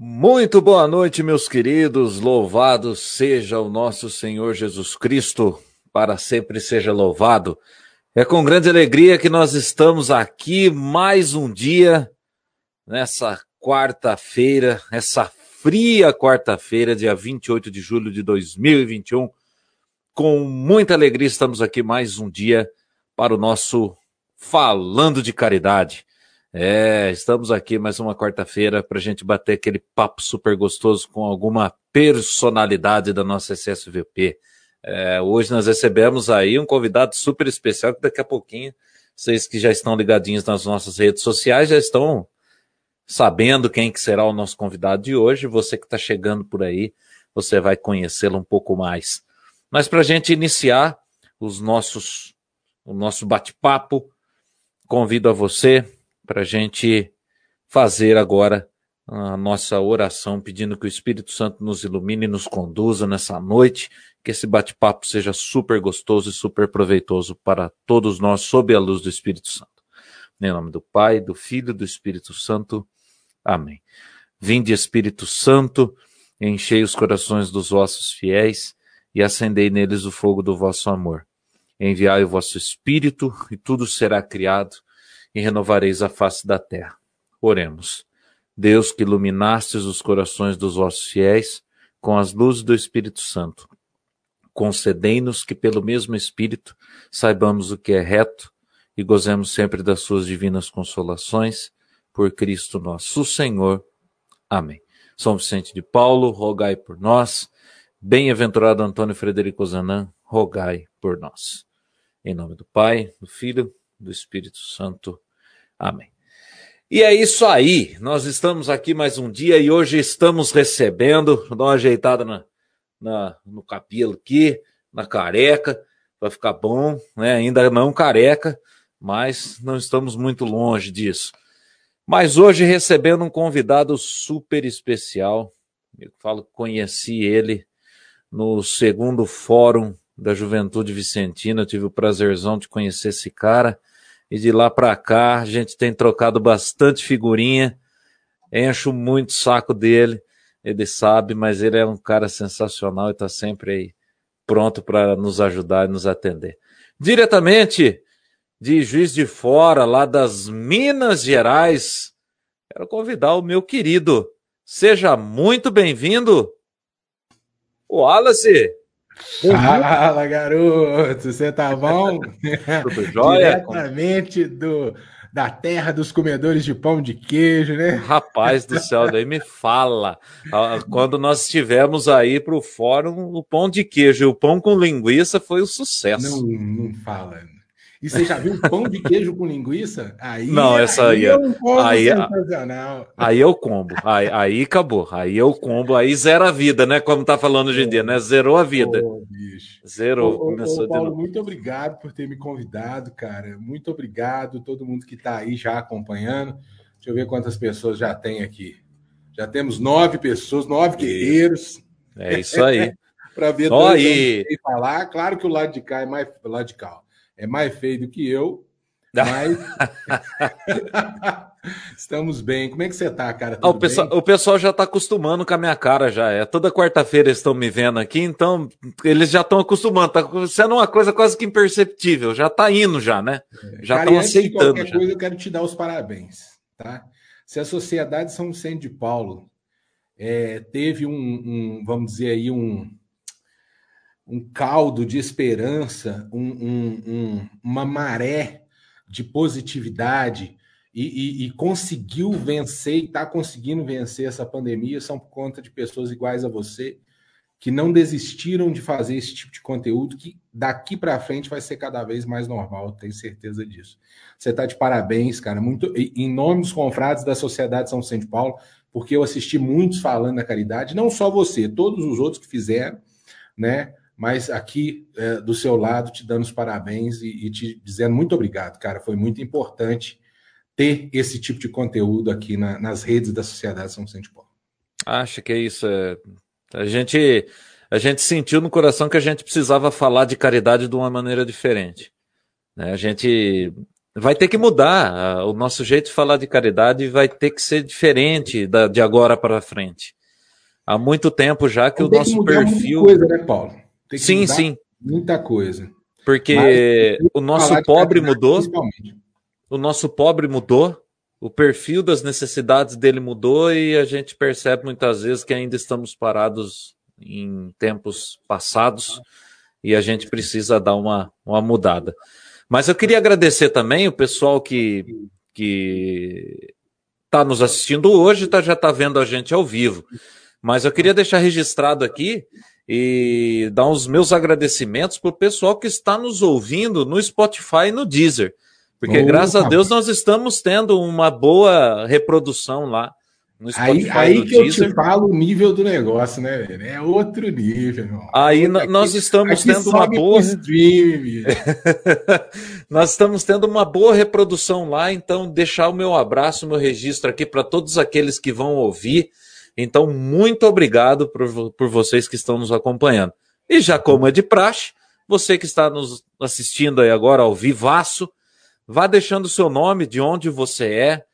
[0.00, 2.20] Muito boa noite, meus queridos.
[2.20, 5.60] Louvado seja o nosso Senhor Jesus Cristo,
[5.92, 7.58] para sempre seja louvado.
[8.14, 12.08] É com grande alegria que nós estamos aqui mais um dia,
[12.86, 19.28] nessa quarta-feira, essa fria quarta-feira, dia 28 de julho de 2021.
[20.14, 22.70] Com muita alegria estamos aqui mais um dia
[23.16, 23.96] para o nosso
[24.36, 26.06] Falando de Caridade.
[26.60, 31.24] É, estamos aqui mais uma quarta-feira para a gente bater aquele papo super gostoso com
[31.24, 34.36] alguma personalidade da nossa SSVP.
[34.82, 38.74] É, hoje nós recebemos aí um convidado super especial que daqui a pouquinho,
[39.14, 42.26] vocês que já estão ligadinhos nas nossas redes sociais já estão
[43.06, 45.46] sabendo quem que será o nosso convidado de hoje.
[45.46, 46.92] Você que está chegando por aí,
[47.32, 49.22] você vai conhecê-lo um pouco mais.
[49.70, 50.98] Mas para a gente iniciar
[51.38, 52.34] os nossos,
[52.84, 54.10] o nosso bate-papo,
[54.88, 55.84] convido a você
[56.28, 57.10] para a gente
[57.66, 58.68] fazer agora
[59.06, 63.88] a nossa oração, pedindo que o Espírito Santo nos ilumine e nos conduza nessa noite,
[64.22, 69.00] que esse bate-papo seja super gostoso e super proveitoso para todos nós, sob a luz
[69.00, 69.70] do Espírito Santo.
[70.38, 72.86] Em nome do Pai, do Filho e do Espírito Santo.
[73.42, 73.80] Amém.
[74.38, 75.96] Vinde, Espírito Santo,
[76.38, 78.74] enchei os corações dos vossos fiéis
[79.14, 81.26] e acendei neles o fogo do vosso amor.
[81.80, 84.76] Enviai o vosso Espírito e tudo será criado
[85.34, 86.96] e renovareis a face da terra.
[87.40, 88.04] Oremos.
[88.56, 91.62] Deus que iluminastes os corações dos vossos fiéis
[92.00, 93.68] com as luzes do Espírito Santo,
[94.52, 96.76] concedei-nos que pelo mesmo Espírito
[97.10, 98.52] saibamos o que é reto
[98.96, 101.70] e gozemos sempre das suas divinas consolações,
[102.12, 103.84] por Cristo nosso Senhor.
[104.50, 104.82] Amém.
[105.16, 107.48] São Vicente de Paulo, rogai por nós.
[108.00, 111.64] Bem-aventurado Antônio Frederico Zanã, rogai por nós.
[112.24, 115.20] Em nome do Pai, do Filho, do Espírito Santo.
[115.78, 116.10] Amém.
[116.90, 117.96] E é isso aí.
[118.00, 122.44] Nós estamos aqui mais um dia e hoje estamos recebendo, dá uma ajeitada na,
[123.00, 124.60] na, no cabelo aqui,
[124.92, 125.78] na careca,
[126.20, 127.34] vai ficar bom, né?
[127.34, 128.58] Ainda não careca,
[129.00, 131.32] mas não estamos muito longe disso.
[132.06, 135.54] Mas hoje recebendo um convidado super especial.
[135.98, 137.66] Eu falo que conheci ele
[138.32, 141.62] no segundo fórum da Juventude Vicentina.
[141.62, 143.78] Eu tive o prazerzão de conhecer esse cara.
[144.30, 147.78] E de lá para cá, a gente tem trocado bastante figurinha.
[148.52, 150.20] Encho muito o saco dele.
[150.62, 153.94] Ele sabe, mas ele é um cara sensacional e está sempre aí
[154.46, 156.58] pronto para nos ajudar e nos atender.
[156.98, 158.02] Diretamente
[158.60, 162.12] de Juiz de Fora, lá das Minas Gerais,
[162.72, 164.28] quero convidar o meu querido.
[164.64, 166.52] Seja muito bem-vindo,
[167.88, 168.70] o Wallace.
[169.40, 172.18] Fala, garoto, você tá bom?
[172.82, 173.60] Tudo jóia?
[173.60, 174.94] Diretamente do,
[175.32, 177.90] da terra dos comedores de pão de queijo, né?
[177.90, 180.18] Rapaz do céu, daí me fala.
[180.52, 184.60] Ah, quando nós estivemos aí para o fórum, o pão de queijo e o pão
[184.60, 186.44] com linguiça foi um sucesso.
[186.44, 187.57] Não, não fala.
[188.00, 190.14] E você já viu pão de queijo com linguiça?
[190.20, 193.08] Aí, não, essa aí, aí é um aí, sensacional.
[193.16, 193.92] Aí é o combo.
[194.04, 195.08] Aí, aí acabou.
[195.10, 195.96] Aí é o combo.
[195.96, 197.00] Aí zera a vida, né?
[197.00, 198.16] Como tá falando hoje em dia, né?
[198.20, 199.02] Zerou a vida.
[199.04, 199.24] Oh,
[199.84, 200.34] Zerou.
[200.34, 203.58] Ô, começou ô, Paulo, muito obrigado por ter me convidado, cara.
[203.58, 206.52] Muito obrigado todo mundo que tá aí já acompanhando.
[206.94, 208.76] Deixa eu ver quantas pessoas já tem aqui.
[209.36, 211.82] Já temos nove pessoas, nove guerreiros.
[212.16, 212.92] É isso aí.
[213.34, 214.44] Para ver Só aí.
[214.62, 215.06] falar.
[215.06, 217.00] Claro que o lado de cá é mais lado de cá
[217.38, 218.66] é mais feio do que eu,
[219.14, 219.56] mas
[221.96, 222.68] estamos bem.
[222.68, 223.58] Como é que você tá, cara?
[223.62, 226.30] Ah, o, pessoal, o, pessoal, já tá acostumando com a minha cara já.
[226.30, 228.68] É toda quarta-feira eles estão me vendo aqui, então
[229.04, 230.12] eles já estão acostumando.
[230.12, 232.34] Tá sendo uma coisa quase que imperceptível.
[232.34, 233.40] Já tá indo já, né?
[233.62, 233.84] É.
[233.84, 234.74] Já estão aceitando.
[234.74, 234.96] Qualquer já.
[234.96, 237.04] coisa, eu quero te dar os parabéns, tá?
[237.46, 239.48] Se a Sociedade São Vicente de Paulo
[240.18, 242.90] é, teve um, um, vamos dizer aí, um,
[244.28, 248.64] um caldo de esperança, um, um, um, uma maré
[249.08, 250.56] de positividade
[250.94, 255.70] e, e, e conseguiu vencer e está conseguindo vencer essa pandemia são por conta de
[255.70, 256.98] pessoas iguais a você
[257.60, 261.76] que não desistiram de fazer esse tipo de conteúdo que daqui para frente vai ser
[261.76, 263.98] cada vez mais normal, tenho certeza disso.
[264.38, 268.56] Você está de parabéns, cara, muito em nome dos confrades da Sociedade São Vicente Paulo,
[268.92, 272.98] porque eu assisti muitos falando da caridade, não só você, todos os outros que fizeram,
[273.56, 273.94] né?
[274.18, 278.34] Mas aqui é, do seu lado te dando os parabéns e, e, te dizendo muito
[278.34, 278.98] obrigado, cara.
[278.98, 280.18] Foi muito importante
[280.74, 284.50] ter esse tipo de conteúdo aqui na, nas redes da Sociedade São Vicente Paulo.
[285.06, 285.86] Acho que é isso.
[285.86, 286.16] É...
[286.74, 287.46] A gente
[287.88, 291.46] a gente sentiu no coração que a gente precisava falar de caridade de uma maneira
[291.46, 292.12] diferente.
[292.76, 292.90] Né?
[292.90, 293.72] A gente
[294.16, 295.46] vai ter que mudar.
[295.46, 299.36] O nosso jeito de falar de caridade vai ter que ser diferente da, de agora
[299.36, 300.12] para frente.
[300.84, 303.02] Há muito tempo já que o nosso que perfil.
[303.02, 303.87] Muita coisa, né, Paulo?
[304.16, 304.76] Sim, sim.
[305.00, 305.90] Muita coisa.
[306.24, 308.60] Porque o nosso pobre mudou.
[309.70, 311.00] O nosso pobre mudou.
[311.40, 316.14] O perfil das necessidades dele mudou e a gente percebe muitas vezes que ainda estamos
[316.14, 319.20] parados em tempos passados
[319.82, 322.12] e a gente precisa dar uma, uma mudada.
[322.68, 325.06] Mas eu queria agradecer também o pessoal que
[325.54, 326.72] que
[327.24, 330.04] está nos assistindo hoje, tá, já está vendo a gente ao vivo.
[330.62, 332.44] Mas eu queria deixar registrado aqui
[332.88, 337.92] e dar os meus agradecimentos para o pessoal que está nos ouvindo no Spotify e
[337.92, 338.54] no Deezer.
[338.98, 343.12] Porque, graças a Deus, nós estamos tendo uma boa reprodução lá
[343.60, 344.10] no Spotify.
[344.10, 344.86] Aí, aí que Deezer.
[344.86, 346.82] eu te falo o nível do negócio, né, velho?
[346.82, 348.28] É outro nível, irmão.
[348.34, 350.40] Aí aqui, nós estamos tendo uma boa.
[350.40, 351.44] Stream,
[352.88, 357.30] nós estamos tendo uma boa reprodução lá, então deixar o meu abraço, o meu registro
[357.30, 359.30] aqui para todos aqueles que vão ouvir.
[359.80, 363.32] Então, muito obrigado por, por vocês que estão nos acompanhando.
[363.68, 364.92] E já como é de praxe,
[365.28, 368.28] você que está nos assistindo aí agora ao vivaço,
[368.84, 371.24] vá deixando o seu nome, de onde você é,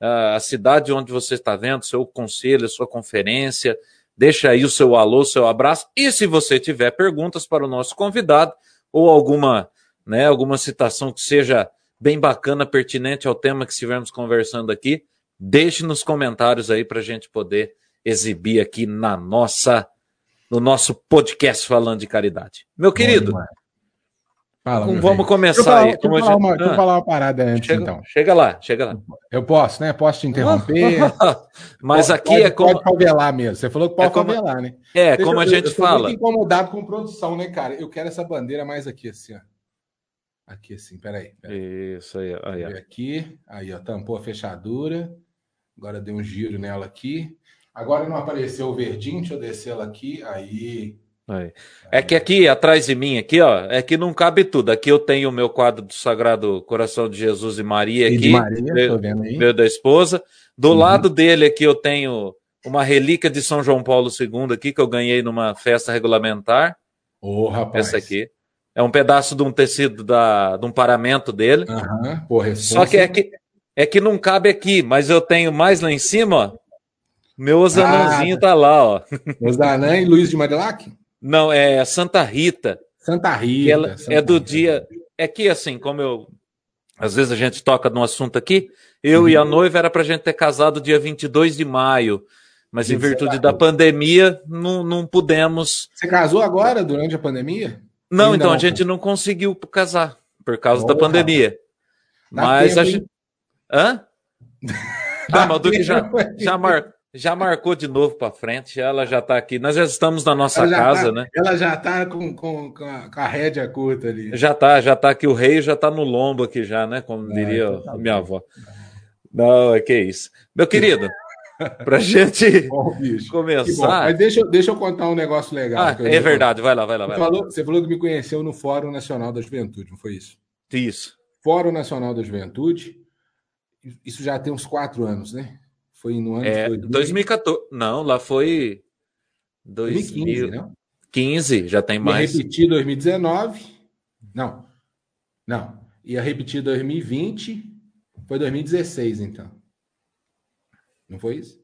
[0.00, 3.76] a cidade onde você está vendo, seu conselho, sua conferência.
[4.16, 5.86] Deixa aí o seu alô, seu abraço.
[5.94, 8.54] E se você tiver perguntas para o nosso convidado
[8.90, 9.68] ou alguma,
[10.06, 11.70] né, alguma citação que seja
[12.00, 15.04] bem bacana, pertinente ao tema que estivermos conversando aqui,
[15.38, 17.74] deixe nos comentários aí para a gente poder
[18.04, 19.86] exibir aqui na nossa,
[20.50, 22.66] no nosso podcast falando de caridade.
[22.76, 23.32] Meu querido,
[24.62, 25.92] Fala, então, vamos começar aí.
[25.92, 28.02] Deixa eu, falar, uma, eu falar uma parada antes, chega, então.
[28.04, 28.96] Chega lá, chega lá.
[29.32, 29.90] Eu posso, né?
[29.94, 31.00] Posso te interromper?
[31.80, 32.72] Mas pode, aqui pode, é como.
[32.74, 33.56] Pode favelar mesmo.
[33.56, 34.34] Você falou que pode é como...
[34.34, 34.74] favelar, né?
[34.94, 36.10] É, como a gente eu, eu fala.
[36.10, 37.72] Eu incomodado com produção, né, cara?
[37.74, 39.40] Eu quero essa bandeira mais aqui, assim, ó.
[40.46, 41.32] Aqui, assim, peraí.
[41.40, 41.96] peraí.
[41.96, 42.64] Isso aí, aí.
[42.64, 45.10] Aqui, aí, ó, tampou a fechadura.
[45.78, 47.34] Agora deu um giro nela aqui.
[47.74, 50.22] Agora não apareceu o verdinho, deixa eu descer ela aqui.
[50.24, 50.96] Aí.
[51.92, 54.70] É que aqui, atrás de mim, aqui, ó, é que não cabe tudo.
[54.70, 58.18] Aqui eu tenho o meu quadro do Sagrado Coração de Jesus e Maria aqui, e
[58.18, 60.22] de Maria, meu, meu, da esposa.
[60.58, 60.78] Do uhum.
[60.78, 62.34] lado dele aqui eu tenho
[62.66, 66.76] uma relíquia de São João Paulo II aqui, que eu ganhei numa festa regulamentar.
[67.20, 67.88] Ô, oh, rapaz.
[67.88, 68.28] Essa aqui.
[68.74, 71.64] É um pedaço de um tecido da, de um paramento dele.
[71.68, 72.20] Uhum.
[72.28, 73.30] Porra, Só que é, que
[73.76, 76.59] é que não cabe aqui, mas eu tenho mais lá em cima, ó.
[77.40, 79.02] Meu Osanãozinho ah, tá lá, ó.
[79.40, 80.92] Osanã e Luiz de Marilac?
[81.22, 82.78] Não, é Santa Rita.
[82.98, 83.70] Santa Rita.
[83.70, 84.44] Ela Santa é do Rita.
[84.44, 84.88] dia.
[85.16, 86.28] É que assim, como eu.
[86.98, 88.68] Às vezes a gente toca num assunto aqui,
[89.02, 89.28] eu uhum.
[89.30, 89.48] e a uhum.
[89.48, 92.22] noiva era pra gente ter casado dia 22 de maio.
[92.70, 95.88] Mas em virtude da pandemia, não, não pudemos.
[95.94, 97.80] Você casou agora, durante a pandemia?
[98.10, 101.56] Não, então não, a gente não conseguiu casar, por causa da pandemia.
[102.30, 103.06] Mas tempo, a gente.
[103.72, 104.04] Hã?
[105.32, 106.06] ah, mas o Duque já,
[106.36, 106.99] já, mar...
[107.12, 109.58] Já marcou de novo para frente, ela já está aqui.
[109.58, 111.26] Nós já estamos na nossa casa, tá, né?
[111.34, 114.36] Ela já está com, com, com, a, com a rédea curta ali.
[114.36, 115.26] Já está, já está aqui.
[115.26, 117.00] O rei já está no lombo aqui já, né?
[117.00, 118.40] Como é, diria então tá minha avó.
[119.32, 120.30] Não, é que isso.
[120.54, 121.08] Meu querido,
[121.84, 122.96] para gente bom,
[123.28, 124.04] começar.
[124.04, 125.84] Mas deixa, deixa eu contar um negócio legal.
[125.84, 127.06] Ah, é verdade, vai lá, vai lá.
[127.06, 127.26] Vai você, lá.
[127.26, 130.38] Falou, você falou que me conheceu no Fórum Nacional da Juventude, não foi isso?
[130.72, 131.16] Isso.
[131.42, 133.00] Fórum Nacional da Juventude.
[134.04, 135.59] Isso já tem uns quatro anos, né?
[136.00, 137.68] Foi no ano é, 2014.
[137.70, 138.82] Não, lá foi
[139.66, 140.50] 2015,
[141.12, 142.32] 2015 já tem mais.
[142.32, 143.66] Ia repetir 2019.
[144.34, 144.66] Não.
[145.46, 145.78] Não.
[146.02, 147.62] Ia repetir 2020.
[148.26, 149.50] Foi 2016, então.
[151.06, 151.62] Não foi isso?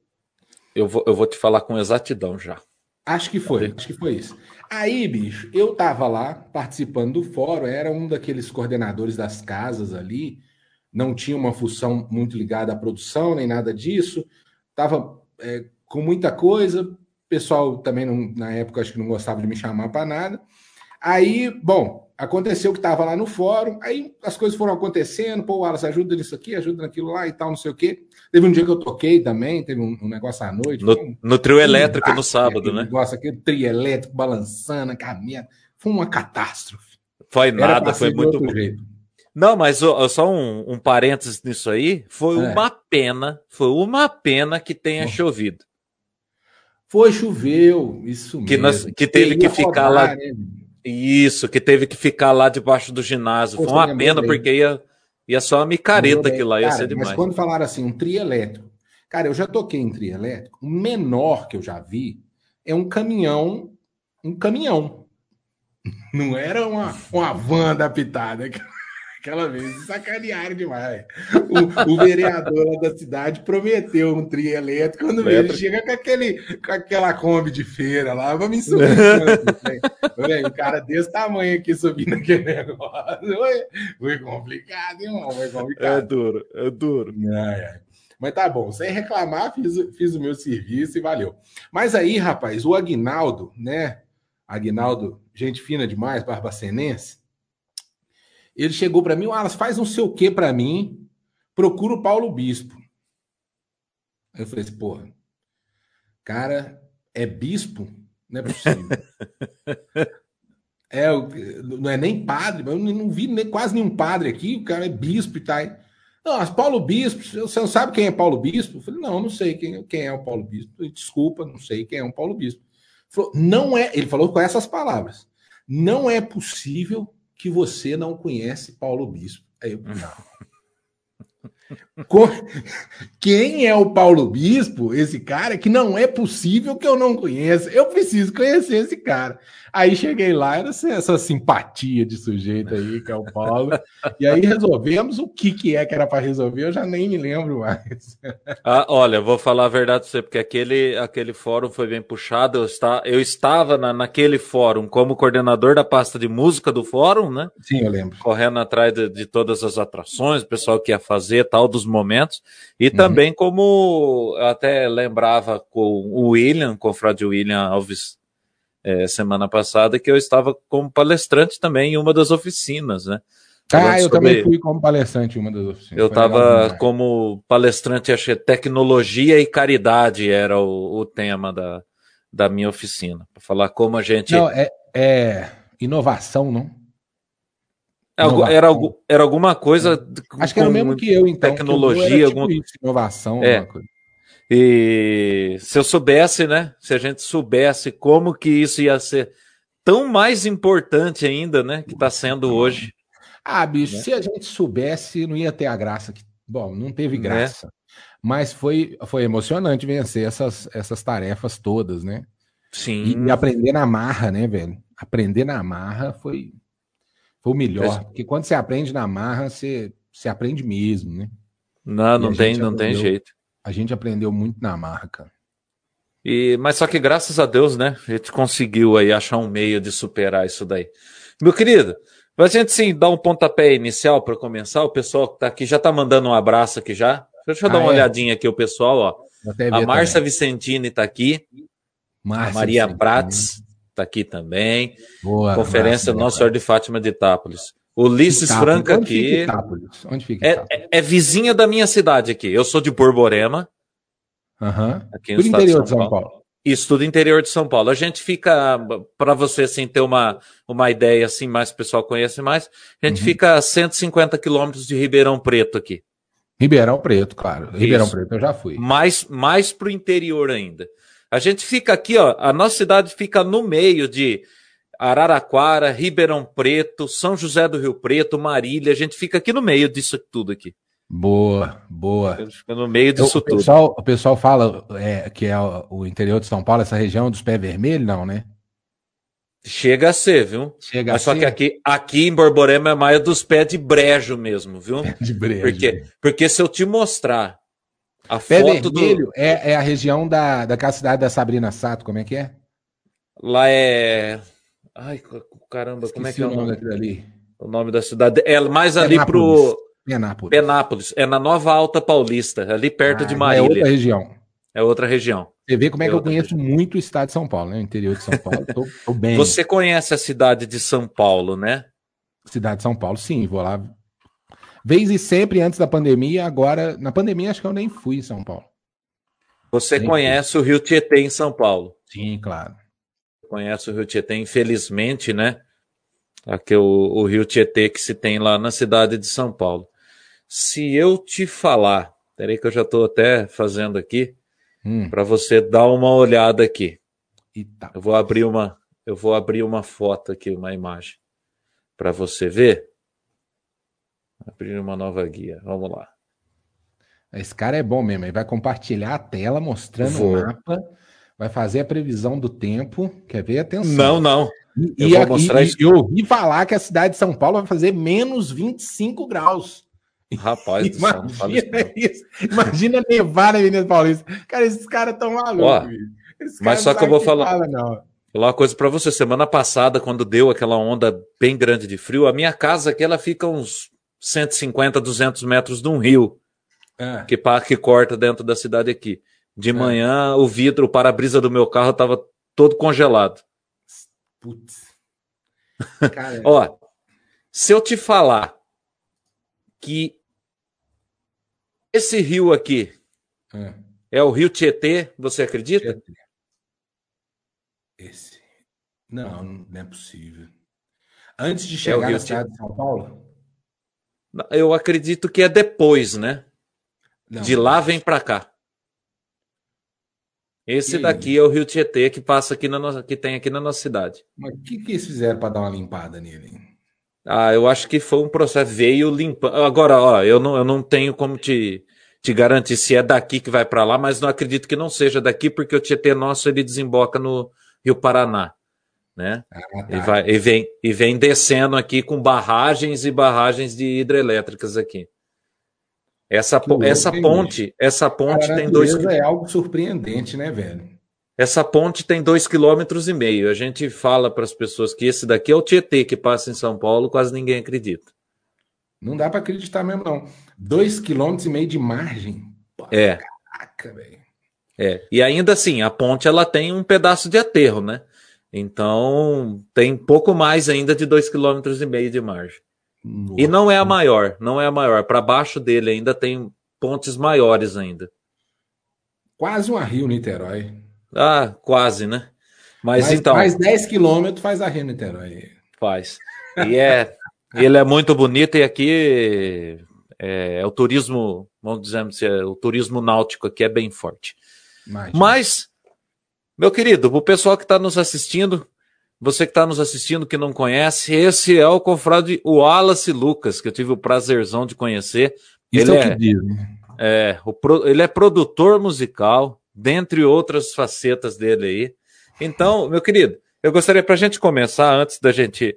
[0.75, 2.61] Eu vou, eu vou te falar com exatidão já.
[3.07, 4.37] Acho que foi, acho que foi isso.
[4.69, 10.41] Aí, bicho, eu tava lá participando do fórum, era um daqueles coordenadores das casas ali,
[10.97, 14.27] não tinha uma função muito ligada à produção, nem nada disso.
[14.71, 16.85] Estava é, com muita coisa.
[16.85, 16.97] O
[17.29, 20.41] pessoal também, não, na época, acho que não gostava de me chamar para nada.
[20.99, 25.87] Aí, bom, aconteceu que estava lá no fórum, aí as coisas foram acontecendo, pô, Wallace,
[25.87, 28.07] ajuda nisso aqui, ajuda naquilo lá e tal, não sei o quê.
[28.33, 30.83] Teve um dia que eu toquei também, teve um, um negócio à noite.
[30.83, 32.85] No, um, no trio elétrico um no sábado, né?
[32.85, 35.49] Negócio aquele trio elétrico balançando, caminhando.
[35.77, 36.97] Foi uma catástrofe.
[37.29, 38.39] Foi nada, foi muito.
[38.51, 38.96] Jeito.
[39.37, 42.07] Não, mas só um, um parênteses nisso aí.
[42.09, 42.49] Foi é.
[42.49, 45.09] uma pena, foi uma pena que tenha oh.
[45.09, 45.63] chovido.
[46.89, 48.63] Foi, choveu, isso que mesmo.
[48.63, 50.17] Nós, que teve que ficar rodar, lá.
[50.17, 50.33] Né?
[50.83, 53.59] Isso, que teve que ficar lá debaixo do ginásio.
[53.59, 54.31] Pô, foi uma pena, bem.
[54.31, 54.83] porque ia,
[55.29, 57.09] ia só uma micareta que lá ia cara, ser demais.
[57.09, 58.71] Mas quando falaram assim, um trio elétrico.
[59.11, 60.59] Cara, eu já toquei em trio elétrico.
[60.63, 62.23] O menor que eu já vi
[62.65, 63.71] é um caminhão,
[64.25, 65.05] um caminhão.
[66.15, 68.49] Não era uma, uma van adaptada.
[69.27, 71.05] Aquela vez sacanearam demais.
[71.51, 75.05] O, o vereador lá da cidade prometeu um trio elétrico.
[75.05, 78.87] Quando ele chega com, aquele, com aquela Kombi de feira lá, vamos subir.
[80.47, 82.87] o cara desse tamanho aqui subindo aquele negócio.
[83.37, 83.65] Foi,
[83.99, 85.33] foi complicado, irmão.
[85.33, 85.99] Foi complicado.
[85.99, 87.15] É duro, é duro.
[87.33, 87.81] Ai, ai.
[88.21, 91.35] Mas tá bom, sem reclamar, fiz, fiz o meu serviço e valeu.
[91.73, 94.03] Mas aí, rapaz, o Agnaldo, né?
[94.47, 97.26] Agnaldo, gente fina demais, barbacenense
[98.57, 101.09] ele chegou para mim, Alas, faz não sei o que para mim,
[101.55, 102.75] procura o Paulo Bispo.
[104.35, 105.13] Aí eu falei assim, porra,
[106.25, 106.83] cara,
[107.15, 107.89] é bispo?
[108.29, 108.89] Não é possível.
[110.91, 111.07] é,
[111.63, 114.91] não é nem padre, eu não vi nem, quase nenhum padre aqui, o cara é
[114.91, 115.59] bispo e tal.
[116.27, 118.79] Não, mas Paulo Bispo, você não sabe quem é Paulo Bispo?
[118.79, 120.91] Eu falei, não, não sei quem, quem é o Paulo Bispo.
[120.91, 122.61] Desculpa, não sei quem é o Paulo Bispo.
[122.61, 125.29] Ele falou, não é, ele falou com essas palavras.
[125.69, 129.45] Não é possível que você não conhece Paulo Bispo.
[129.63, 130.36] Aí eu, não.
[133.21, 137.71] Quem é o Paulo Bispo, esse cara, que não é possível que eu não conheça?
[137.71, 139.39] Eu preciso conhecer esse cara.
[139.77, 143.79] Aí cheguei lá, era essa simpatia de sujeito aí, que é o Paulo.
[144.19, 147.19] E aí resolvemos o que, que é que era para resolver, eu já nem me
[147.19, 148.19] lembro mais.
[148.65, 152.59] Ah, olha, vou falar a verdade para você, porque aquele, aquele fórum foi bem puxado.
[152.59, 157.31] Eu, está, eu estava na, naquele fórum como coordenador da pasta de música do fórum,
[157.31, 157.51] né?
[157.61, 158.19] Sim, eu lembro.
[158.19, 162.43] Correndo atrás de, de todas as atrações, o pessoal que ia fazer, tal, dos momentos.
[162.79, 162.97] E uhum.
[162.97, 168.19] também como eu até lembrava com o William, com o Frade William Alves
[168.85, 173.21] é, semana passada que eu estava como palestrante também em uma das oficinas, né?
[173.73, 174.19] Ah, eu sobre...
[174.19, 175.99] também fui como palestrante em uma das oficinas.
[175.99, 181.83] Eu estava como palestrante, achei tecnologia e caridade era o, o tema da,
[182.33, 183.27] da minha oficina.
[183.35, 184.33] Para falar como a gente.
[184.35, 186.71] Não, é, é inovação, não?
[188.19, 188.51] Inovação.
[188.51, 188.69] Era,
[189.09, 190.07] era alguma coisa.
[190.41, 191.51] Acho que era o mesmo que eu, então.
[191.51, 192.53] Tecnologia, tipo alguma...
[192.53, 193.65] Isso, inovação, é.
[193.65, 193.87] coisa.
[194.51, 196.75] E se eu soubesse, né?
[196.81, 199.33] Se a gente soubesse como que isso ia ser
[199.85, 201.83] tão mais importante ainda, né?
[201.83, 202.93] Que está sendo hoje.
[203.45, 204.03] Ah, bicho, né?
[204.03, 206.13] se a gente soubesse, não ia ter a graça.
[206.13, 206.23] Que...
[206.47, 207.23] Bom, não teve né?
[207.23, 207.67] graça.
[207.67, 207.73] Né?
[208.23, 212.25] Mas foi, foi emocionante vencer essas, essas tarefas todas, né?
[212.73, 213.25] Sim.
[213.27, 214.77] E aprender na marra, né, velho?
[214.97, 216.53] Aprender na marra foi,
[217.47, 218.05] foi o melhor.
[218.07, 221.31] Porque quando você aprende na marra, você, você aprende mesmo, né?
[221.85, 223.31] Não, não tem, não tem jeito.
[223.63, 225.31] A gente aprendeu muito na marca.
[226.25, 227.97] E, mas só que graças a Deus, né?
[228.09, 230.89] A gente conseguiu aí achar um meio de superar isso daí.
[231.41, 231.95] Meu querido,
[232.37, 234.83] a gente sim dar um pontapé inicial para começar.
[234.83, 237.29] O pessoal que tá aqui já tá mandando um abraço aqui já.
[237.47, 237.95] Deixa eu dar ah, uma é?
[237.95, 239.17] olhadinha aqui, o pessoal, ó.
[239.71, 241.47] A Márcia Vicentini tá aqui.
[242.25, 242.99] Márcia a Maria Vicentini.
[242.99, 243.66] Prats
[243.97, 244.95] tá aqui também.
[245.23, 247.75] Boa, Conferência Márcia, Nossa Senhora de Fátima de Itápolis.
[247.97, 249.23] Ulisses Franca Onde aqui.
[249.23, 250.07] Fica Itápolis?
[250.07, 250.69] Onde fica Itápolis?
[250.71, 252.53] É, é, é, vizinha da minha cidade aqui.
[252.53, 253.69] Eu sou de Borborema.
[254.61, 255.01] Uhum.
[255.13, 256.11] Aqui no tudo interior de São, Paulo.
[256.11, 256.43] Paulo.
[256.65, 257.89] Isso, tudo interior de São Paulo.
[257.89, 258.79] A gente fica,
[259.17, 260.39] para você assim, ter uma,
[260.69, 262.69] uma ideia assim, mais o pessoal conhece mais,
[263.03, 263.25] a gente uhum.
[263.25, 266.03] fica a 150 quilômetros de Ribeirão Preto aqui.
[266.61, 267.69] Ribeirão Preto, claro.
[267.69, 267.77] Isso.
[267.79, 268.77] Ribeirão Preto eu já fui.
[268.77, 270.87] Mais, mais para o interior ainda.
[271.31, 274.43] A gente fica aqui, ó, a nossa cidade fica no meio de
[274.99, 279.89] Araraquara, Ribeirão Preto, São José do Rio Preto, Marília, a gente fica aqui no meio
[279.89, 280.75] disso tudo aqui.
[281.09, 282.37] Boa, boa.
[282.51, 283.59] Fica no meio disso o, tudo.
[283.59, 287.43] Pessoal, o pessoal fala é, que é o, interior de São Paulo, essa região dos
[287.43, 288.45] pés vermelhos, não, né?
[289.65, 290.77] Chega a ser, viu?
[290.81, 291.41] Chega Mas a só ser.
[291.41, 295.03] que aqui, aqui em Borborema é mais dos pés de brejo mesmo, viu?
[295.03, 295.63] Pé de brejo.
[295.63, 297.59] Porque, porque se eu te mostrar
[298.29, 299.33] a pé foto vermelho do...
[299.35, 302.53] é, é a região da, daquela cidade da Sabrina Sato, como é que é?
[303.43, 304.41] Lá é
[304.99, 305.21] Ai,
[305.71, 307.25] caramba, Esqueci como é que é o nome daquilo ali?
[307.59, 308.43] O nome da cidade.
[308.47, 309.77] É mais ali pro.
[310.05, 310.51] Penápolis.
[310.51, 311.15] Penápolis.
[311.17, 313.67] É na Nova Alta Paulista, ali perto ah, de Marília.
[313.67, 314.31] É outra região.
[314.75, 315.49] É outra região.
[315.69, 316.77] Você vê como é, é que eu conheço região.
[316.77, 317.79] muito o estado de São Paulo, né?
[317.79, 318.65] O interior de São Paulo.
[318.73, 319.37] Tô, tô bem.
[319.37, 321.85] Você conhece a cidade de São Paulo, né?
[322.47, 323.83] Cidade de São Paulo, sim, vou lá.
[324.87, 326.97] Vez e sempre antes da pandemia, agora.
[326.97, 328.65] Na pandemia, acho que eu nem fui em São Paulo.
[329.73, 330.61] Você nem conhece fui.
[330.61, 331.97] o Rio Tietê em São Paulo?
[332.07, 332.77] Sim, claro
[333.47, 335.61] conhece o Rio Tietê, infelizmente, né?
[336.47, 339.89] Aqui o, o Rio Tietê que se tem lá na cidade de São Paulo.
[340.47, 344.35] Se eu te falar, peraí que eu já estou até fazendo aqui,
[344.85, 345.09] hum.
[345.11, 347.01] para você dar uma olhada aqui.
[347.55, 347.91] Eita.
[347.95, 351.15] Eu vou abrir uma, eu vou abrir uma foto aqui, uma imagem,
[351.97, 352.89] para você ver.
[354.47, 355.61] Abrir uma nova guia.
[355.65, 356.09] Vamos lá.
[357.33, 358.25] Esse cara é bom mesmo.
[358.25, 360.97] Ele vai compartilhar a tela mostrando o mapa
[361.39, 363.11] vai fazer a previsão do tempo.
[363.29, 363.59] Quer ver?
[363.59, 363.93] Atenção.
[363.93, 364.51] Não, não.
[364.99, 365.77] eu e, vou mostrar e, isso.
[365.79, 369.85] Eu ouvi falar que a cidade de São Paulo vai fazer menos 25 graus.
[370.37, 372.25] Rapaz, imagina isso.
[372.51, 374.25] Imagina nevar na Avenida Paulista.
[374.49, 375.89] Cara, esses caras estão malucos.
[376.61, 377.47] mas só que eu vou falar.
[377.47, 378.03] Fala, não.
[378.33, 379.13] Falar uma coisa para você.
[379.13, 383.19] Semana passada, quando deu aquela onda bem grande de frio, a minha casa aqui ela
[383.19, 386.41] fica uns 150, 200 metros de um rio
[386.99, 387.25] é.
[387.25, 389.23] que, que corta dentro da cidade aqui.
[389.57, 389.73] De é.
[389.73, 392.23] manhã, o vidro, o para-brisa do meu carro estava
[392.55, 393.43] todo congelado.
[394.41, 394.95] Putz.
[396.45, 396.79] Ó,
[397.53, 398.55] se eu te falar
[399.81, 400.19] que
[401.93, 402.93] esse rio aqui
[403.55, 403.75] é,
[404.11, 405.95] é o rio Tietê, você acredita?
[405.95, 406.13] Tietê.
[407.99, 408.41] Esse.
[409.09, 410.49] Não, não é possível.
[411.39, 413.26] Antes de é chegar é na cidade de São Paulo?
[414.51, 416.45] Eu acredito que é depois, né?
[417.29, 418.51] Não, de lá vem para cá.
[420.67, 423.61] Esse daqui é o Rio Tietê que passa aqui na nossa, que tem aqui na
[423.61, 424.25] nossa cidade.
[424.37, 426.51] Mas o que, que eles fizeram para dar uma limpada nele?
[427.25, 429.57] Ah, eu acho que foi um processo veio limpando.
[429.57, 431.85] Agora, ó, eu não, eu não tenho como te,
[432.21, 435.21] te garantir se é daqui que vai para lá, mas não acredito que não seja
[435.21, 437.51] daqui porque o Tietê nosso ele desemboca no
[437.85, 438.53] Rio Paraná,
[439.17, 439.43] né?
[439.51, 439.87] Ah, tá.
[439.89, 445.09] e, vai, e, vem, e vem descendo aqui com barragens e barragens de hidrelétricas aqui.
[446.29, 448.93] Essa, essa ponte, essa ponte tem dois.
[449.05, 450.97] É algo surpreendente, né, velho?
[451.39, 453.49] Essa ponte tem dois quilômetros e meio.
[453.49, 456.55] A gente fala para as pessoas que esse daqui é o Tietê que passa em
[456.55, 458.11] São Paulo, quase ninguém acredita.
[459.01, 460.27] Não dá para acreditar mesmo, não.
[460.59, 462.43] Dois quilômetros e meio de margem.
[462.77, 463.19] Pô, é.
[463.45, 464.19] Caraca, velho.
[464.79, 465.07] É.
[465.13, 468.03] E ainda assim, a ponte ela tem um pedaço de aterro, né?
[468.59, 472.59] Então tem pouco mais ainda de dois quilômetros e meio de margem.
[473.05, 473.35] Nossa.
[473.37, 475.05] E não é a maior, não é a maior.
[475.05, 478.11] Para baixo dele ainda tem pontes maiores ainda.
[479.37, 480.73] Quase uma Rio Niterói.
[481.15, 482.31] Ah, quase, né?
[482.83, 483.35] Mas mais, então.
[483.35, 485.51] Mais 10 quilômetros faz a Rio Niterói.
[485.79, 486.17] Faz.
[486.67, 487.15] E é,
[487.55, 489.85] ele é muito bonito e aqui
[490.19, 494.35] é, é, o turismo, vamos dizer é, o turismo náutico aqui é bem forte.
[494.87, 495.19] Imagina.
[495.19, 495.69] Mas,
[496.57, 498.67] meu querido, o pessoal que está nos assistindo,
[499.21, 503.69] você que está nos assistindo que não conhece, esse é o confrade Wallace Lucas, que
[503.69, 505.35] eu tive o prazerzão de conhecer.
[505.73, 506.77] Isso ele é o que é, diz, né?
[506.99, 507.55] É, o,
[507.87, 511.95] ele é produtor musical, dentre outras facetas dele aí.
[512.41, 515.77] Então, meu querido, eu gostaria para a gente começar, antes da gente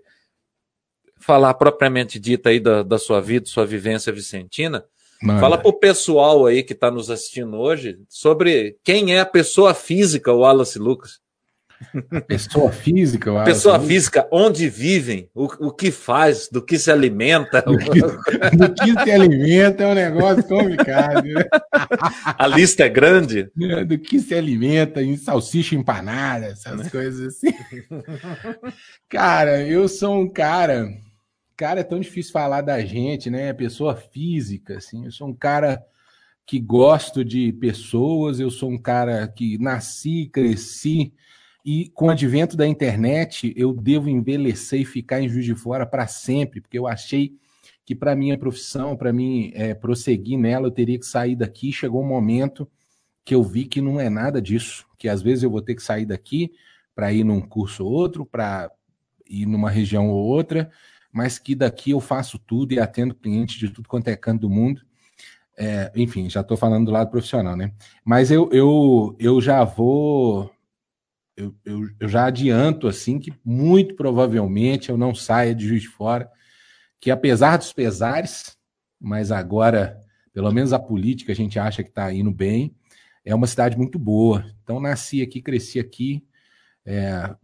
[1.20, 4.86] falar propriamente dita aí da, da sua vida, sua vivência vicentina,
[5.22, 5.40] Mano.
[5.40, 10.32] Fala pro pessoal aí que está nos assistindo hoje sobre quem é a pessoa física,
[10.32, 11.20] o Wallace Lucas.
[12.28, 13.88] Pessoa física, Wallace Pessoa Lucas.
[13.90, 17.62] física, onde vivem, o, o que faz, do que se alimenta.
[17.64, 18.00] Do que,
[18.58, 21.24] do que se alimenta é um negócio complicado.
[21.24, 21.46] Né?
[22.38, 23.50] A lista é grande.
[23.62, 26.90] É, do que se alimenta, em salsicha empanada, essas né?
[26.90, 27.54] coisas assim.
[29.08, 30.90] Cara, eu sou um cara
[31.60, 33.52] cara, é tão difícil falar da gente, né?
[33.52, 35.04] Pessoa física, assim.
[35.04, 35.86] Eu sou um cara
[36.46, 41.12] que gosto de pessoas, eu sou um cara que nasci, cresci
[41.66, 45.86] e com o advento da internet eu devo envelhecer e ficar em Juiz de Fora
[45.86, 47.36] para sempre, porque eu achei
[47.86, 51.74] que para minha profissão, para mim é, prosseguir nela, eu teria que sair daqui.
[51.74, 52.72] Chegou um momento
[53.26, 55.84] que eu vi que não é nada disso, que às vezes eu vou ter que
[55.84, 56.54] sair daqui
[56.96, 58.72] para ir num curso ou outro, para
[59.30, 60.72] ir numa região ou outra,
[61.12, 64.50] mas que daqui eu faço tudo e atendo clientes de tudo quanto é canto do
[64.50, 64.82] mundo.
[65.58, 67.74] É, enfim, já estou falando do lado profissional, né?
[68.06, 70.50] Mas eu, eu, eu já vou.
[71.36, 75.88] Eu, eu, eu, já adianto assim que muito provavelmente eu não saia de juiz de
[75.88, 76.30] fora,
[77.00, 78.58] que apesar dos pesares,
[79.00, 80.00] mas agora,
[80.34, 82.76] pelo menos a política a gente acha que está indo bem,
[83.24, 84.46] é uma cidade muito boa.
[84.64, 86.26] Então nasci aqui, cresci aqui,
[86.86, 87.36] é,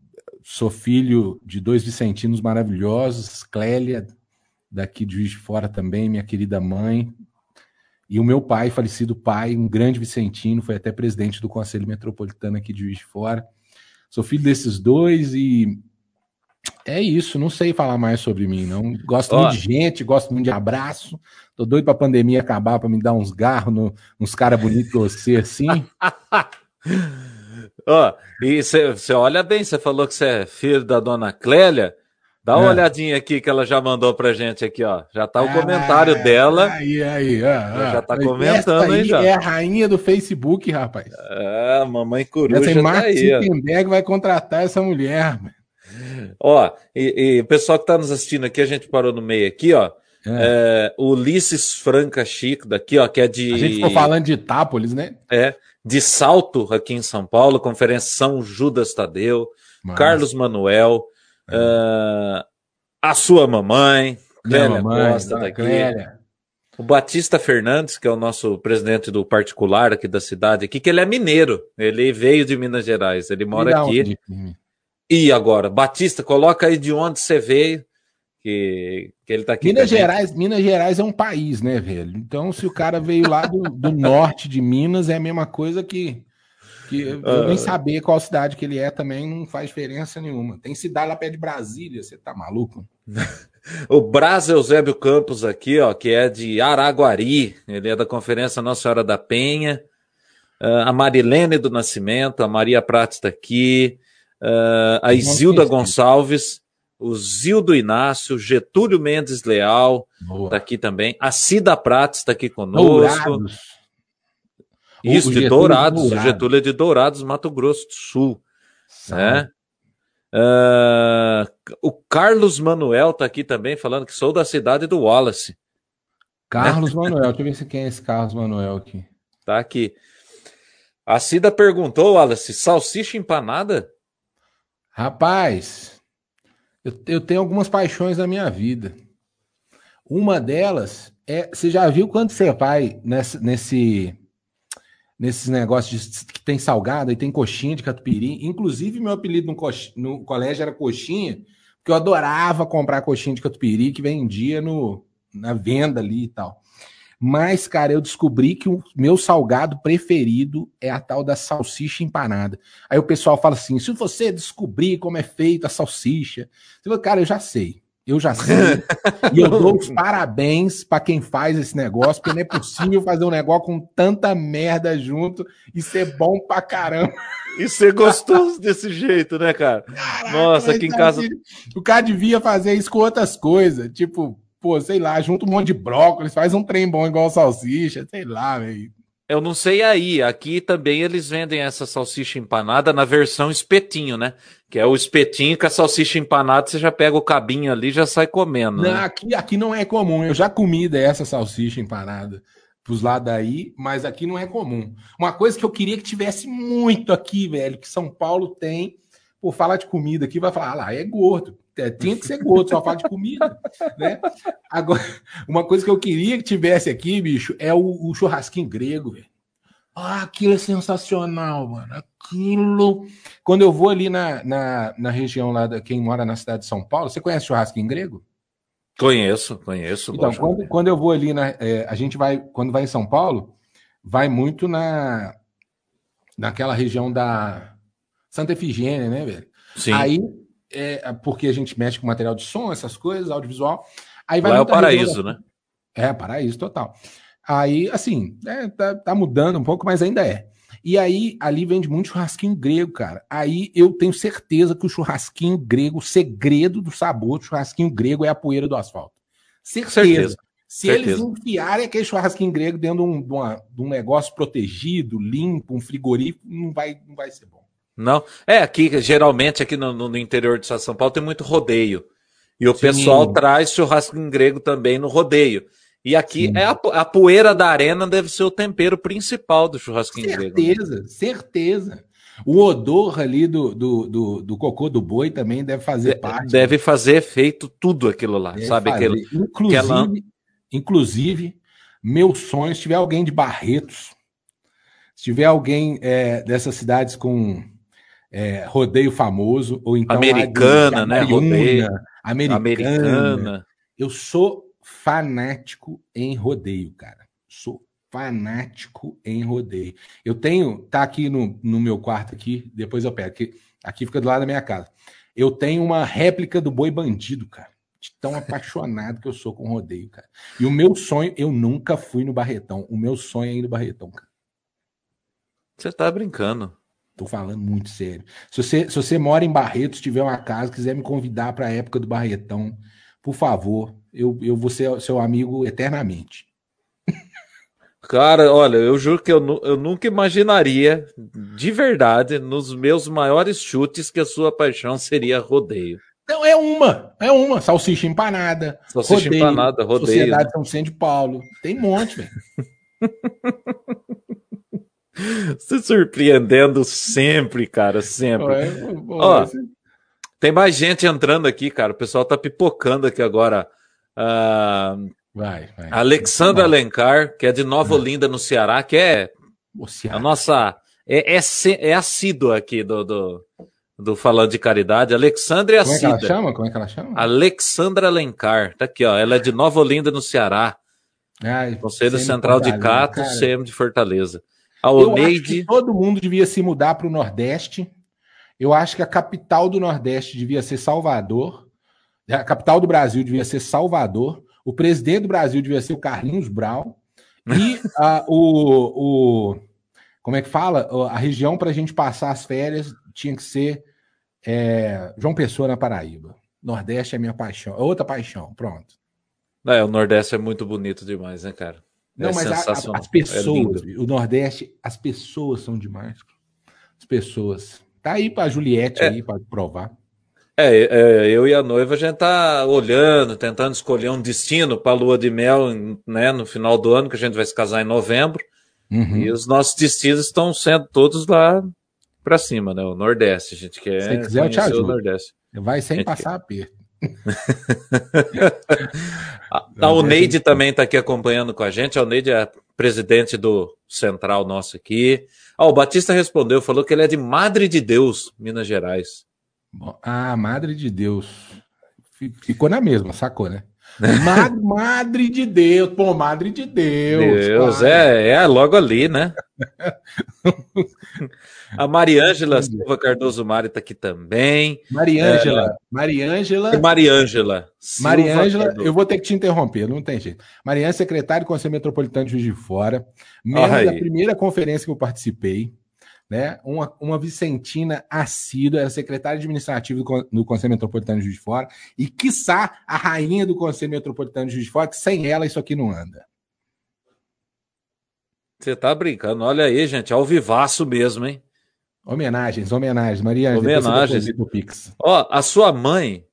[0.48, 4.06] sou filho de dois vicentinos maravilhosos, Clélia,
[4.70, 7.12] daqui de Juiz de Fora também, minha querida mãe,
[8.08, 12.58] e o meu pai, falecido pai, um grande vicentino, foi até presidente do Conselho Metropolitano
[12.58, 13.44] aqui de Juiz de Fora.
[14.08, 15.80] Sou filho desses dois e
[16.86, 18.94] é isso, não sei falar mais sobre mim, não.
[19.04, 21.20] Gosto muito de gente, gosto muito de abraço.
[21.56, 25.38] Tô doido pra pandemia acabar, para me dar uns garros no, nos caras bonitos você,
[25.38, 25.66] assim.
[27.88, 31.95] Ó, e você olha bem, você falou que você é filho da dona Clélia.
[32.45, 32.69] Dá uma é.
[32.69, 35.04] olhadinha aqui que ela já mandou pra gente aqui, ó.
[35.12, 36.71] Já tá o ah, comentário dela.
[36.71, 39.24] Aí, aí, ó, Já tá comentando aí, já.
[39.24, 41.08] É a rainha do Facebook, rapaz.
[41.32, 43.30] É, mamãe coruja essa tá aí.
[43.30, 45.39] Zuckerberg vai contratar essa mulher.
[46.39, 49.48] Ó, e, e, o pessoal que tá nos assistindo aqui, a gente parou no meio
[49.48, 49.91] aqui, ó.
[50.28, 50.91] É.
[50.91, 53.56] É, Ulisses Franca Chico, daqui, ó, que é de.
[53.56, 55.15] A gente ficou falando de Itápolis, né?
[55.32, 59.48] É de salto aqui em São Paulo, Conferência São Judas Tadeu,
[59.95, 61.06] Carlos Manuel,
[61.50, 62.43] Uh,
[63.02, 65.62] a sua mamãe, Clélia mamãe, Costa, tá aqui.
[65.62, 66.19] Clélia.
[66.78, 70.89] O Batista Fernandes, que é o nosso presidente do particular aqui da cidade, aqui, que
[70.89, 71.62] ele é mineiro.
[71.78, 74.02] Ele veio de Minas Gerais, ele mora aqui.
[74.02, 74.19] Onde?
[75.10, 77.86] E agora, Batista, coloca aí de onde você veio,
[78.46, 79.70] que, que ele tá aqui.
[79.70, 82.16] Minas Gerais, Minas Gerais é um país, né, velho?
[82.16, 85.84] Então, se o cara veio lá do, do norte de Minas, é a mesma coisa
[85.84, 86.22] que,
[86.88, 87.48] que eu uh...
[87.48, 90.60] nem saber qual cidade que ele é também não faz diferença nenhuma.
[90.62, 92.86] Tem cidade lá perto de Brasília, você tá maluco?
[93.90, 98.84] o Braz Eusébio Campos aqui, ó, que é de Araguari, ele é da Conferência Nossa
[98.84, 99.82] Senhora da Penha.
[100.62, 103.98] Uh, a Marilene do Nascimento, a Maria Prates está aqui,
[104.40, 106.64] uh, a Isilda Gonçalves,
[107.06, 110.08] o Zildo Inácio, Getúlio Mendes Leal
[110.46, 112.88] está aqui também, a Cida Prates está aqui conosco.
[112.88, 113.60] Dourados.
[115.04, 116.24] Isso, de Dourados, Dourados.
[116.24, 118.44] Getúlio é de Dourados, Mato Grosso do Sul.
[119.08, 119.52] Né?
[120.34, 125.56] Uh, o Carlos Manuel está aqui também, falando que sou da cidade do Wallace.
[126.50, 127.02] Carlos né?
[127.04, 129.06] Manuel, deixa eu ver se quem é esse Carlos Manuel aqui.
[129.46, 129.94] Tá aqui.
[131.06, 133.88] A Cida perguntou, Wallace, salsicha empanada?
[134.89, 135.95] Rapaz,
[136.86, 138.95] eu, eu tenho algumas paixões na minha vida.
[140.08, 141.50] Uma delas é.
[141.52, 144.15] Você já viu quando você vai nesse, nesse
[145.17, 148.45] nesses negócios de, que tem salgado e tem coxinha de catupiry.
[148.45, 149.58] Inclusive, meu apelido no,
[149.95, 151.38] no, colégio era coxinha,
[151.78, 156.62] porque eu adorava comprar coxinha de catupiry que vendia no, na venda ali e tal.
[157.19, 162.60] Mas, cara, eu descobri que o meu salgado preferido é a tal da salsicha empanada.
[162.89, 166.49] Aí o pessoal fala assim: se você descobrir como é feita a salsicha,
[166.82, 167.82] você fala, cara, eu já sei.
[168.06, 168.56] Eu já sei.
[169.34, 173.25] e eu dou os parabéns para quem faz esse negócio, porque não é possível fazer
[173.25, 177.13] um negócio com tanta merda junto e ser bom pra caramba.
[177.58, 179.82] E ser gostoso desse jeito, né, cara?
[179.82, 181.21] Caraca, Nossa, aqui em casa.
[181.75, 185.67] O cara devia fazer isso com outras coisas, tipo pô, sei lá, junta um monte
[185.67, 188.91] de brócolis, faz um trem bom igual salsicha, sei lá, velho.
[189.30, 194.34] Eu não sei aí, aqui também eles vendem essa salsicha empanada na versão espetinho, né?
[194.67, 197.91] Que é o espetinho com a salsicha empanada, você já pega o cabinho ali e
[197.91, 198.78] já sai comendo.
[198.82, 199.04] Não, né?
[199.04, 202.41] aqui, aqui não é comum, eu já comi dessa salsicha empanada
[202.84, 204.95] pros lados daí, mas aqui não é comum.
[205.19, 208.97] Uma coisa que eu queria que tivesse muito aqui, velho, que São Paulo tem,
[209.39, 211.56] por falar de comida aqui, vai falar, ah lá, é gordo.
[211.78, 213.60] É, tinha que ser gordo, só fala de comida,
[213.98, 214.20] né?
[214.72, 215.04] Agora,
[215.48, 219.26] uma coisa que eu queria que tivesse aqui, bicho, é o, o churrasquinho grego, velho.
[219.94, 221.94] Ah, aquilo é sensacional, mano.
[221.94, 223.06] Aquilo.
[223.44, 226.66] Quando eu vou ali na, na, na região lá, da, quem mora na cidade de
[226.66, 228.24] São Paulo, você conhece churrasquinho grego?
[229.00, 230.14] Conheço, conheço.
[230.14, 231.48] Então, quando, quando, eu vou ali na.
[231.60, 233.54] É, a gente vai, quando vai em São Paulo,
[234.04, 235.34] vai muito na
[236.38, 237.76] naquela região da
[238.30, 239.48] Santa Efigênia, né, velho?
[239.78, 239.94] Sim.
[239.94, 240.20] Aí
[240.76, 243.86] é, porque a gente mexe com material de som, essas coisas, audiovisual.
[244.28, 245.38] Aí vai Lá é o paraíso, né?
[245.96, 246.94] É, paraíso total.
[247.48, 250.48] Aí, assim, é, tá, tá, mudando um pouco, mas ainda é.
[250.84, 253.24] E aí, ali vende muito churrasquinho grego, cara.
[253.30, 258.26] Aí eu tenho certeza que o churrasquinho grego, o segredo do sabor do churrasquinho grego
[258.26, 259.14] é a poeira do asfalto.
[259.64, 259.92] Certeza.
[259.94, 260.38] certeza.
[260.68, 261.10] Se certeza.
[261.12, 265.76] eles enfiarem aquele churrasquinho grego dentro de um, de, uma, de um negócio protegido, limpo,
[265.76, 267.64] um frigorífico, não vai, não vai ser bom.
[267.98, 268.24] Não.
[268.46, 272.04] É, aqui, geralmente, aqui no, no interior de São Paulo tem muito rodeio.
[272.60, 272.82] E o Sim.
[272.82, 275.66] pessoal traz churrasco em grego também no rodeio.
[276.04, 280.20] E aqui é a, a, poeira da arena deve ser o tempero principal do churrasco
[280.20, 280.62] em grego.
[280.62, 280.68] Né?
[280.68, 282.06] Certeza, certeza.
[282.46, 286.52] O odor ali do, do, do, do, cocô do boi também deve fazer parte.
[286.52, 288.92] Deve fazer efeito tudo aquilo lá, deve sabe?
[288.92, 290.08] Aquilo, inclusive, aquela...
[290.72, 291.58] inclusive,
[292.04, 294.14] meu sonho, se tiver alguém de Barretos,
[295.16, 297.64] se tiver alguém é, dessas cidades com
[298.32, 301.22] é, rodeio famoso, ou então americana, né?
[301.22, 301.88] Rodeio.
[302.24, 302.56] Americana.
[302.56, 303.68] americana.
[303.98, 307.28] Eu sou fanático em rodeio, cara.
[307.48, 309.96] Sou fanático em rodeio.
[310.24, 314.22] Eu tenho, tá aqui no, no meu quarto aqui, depois eu pego, aqui, aqui fica
[314.22, 314.92] do lado da minha casa.
[315.36, 317.72] Eu tenho uma réplica do boi bandido, cara.
[318.00, 320.28] De tão apaixonado que eu sou com rodeio, cara.
[320.60, 322.86] E o meu sonho, eu nunca fui no Barretão.
[322.90, 324.30] O meu sonho é ir no Barretão, cara.
[325.78, 326.78] Você tá brincando.
[327.15, 328.23] Tô falando muito sério.
[328.51, 331.71] Se você, se você mora em Barretos, tiver uma casa, quiser me convidar para a
[331.71, 332.78] época do Barretão,
[333.23, 336.45] por favor, eu, eu vou ser seu amigo eternamente.
[338.04, 341.06] Cara, olha, eu juro que eu, eu nunca imaginaria,
[341.56, 345.99] de verdade, nos meus maiores chutes, que a sua paixão seria rodeio.
[346.28, 347.62] Não, é uma, é uma.
[347.62, 348.80] Salsicha empanada.
[348.88, 350.08] Salsicha rodeio, empanada, rodeio.
[350.08, 351.41] Sociedade São Vicente de Paulo.
[351.62, 352.30] Tem um monte, velho.
[355.60, 358.54] Se surpreendendo sempre, cara, sempre.
[359.10, 359.45] Ó,
[360.39, 361.93] Tem mais gente entrando aqui, cara.
[361.93, 363.67] O pessoal tá pipocando aqui agora.
[364.17, 365.89] Uh, vai, vai.
[365.91, 367.95] Alexandra Alencar, que é de Nova.
[367.95, 369.32] Olinda, no Ceará, que é
[370.10, 370.75] a nossa.
[371.08, 371.39] É, é,
[371.80, 373.45] é assídua aqui do, do,
[373.97, 375.13] do Falando de Caridade.
[375.13, 376.54] Alexandra é Como é que ela chama?
[376.54, 377.12] Como é que ela chama?
[377.15, 378.75] Alexandra Alencar.
[378.78, 379.17] Tá aqui, ó.
[379.17, 380.75] Ela é de Nova Olinda, no Ceará.
[381.43, 384.41] Ai, Conselho Central de Cato, CM de Fortaleza.
[384.86, 385.65] A Oneide.
[385.65, 387.91] todo mundo devia se mudar para o Nordeste.
[388.60, 391.67] Eu acho que a capital do Nordeste devia ser Salvador.
[392.30, 394.43] A capital do Brasil devia ser Salvador.
[394.63, 397.00] O presidente do Brasil devia ser o Carlinhos Brau.
[397.48, 399.60] E a, o, o.
[400.21, 400.88] Como é que fala?
[401.10, 403.84] A região para a gente passar as férias tinha que ser
[404.45, 406.36] é, João Pessoa, na Paraíba.
[406.62, 407.74] Nordeste é minha paixão.
[407.74, 408.54] É outra paixão.
[408.54, 408.93] Pronto.
[409.65, 411.84] É, o Nordeste é muito bonito demais, né, cara?
[412.17, 416.17] Não, é mas a, a, as pessoas, é o Nordeste, as pessoas são demais.
[416.97, 417.82] As pessoas.
[418.01, 419.10] Tá aí para Juliette é.
[419.10, 419.91] aí para provar.
[420.58, 424.93] É, é, eu e a noiva a gente tá olhando, tentando escolher um destino para
[424.93, 425.67] lua de mel,
[426.08, 428.41] né, no final do ano, que a gente vai se casar em novembro.
[428.89, 429.17] Uhum.
[429.17, 431.62] E os nossos destinos estão sendo todos lá
[432.23, 432.84] para cima, né?
[432.84, 434.01] O Nordeste, a gente quer.
[434.01, 434.84] Se quiser, eu te ajudo.
[434.84, 435.34] O Nordeste.
[435.54, 436.36] Vai sem passar quer.
[436.36, 436.75] aperto.
[439.52, 442.00] a, a Uneide também está aqui acompanhando com a gente.
[442.00, 445.28] A Uneide é presidente do Central nosso aqui.
[445.58, 449.26] Ah, o Batista respondeu, falou que ele é de Madre de Deus, Minas Gerais.
[450.02, 451.28] Ah, Madre de Deus.
[452.42, 453.64] Ficou na mesma, sacou, né?
[454.00, 457.46] Madre, madre de Deus, pô, Madre de Deus.
[457.46, 459.34] Deus, é, é logo ali, né?
[461.78, 464.80] A Mariângela Silva Cardoso Mari está aqui também.
[464.92, 465.64] Mariângela.
[465.64, 466.78] É, Mariângela.
[466.80, 467.70] Mariângela.
[468.00, 470.44] Mariângela, eu vou ter que te interromper, não tem jeito.
[470.66, 473.06] Mariângela, secretária do Conselho Metropolitano de Juiz de Fora.
[473.44, 475.74] Membro da primeira conferência que eu participei.
[476.30, 476.60] Né?
[476.64, 481.68] Uma, uma Vicentina assídua, era secretária administrativa do, do Conselho Metropolitano de Juiz de Fora.
[481.98, 485.60] E, quiçá, a rainha do Conselho Metropolitano de Juiz de Fora, que sem ela isso
[485.60, 486.26] aqui não anda.
[488.60, 489.44] Você tá brincando.
[489.44, 491.44] Olha aí, gente, ao vivaço mesmo, hein?
[492.06, 493.58] Homenagens, homenagens, Maria.
[493.58, 494.28] Homenagens.
[495.00, 496.26] Ó, a sua mãe,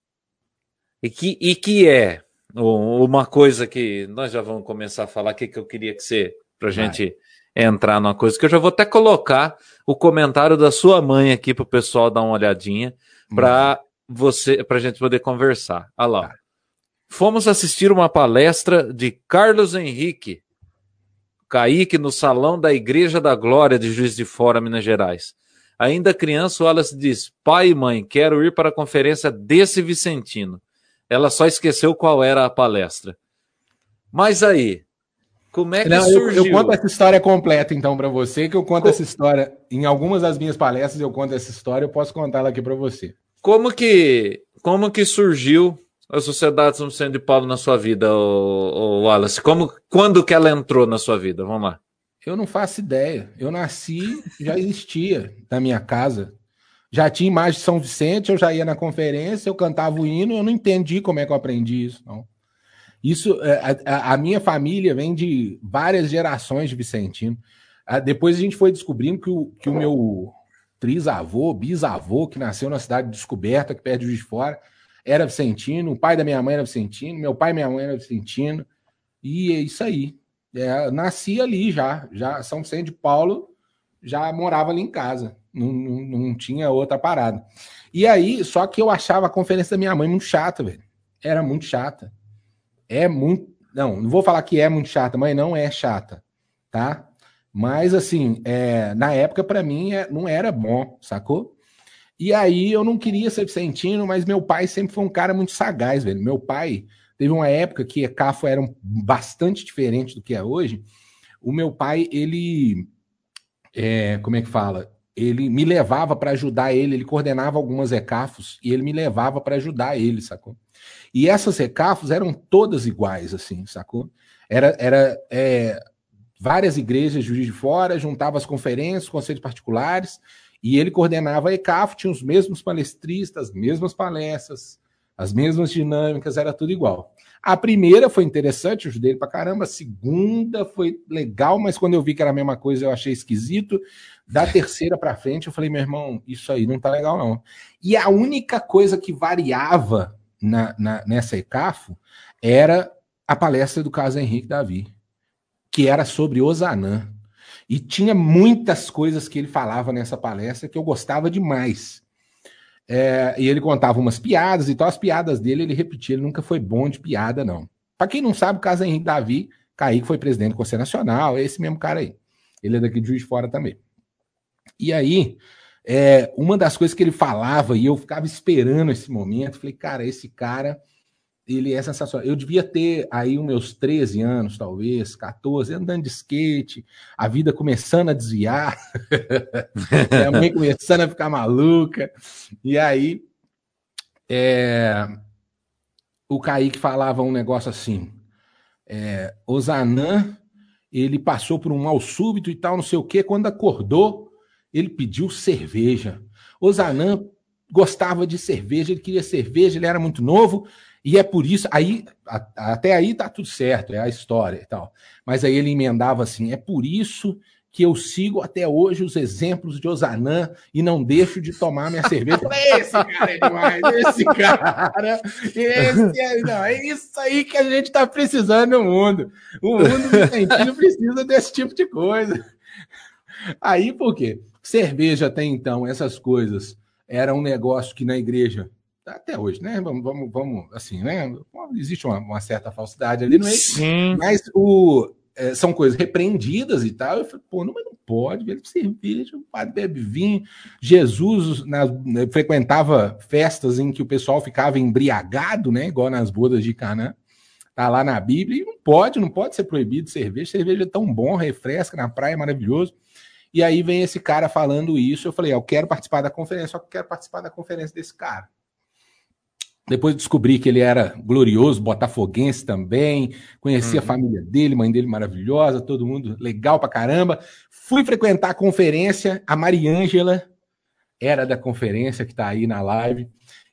[1.03, 2.23] e que, e que é
[2.55, 6.35] uma coisa que nós já vamos começar a falar, que, que eu queria que você,
[6.59, 6.71] pra
[7.09, 7.17] Vai.
[7.57, 11.33] Gente entrar numa coisa, que eu já vou até colocar o comentário da sua mãe
[11.33, 12.95] aqui pro pessoal dar uma olhadinha,
[13.35, 15.89] para você, pra gente poder conversar.
[15.97, 16.29] Olha lá.
[16.29, 16.35] Tá.
[17.09, 20.43] Fomos assistir uma palestra de Carlos Henrique
[21.53, 25.35] Kaique no salão da Igreja da Glória de Juiz de Fora, Minas Gerais.
[25.79, 30.63] Ainda criança, o Wallace diz: Pai e mãe, quero ir para a conferência desse Vicentino.
[31.11, 33.19] Ela só esqueceu qual era a palestra.
[34.11, 34.83] Mas aí,
[35.53, 36.47] como é que Não, surgiu?
[36.47, 39.85] Eu, eu, conto essa história completa, então, para você, que eu conto essa história em
[39.85, 43.15] algumas das minhas palestras, eu conto essa história, eu posso contar ela aqui para você.
[43.43, 45.79] Como que, como que surgiu
[46.11, 49.43] a Sociedade São Vicente de Paulo na sua vida, o, o Wallace?
[49.43, 51.45] Como, quando que ela entrou na sua vida?
[51.45, 51.79] Vamos lá.
[52.25, 53.31] Eu não faço ideia.
[53.39, 56.33] Eu nasci, já existia na minha casa.
[56.91, 60.37] Já tinha imagem de São Vicente, eu já ia na conferência, eu cantava o hino,
[60.37, 62.25] eu não entendi como é que eu aprendi isso, não.
[63.03, 67.37] Isso, é, a, a minha família vem de várias gerações de Vicentino.
[67.87, 70.33] Ah, depois a gente foi descobrindo que o, que o meu
[70.79, 74.61] trisavô, bisavô, que nasceu na cidade de Descoberta, que perto de Juiz de Fora,
[75.05, 77.97] era Vicentino, o pai da minha mãe era Vicentino, meu pai e minha mãe era
[77.97, 78.65] Vicentino,
[79.23, 80.17] e é isso aí.
[80.55, 83.49] É, nasci ali já, já São Vicente de Paulo
[84.03, 87.45] já morava ali em casa, não, não, não, tinha outra parada.
[87.95, 90.83] E aí, só que eu achava a conferência da minha mãe muito chata, velho.
[91.23, 92.13] Era muito chata.
[92.95, 93.49] É muito.
[93.75, 96.23] Não, não vou falar que é muito chata, mãe não é chata,
[96.71, 97.09] tá?
[97.53, 101.57] Mas assim, é, na época para mim é, não era bom, sacou?
[102.19, 105.53] E aí eu não queria ser vicentino, mas meu pai sempre foi um cara muito
[105.53, 106.23] sagaz, velho.
[106.23, 106.85] Meu pai,
[107.23, 110.83] Teve uma época que CAFO era bastante diferente do que é hoje.
[111.41, 112.89] O meu pai, ele.
[113.73, 114.91] É, como é que fala?
[115.15, 119.55] Ele me levava para ajudar ele, ele coordenava algumas ECAFOS e ele me levava para
[119.55, 120.57] ajudar ele, sacou?
[121.13, 124.11] E essas ECAFOS eram todas iguais, assim, sacou?
[124.49, 125.79] Era, era é,
[126.41, 130.19] várias igrejas de de Fora, juntava as conferências, conselhos particulares,
[130.63, 134.81] e ele coordenava a ECAF, tinha os mesmos palestristas, as mesmas palestras,
[135.17, 137.15] as mesmas dinâmicas, era tudo igual.
[137.43, 139.65] A primeira foi interessante, eu ajudei ele pra caramba.
[139.65, 143.13] A segunda foi legal, mas quando eu vi que era a mesma coisa, eu achei
[143.13, 143.81] esquisito.
[144.27, 147.43] Da terceira para frente, eu falei, meu irmão, isso aí não tá legal, não.
[147.83, 151.97] E a única coisa que variava na, na, nessa ECAFO
[152.43, 152.91] era
[153.27, 154.93] a palestra do caso Henrique Davi,
[155.71, 157.09] que era sobre Osanã.
[157.69, 162.03] E tinha muitas coisas que ele falava nessa palestra que eu gostava demais.
[162.89, 164.89] É, e ele contava umas piadas e tal.
[164.89, 167.69] As piadas dele ele repetia, ele nunca foi bom de piada, não.
[167.97, 171.43] Para quem não sabe, o caso Henrique Davi, Kaique foi presidente do Conselho Nacional, é
[171.43, 172.17] esse mesmo cara aí.
[172.63, 173.79] Ele é daqui de Juiz de Fora também.
[174.79, 175.37] E aí,
[175.85, 180.05] é, uma das coisas que ele falava, e eu ficava esperando esse momento, falei, cara,
[180.05, 180.81] esse cara,
[181.47, 182.27] ele é sensacional.
[182.27, 186.85] Eu devia ter aí os meus 13 anos, talvez, 14, andando de skate,
[187.19, 188.79] a vida começando a desviar,
[190.11, 192.13] minha mãe começando a ficar maluca,
[192.63, 193.25] e aí
[194.29, 195.09] é,
[196.29, 198.13] o Kaique falava um negócio assim,
[198.87, 200.37] é, Zanã,
[200.93, 204.32] ele passou por um mal súbito e tal, não sei o quê, quando acordou,
[204.73, 206.21] ele pediu cerveja.
[206.61, 207.25] O Zanã
[207.71, 210.67] gostava de cerveja, ele queria cerveja, ele era muito novo,
[211.05, 214.67] e é por isso, aí a, até aí tá tudo certo, é a história e
[214.67, 214.93] tal.
[215.27, 217.39] Mas aí ele emendava assim: é por isso
[217.73, 222.07] que eu sigo até hoje os exemplos de Osanã e não deixo de tomar minha
[222.07, 222.39] cerveja.
[222.77, 227.87] esse cara é demais, esse cara, esse é, não, é isso aí que a gente
[227.87, 229.33] está precisando no mundo.
[229.63, 232.45] O mundo vicentino precisa desse tipo de coisa.
[233.61, 234.39] Aí por quê?
[234.63, 238.71] Cerveja até então, essas coisas, era um negócio que na igreja,
[239.05, 239.81] até hoje, né?
[239.81, 241.35] Vamos, vamos, vamos assim, né?
[241.75, 243.57] Existe uma, uma certa falsidade ali no meio.
[243.57, 244.17] Sim.
[244.17, 247.19] Mas o, é, são coisas repreendidas e tal.
[247.19, 250.43] Eu falei, pô, não, mas não pode, bebe cerveja, o padre bebe vinho.
[250.81, 255.89] Jesus na, né, frequentava festas em que o pessoal ficava embriagado, né?
[255.89, 257.15] Igual nas bodas de Canaã.
[257.75, 260.51] Tá lá na Bíblia, e não pode, não pode ser proibido cerveja.
[260.51, 262.93] Cerveja é tão bom, refresca na praia, é maravilhoso.
[263.53, 265.29] E aí vem esse cara falando isso.
[265.29, 268.15] Eu falei, eu quero participar da conferência, só que eu quero participar da conferência desse
[268.15, 268.49] cara.
[269.89, 273.35] Depois descobri que ele era glorioso, botafoguense também.
[273.61, 274.03] Conheci uhum.
[274.03, 277.41] a família dele, mãe dele maravilhosa, todo mundo legal pra caramba.
[277.71, 279.43] Fui frequentar a conferência.
[279.47, 280.45] A Mariângela
[281.21, 283.29] era da conferência que tá aí na live.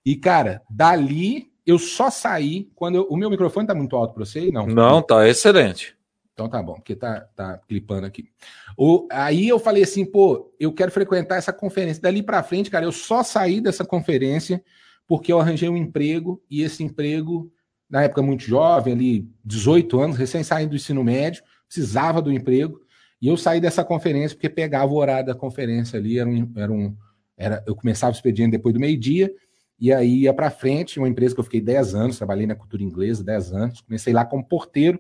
[0.06, 3.08] E, cara, dali eu só saí quando eu...
[3.10, 4.66] o meu microfone tá muito alto para você, não?
[4.66, 5.96] Não, tá excelente.
[6.40, 8.30] Então tá bom, porque tá, tá clipando aqui.
[8.78, 12.02] O, aí eu falei assim, pô, eu quero frequentar essa conferência.
[12.02, 14.64] Dali para frente, cara, eu só saí dessa conferência
[15.06, 17.52] porque eu arranjei um emprego e esse emprego,
[17.90, 22.80] na época muito jovem, ali 18 anos, recém saindo do ensino médio, precisava do emprego.
[23.22, 26.72] E eu saí dessa conferência porque pegava o horário da conferência ali, era um, era
[26.72, 26.96] um
[27.36, 29.30] era, eu começava o expediente depois do meio-dia,
[29.78, 32.84] e aí ia para frente, uma empresa que eu fiquei 10 anos, trabalhei na cultura
[32.84, 35.00] inglesa 10 anos, comecei lá como porteiro,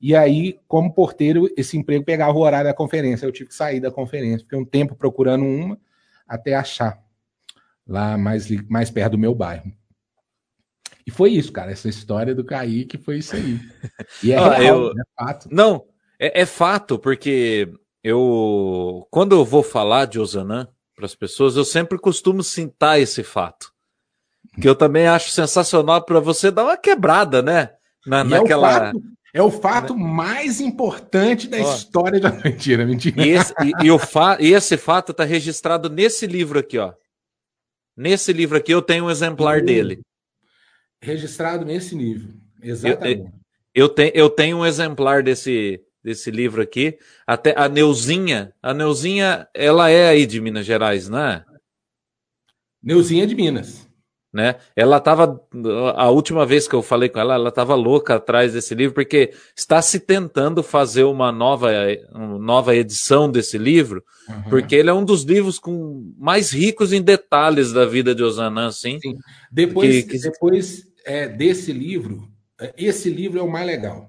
[0.00, 3.26] e aí, como porteiro, esse emprego pegava o horário da conferência.
[3.26, 4.44] Eu tive que sair da conferência.
[4.44, 5.78] Fiquei um tempo procurando uma
[6.26, 6.98] até achar,
[7.86, 9.70] lá mais, mais perto do meu bairro.
[11.06, 11.72] E foi isso, cara.
[11.72, 13.58] Essa história do Kaique foi isso aí.
[14.22, 14.92] E é ah, real, eu...
[14.92, 15.48] é fato.
[15.50, 15.84] Não,
[16.18, 17.68] é, é, fato, porque
[18.02, 23.22] eu, quando eu vou falar de Osanã para as pessoas, eu sempre costumo citar esse
[23.22, 23.72] fato.
[24.60, 27.70] Que eu também acho sensacional para você dar uma quebrada, né?
[28.06, 28.68] Na, naquela.
[28.68, 30.02] É o fato, é o fato né?
[30.02, 33.24] mais importante da ó, história da mentira, mentira.
[33.24, 36.92] E esse, e, e, fa e esse fato está registrado nesse livro aqui, ó.
[37.96, 40.00] Nesse livro aqui eu tenho um exemplar dele.
[41.02, 42.34] Registrado nesse livro.
[42.62, 43.32] Exatamente.
[43.74, 46.98] Eu, eu, tenho, eu tenho um exemplar desse, desse livro aqui.
[47.26, 51.44] Até a Neuzinha, a Neuzinha, ela é aí de Minas Gerais, não é?
[52.82, 53.89] Neuzinha de Minas
[54.32, 54.56] né?
[54.76, 55.40] Ela estava
[55.96, 59.32] a última vez que eu falei com ela, ela estava louca atrás desse livro porque
[59.56, 61.70] está se tentando fazer uma nova,
[62.12, 64.42] uma nova edição desse livro, uhum.
[64.44, 68.68] porque ele é um dos livros com mais ricos em detalhes da vida de Osanã,
[68.68, 68.98] assim.
[69.00, 69.14] Sim.
[69.50, 70.18] Depois, que, que...
[70.18, 72.28] depois é, desse livro,
[72.60, 74.08] é, esse livro é o mais legal.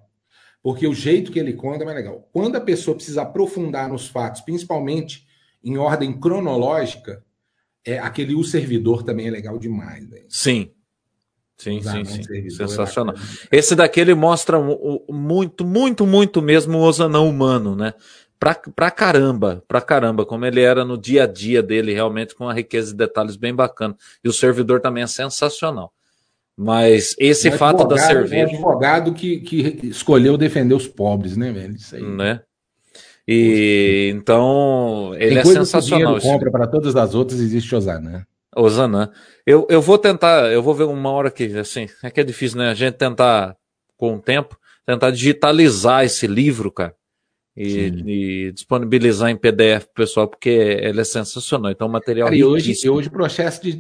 [0.63, 2.29] Porque o jeito que ele conta é mais legal.
[2.31, 5.25] Quando a pessoa precisa aprofundar nos fatos, principalmente
[5.63, 7.23] em ordem cronológica,
[7.85, 10.07] é, aquele o servidor também é legal demais.
[10.07, 10.25] Véio.
[10.29, 10.71] Sim.
[11.57, 12.47] Sim, sim, sim.
[12.47, 13.15] É Sensacional.
[13.51, 14.57] É Esse daqui ele mostra
[15.07, 17.93] muito, muito, muito mesmo o Osanão humano, né?
[18.39, 22.45] Pra, pra caramba, pra caramba, como ele era no dia a dia dele, realmente com
[22.45, 23.95] uma riqueza de detalhes bem bacana.
[24.23, 25.93] E o servidor também é sensacional.
[26.57, 28.47] Mas esse um fato da cerveja.
[28.47, 31.75] Um advogado que, que escolheu defender os pobres, né, velho?
[31.75, 32.01] Isso aí.
[32.01, 32.41] Né?
[33.33, 36.15] E então ele Tem é sensacional.
[36.17, 38.25] Que compra para todas as outras existe Osanã.
[38.53, 39.09] Osanã.
[39.45, 42.57] Eu, eu vou tentar, eu vou ver uma hora que assim, é que é difícil,
[42.57, 42.69] né?
[42.69, 43.55] A gente tentar
[43.95, 46.93] com o tempo, tentar digitalizar esse livro, cara.
[47.55, 51.71] E, e, disponibilizar em PDF pro pessoal, porque ele é sensacional.
[51.71, 52.27] Então, o material.
[52.27, 53.73] Cara, e hoje, e hoje o processo de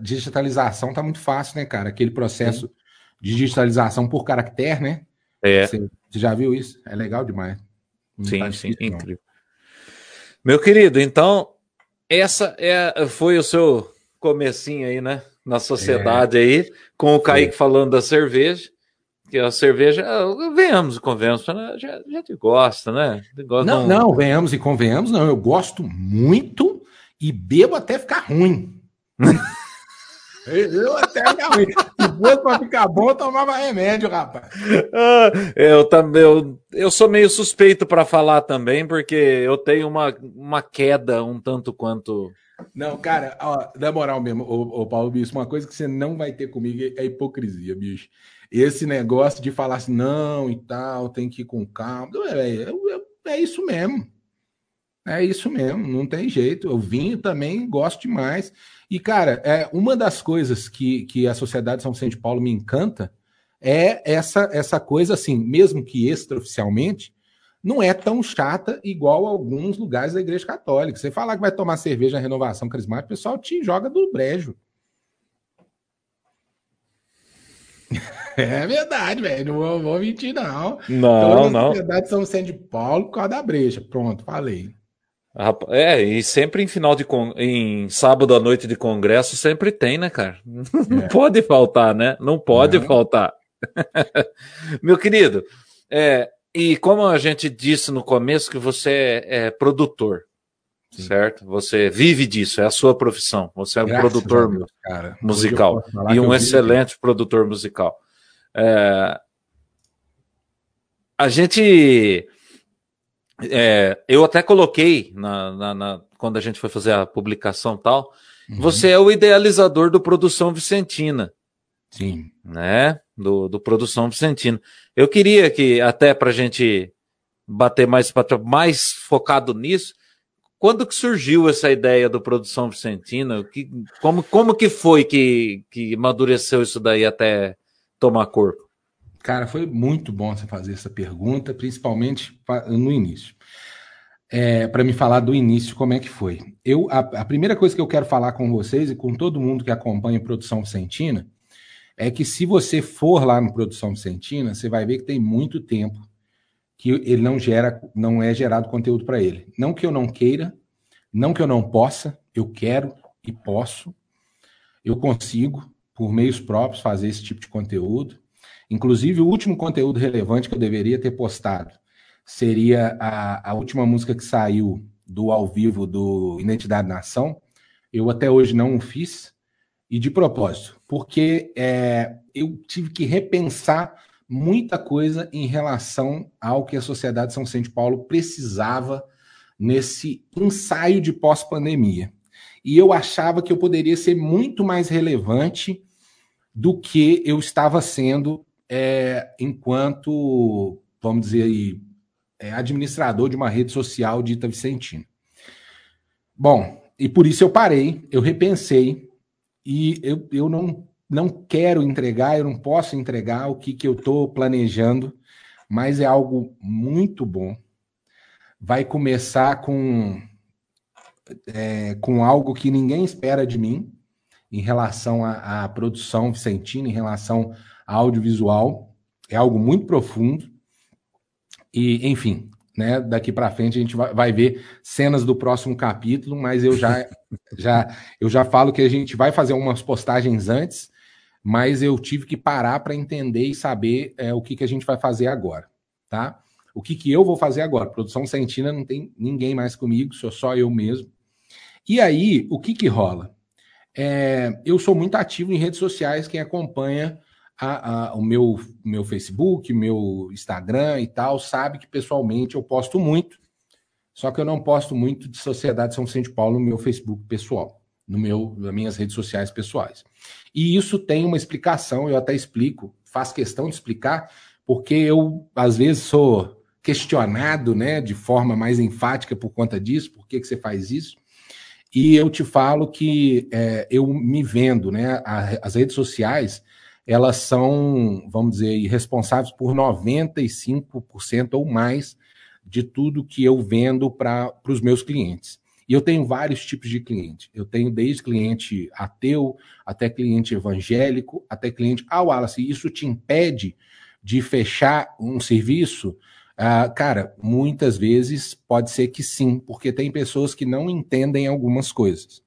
[0.00, 1.90] digitalização tá muito fácil, né, cara?
[1.90, 2.72] Aquele processo Sim.
[3.20, 5.02] de digitalização por caractere, né?
[5.42, 5.66] É.
[5.66, 5.78] Você,
[6.10, 6.80] você já viu isso?
[6.86, 7.65] É legal demais.
[8.22, 9.18] Sim, tá sim, difícil, incrível.
[10.44, 11.48] Meu querido, então,
[12.08, 15.22] essa é, foi o seu comecinho aí, né?
[15.44, 16.40] Na sociedade é.
[16.40, 17.56] aí, com o Kaique é.
[17.56, 18.70] falando da cerveja.
[19.28, 20.04] Que a cerveja,
[20.54, 21.74] venhamos e convenhamos, né?
[21.74, 21.76] a
[22.08, 23.22] gente gosta, né?
[23.44, 25.26] Gosta não, não, venhamos e convenhamos, não.
[25.26, 26.80] Eu gosto muito
[27.20, 28.80] e bebo até ficar ruim.
[30.46, 31.66] Eu até ruim.
[31.66, 34.48] Se fosse para ficar bom, eu tomava remédio, rapaz.
[34.92, 40.14] Ah, eu também, eu, eu sou meio suspeito para falar também, porque eu tenho uma,
[40.34, 42.30] uma queda um tanto quanto.
[42.74, 46.16] Não, cara, ó, na moral mesmo, o, o Paulo Bicho, uma coisa que você não
[46.16, 48.08] vai ter comigo é hipocrisia, bicho.
[48.50, 52.10] Esse negócio de falar assim, não e tal, tem que ir com calma.
[52.30, 54.06] É, é, é isso mesmo.
[55.06, 56.66] É isso mesmo, não tem jeito.
[56.66, 58.52] Eu vinho também, gosto demais.
[58.90, 62.50] E, cara, é, uma das coisas que, que a Sociedade São Vicente de Paulo me
[62.50, 63.12] encanta
[63.60, 67.14] é essa, essa coisa, assim, mesmo que extraoficialmente,
[67.62, 70.98] não é tão chata igual alguns lugares da Igreja Católica.
[70.98, 74.56] Você falar que vai tomar cerveja na renovação carismática, o pessoal te joga do brejo.
[78.38, 79.46] É verdade, velho.
[79.46, 80.78] Não vou, vou mentir, não.
[80.90, 81.68] Não, Todas não.
[81.68, 83.80] Sociedade São Vicente de Paulo por causa da breja.
[83.80, 84.75] Pronto, falei.
[85.68, 87.32] É, e sempre em final de con...
[87.36, 90.38] em sábado à noite de congresso sempre tem, né, cara?
[90.88, 91.08] Não é.
[91.08, 92.16] pode faltar, né?
[92.18, 92.86] Não pode Não.
[92.86, 93.34] faltar.
[94.82, 95.44] Meu querido,
[95.90, 100.22] é, e como a gente disse no começo que você é, é produtor,
[100.90, 101.02] Sim.
[101.02, 101.44] certo?
[101.44, 103.50] Você vive disso, é a sua profissão.
[103.54, 104.70] Você é um Graças produtor Deus,
[105.20, 105.84] musical
[106.14, 107.94] e um excelente produtor musical.
[108.56, 109.20] É,
[111.18, 112.26] a gente
[113.42, 118.12] é, eu até coloquei na, na, na, quando a gente foi fazer a publicação tal.
[118.48, 118.60] Uhum.
[118.60, 121.32] Você é o idealizador do Produção Vicentina.
[121.90, 122.30] Sim.
[122.44, 123.00] Né?
[123.16, 124.60] Do, do Produção Vicentina.
[124.94, 126.92] Eu queria que, até para a gente
[127.46, 128.12] bater mais,
[128.44, 129.94] mais focado nisso,
[130.58, 133.44] quando que surgiu essa ideia do Produção Vicentina?
[133.44, 133.70] Que,
[134.00, 137.56] como, como que foi que, que amadureceu isso daí até
[138.00, 138.65] tomar corpo?
[139.26, 143.34] Cara, foi muito bom você fazer essa pergunta, principalmente no início.
[144.30, 146.54] É, para me falar do início, como é que foi.
[146.64, 149.64] Eu, a, a, primeira coisa que eu quero falar com vocês e com todo mundo
[149.64, 151.26] que acompanha Produção Vicentina
[151.96, 155.58] é que se você for lá no Produção Vicentina, você vai ver que tem muito
[155.58, 156.08] tempo
[156.78, 159.52] que ele não gera, não é gerado conteúdo para ele.
[159.58, 160.54] Não que eu não queira,
[161.12, 162.94] não que eu não possa, eu quero
[163.26, 163.92] e posso,
[164.84, 168.24] eu consigo por meios próprios fazer esse tipo de conteúdo.
[168.70, 171.72] Inclusive, o último conteúdo relevante que eu deveria ter postado
[172.24, 177.40] seria a, a última música que saiu do ao vivo do Identidade Nação.
[177.92, 179.32] Eu até hoje não o fiz,
[179.90, 183.94] e de propósito, porque é, eu tive que repensar
[184.28, 189.04] muita coisa em relação ao que a sociedade São Vicente Paulo precisava
[189.58, 192.12] nesse ensaio de pós-pandemia.
[192.64, 195.82] E eu achava que eu poderia ser muito mais relevante
[196.52, 201.80] do que eu estava sendo é, enquanto, vamos dizer aí,
[202.38, 205.04] é, administrador de uma rede social dita Vicentina.
[206.34, 209.10] Bom, e por isso eu parei, eu repensei,
[209.64, 213.94] e eu, eu não, não quero entregar, eu não posso entregar o que, que eu
[213.94, 215.16] estou planejando,
[215.68, 217.56] mas é algo muito bom.
[218.60, 220.20] Vai começar com,
[221.46, 223.92] é, com algo que ninguém espera de mim,
[224.50, 227.52] em relação à, produção vicentina, em relação
[227.86, 228.94] audiovisual,
[229.30, 230.50] é algo muito profundo.
[231.72, 236.36] E, enfim, né, daqui para frente a gente vai, vai, ver cenas do próximo capítulo,
[236.36, 237.06] mas eu já,
[237.56, 240.90] já, eu já falo que a gente vai fazer umas postagens antes,
[241.42, 244.84] mas eu tive que parar para entender e saber é, o que, que a gente
[244.84, 245.68] vai fazer agora,
[246.08, 246.42] tá?
[246.74, 247.88] O que, que eu vou fazer agora?
[247.88, 251.10] Produção Sentina não tem ninguém mais comigo, sou só eu mesmo.
[251.88, 253.34] E aí, o que que rola?
[253.96, 257.18] É, eu sou muito ativo em redes sociais, quem acompanha
[257.58, 262.98] a, a, o meu, meu Facebook, meu Instagram e tal, sabe que pessoalmente eu posto
[262.98, 263.38] muito,
[264.12, 267.22] só que eu não posto muito de Sociedade São Vicente de Paulo no meu Facebook
[267.26, 270.04] pessoal, no meu, nas minhas redes sociais pessoais.
[270.54, 274.30] E isso tem uma explicação, eu até explico, faço questão de explicar,
[274.64, 280.26] porque eu, às vezes, sou questionado né, de forma mais enfática por conta disso, por
[280.28, 281.16] que, que você faz isso?
[281.94, 285.22] E eu te falo que é, eu me vendo, né?
[285.24, 286.62] as redes sociais,
[287.06, 292.16] elas são, vamos dizer, responsáveis por 95% ou mais
[292.64, 295.60] de tudo que eu vendo para os meus clientes.
[295.88, 297.48] E eu tenho vários tipos de cliente.
[297.54, 302.04] Eu tenho desde cliente ateu, até cliente evangélico, até cliente.
[302.10, 303.76] Ah, Wallace, isso te impede
[304.20, 306.16] de fechar um serviço?
[306.56, 311.92] Ah, cara, muitas vezes pode ser que sim, porque tem pessoas que não entendem algumas
[311.92, 312.42] coisas.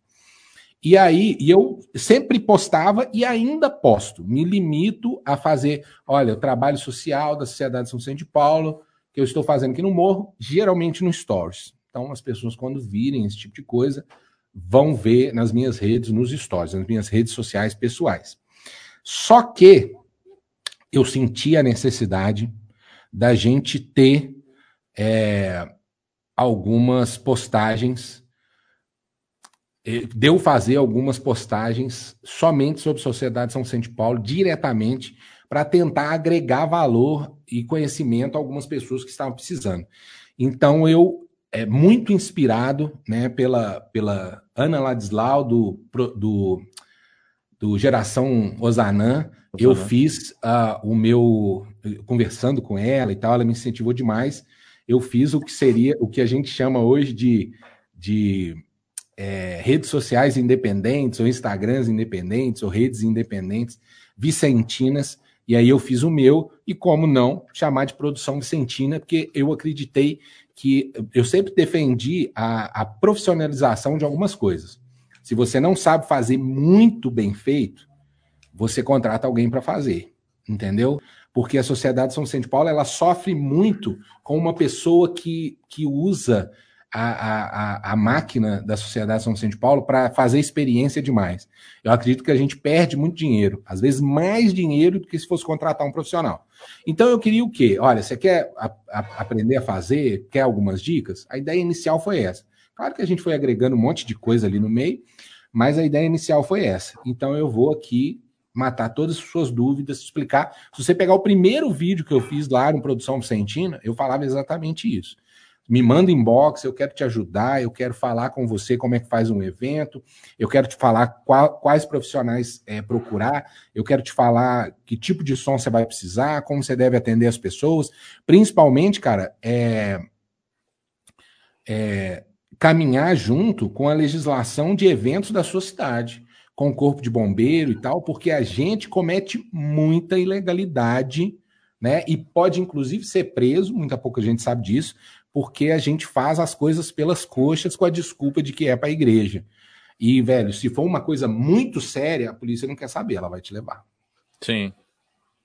[0.82, 4.24] E aí, e eu sempre postava e ainda posto.
[4.24, 9.20] Me limito a fazer, olha, o trabalho social da Sociedade São Vicente de Paulo, que
[9.20, 11.74] eu estou fazendo aqui no Morro, geralmente no Stories.
[11.90, 14.06] Então, as pessoas, quando virem esse tipo de coisa,
[14.54, 18.38] vão ver nas minhas redes, nos stories, nas minhas redes sociais pessoais.
[19.04, 19.96] Só que
[20.92, 22.52] eu senti a necessidade
[23.12, 24.36] da gente ter
[24.98, 25.68] é,
[26.36, 28.24] algumas postagens,
[30.14, 35.16] deu fazer algumas postagens somente sobre Sociedade São de Paulo, diretamente,
[35.48, 39.86] para tentar agregar valor e conhecimento a algumas pessoas que estavam precisando.
[40.38, 45.80] Então eu é muito inspirado né, pela, pela Ana Ladislau, do,
[46.16, 46.62] do,
[47.60, 49.32] do Geração Osanã.
[49.58, 51.66] Eu fiz uh, o meu.
[52.06, 54.46] Conversando com ela e tal, ela me incentivou demais.
[54.88, 57.52] Eu fiz o que seria o que a gente chama hoje de,
[57.96, 58.56] de
[59.22, 63.78] é, redes sociais independentes, ou Instagrams independentes, ou redes independentes,
[64.18, 65.20] vicentinas.
[65.46, 69.52] E aí eu fiz o meu, e como não, chamar de produção vicentina, porque eu
[69.52, 70.22] acreditei
[70.56, 74.80] que eu sempre defendi a, a profissionalização de algumas coisas.
[75.22, 77.90] Se você não sabe fazer muito bem feito,
[78.54, 80.14] você contrata alguém para fazer,
[80.48, 80.98] entendeu?
[81.34, 85.86] Porque a sociedade São Vicente de Paulo ela sofre muito com uma pessoa que, que
[85.86, 86.50] usa
[86.92, 91.48] a, a, a máquina da Sociedade São Vicente de Paulo para fazer experiência demais.
[91.84, 95.28] Eu acredito que a gente perde muito dinheiro, às vezes mais dinheiro do que se
[95.28, 96.48] fosse contratar um profissional.
[96.88, 97.78] Então eu queria o quê?
[97.80, 100.28] Olha, você quer a, a, aprender a fazer?
[100.32, 101.28] Quer algumas dicas?
[101.30, 102.44] A ideia inicial foi essa.
[102.76, 105.00] Claro que a gente foi agregando um monte de coisa ali no meio,
[105.54, 106.98] mas a ideia inicial foi essa.
[107.06, 108.22] Então eu vou aqui
[108.52, 110.52] matar todas as suas dúvidas, explicar.
[110.74, 114.26] Se você pegar o primeiro vídeo que eu fiz lá no Produção Vicentina, eu falava
[114.26, 115.16] exatamente isso
[115.70, 119.08] me manda inbox, eu quero te ajudar, eu quero falar com você como é que
[119.08, 120.04] faz um evento,
[120.38, 123.46] eu quero te falar qual, quais profissionais é, procurar,
[123.76, 127.28] eu quero te falar que tipo de som você vai precisar, como você deve atender
[127.28, 127.92] as pessoas,
[128.26, 130.00] principalmente, cara, é,
[131.68, 132.24] é
[132.58, 137.72] caminhar junto com a legislação de eventos da sua cidade, com o corpo de bombeiro
[137.72, 141.38] e tal, porque a gente comete muita ilegalidade,
[141.80, 142.04] né?
[142.06, 144.94] E pode inclusive ser preso, muita pouca gente sabe disso,
[145.34, 148.90] porque a gente faz as coisas pelas coxas com a desculpa de que é para
[148.90, 149.46] a igreja.
[150.00, 153.42] E, velho, se for uma coisa muito séria, a polícia não quer saber, ela vai
[153.42, 153.84] te levar.
[154.42, 154.74] Sim.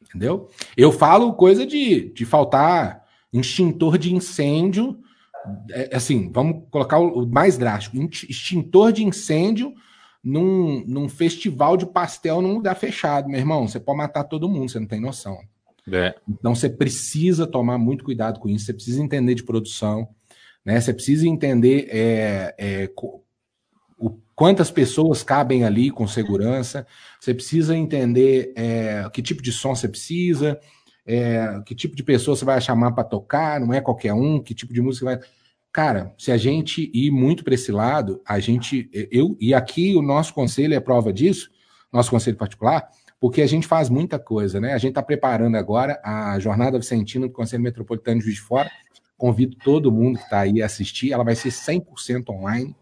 [0.00, 0.48] Entendeu?
[0.76, 4.98] Eu falo coisa de, de faltar extintor de incêndio.
[5.70, 7.96] É, assim, vamos colocar o mais drástico:
[8.28, 9.74] extintor de incêndio
[10.22, 13.66] num, num festival de pastel num lugar fechado, meu irmão.
[13.66, 15.38] Você pode matar todo mundo, você não tem noção.
[15.90, 16.14] É.
[16.28, 20.08] Então você precisa tomar muito cuidado com isso, você precisa entender de produção,
[20.64, 20.80] né?
[20.80, 22.90] Você precisa entender é, é,
[23.98, 26.86] o, quantas pessoas cabem ali com segurança,
[27.20, 30.58] você precisa entender é, que tipo de som você precisa,
[31.06, 34.54] é, que tipo de pessoa você vai chamar para tocar, não é qualquer um, que
[34.54, 35.20] tipo de música vai.
[35.70, 38.88] Cara, se a gente ir muito para esse lado, a gente.
[39.10, 41.50] Eu, e aqui o nosso conselho é prova disso,
[41.92, 42.88] nosso conselho particular,
[43.24, 44.74] porque a gente faz muita coisa, né?
[44.74, 48.70] A gente está preparando agora a jornada Vicentina do Conselho Metropolitano de Juiz de Fora.
[49.16, 51.10] Convido todo mundo que está aí a assistir.
[51.10, 52.76] Ela vai ser 100% online.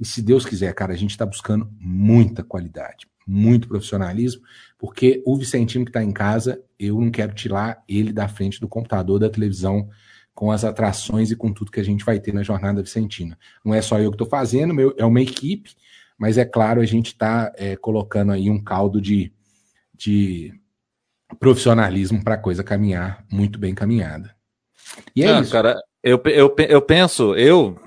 [0.00, 4.40] E se Deus quiser, cara, a gente está buscando muita qualidade, muito profissionalismo,
[4.78, 8.68] porque o Vicentino que está em casa, eu não quero tirar ele da frente do
[8.68, 9.90] computador, da televisão,
[10.34, 13.38] com as atrações e com tudo que a gente vai ter na jornada Vicentina.
[13.62, 15.72] Não é só eu que estou fazendo, é uma equipe,
[16.16, 19.30] mas é claro, a gente está é, colocando aí um caldo de
[19.98, 20.54] de
[21.38, 24.34] profissionalismo para a coisa caminhar muito bem caminhada.
[25.14, 25.52] E é ah, isso.
[25.52, 27.78] Cara, eu, eu, eu penso, eu.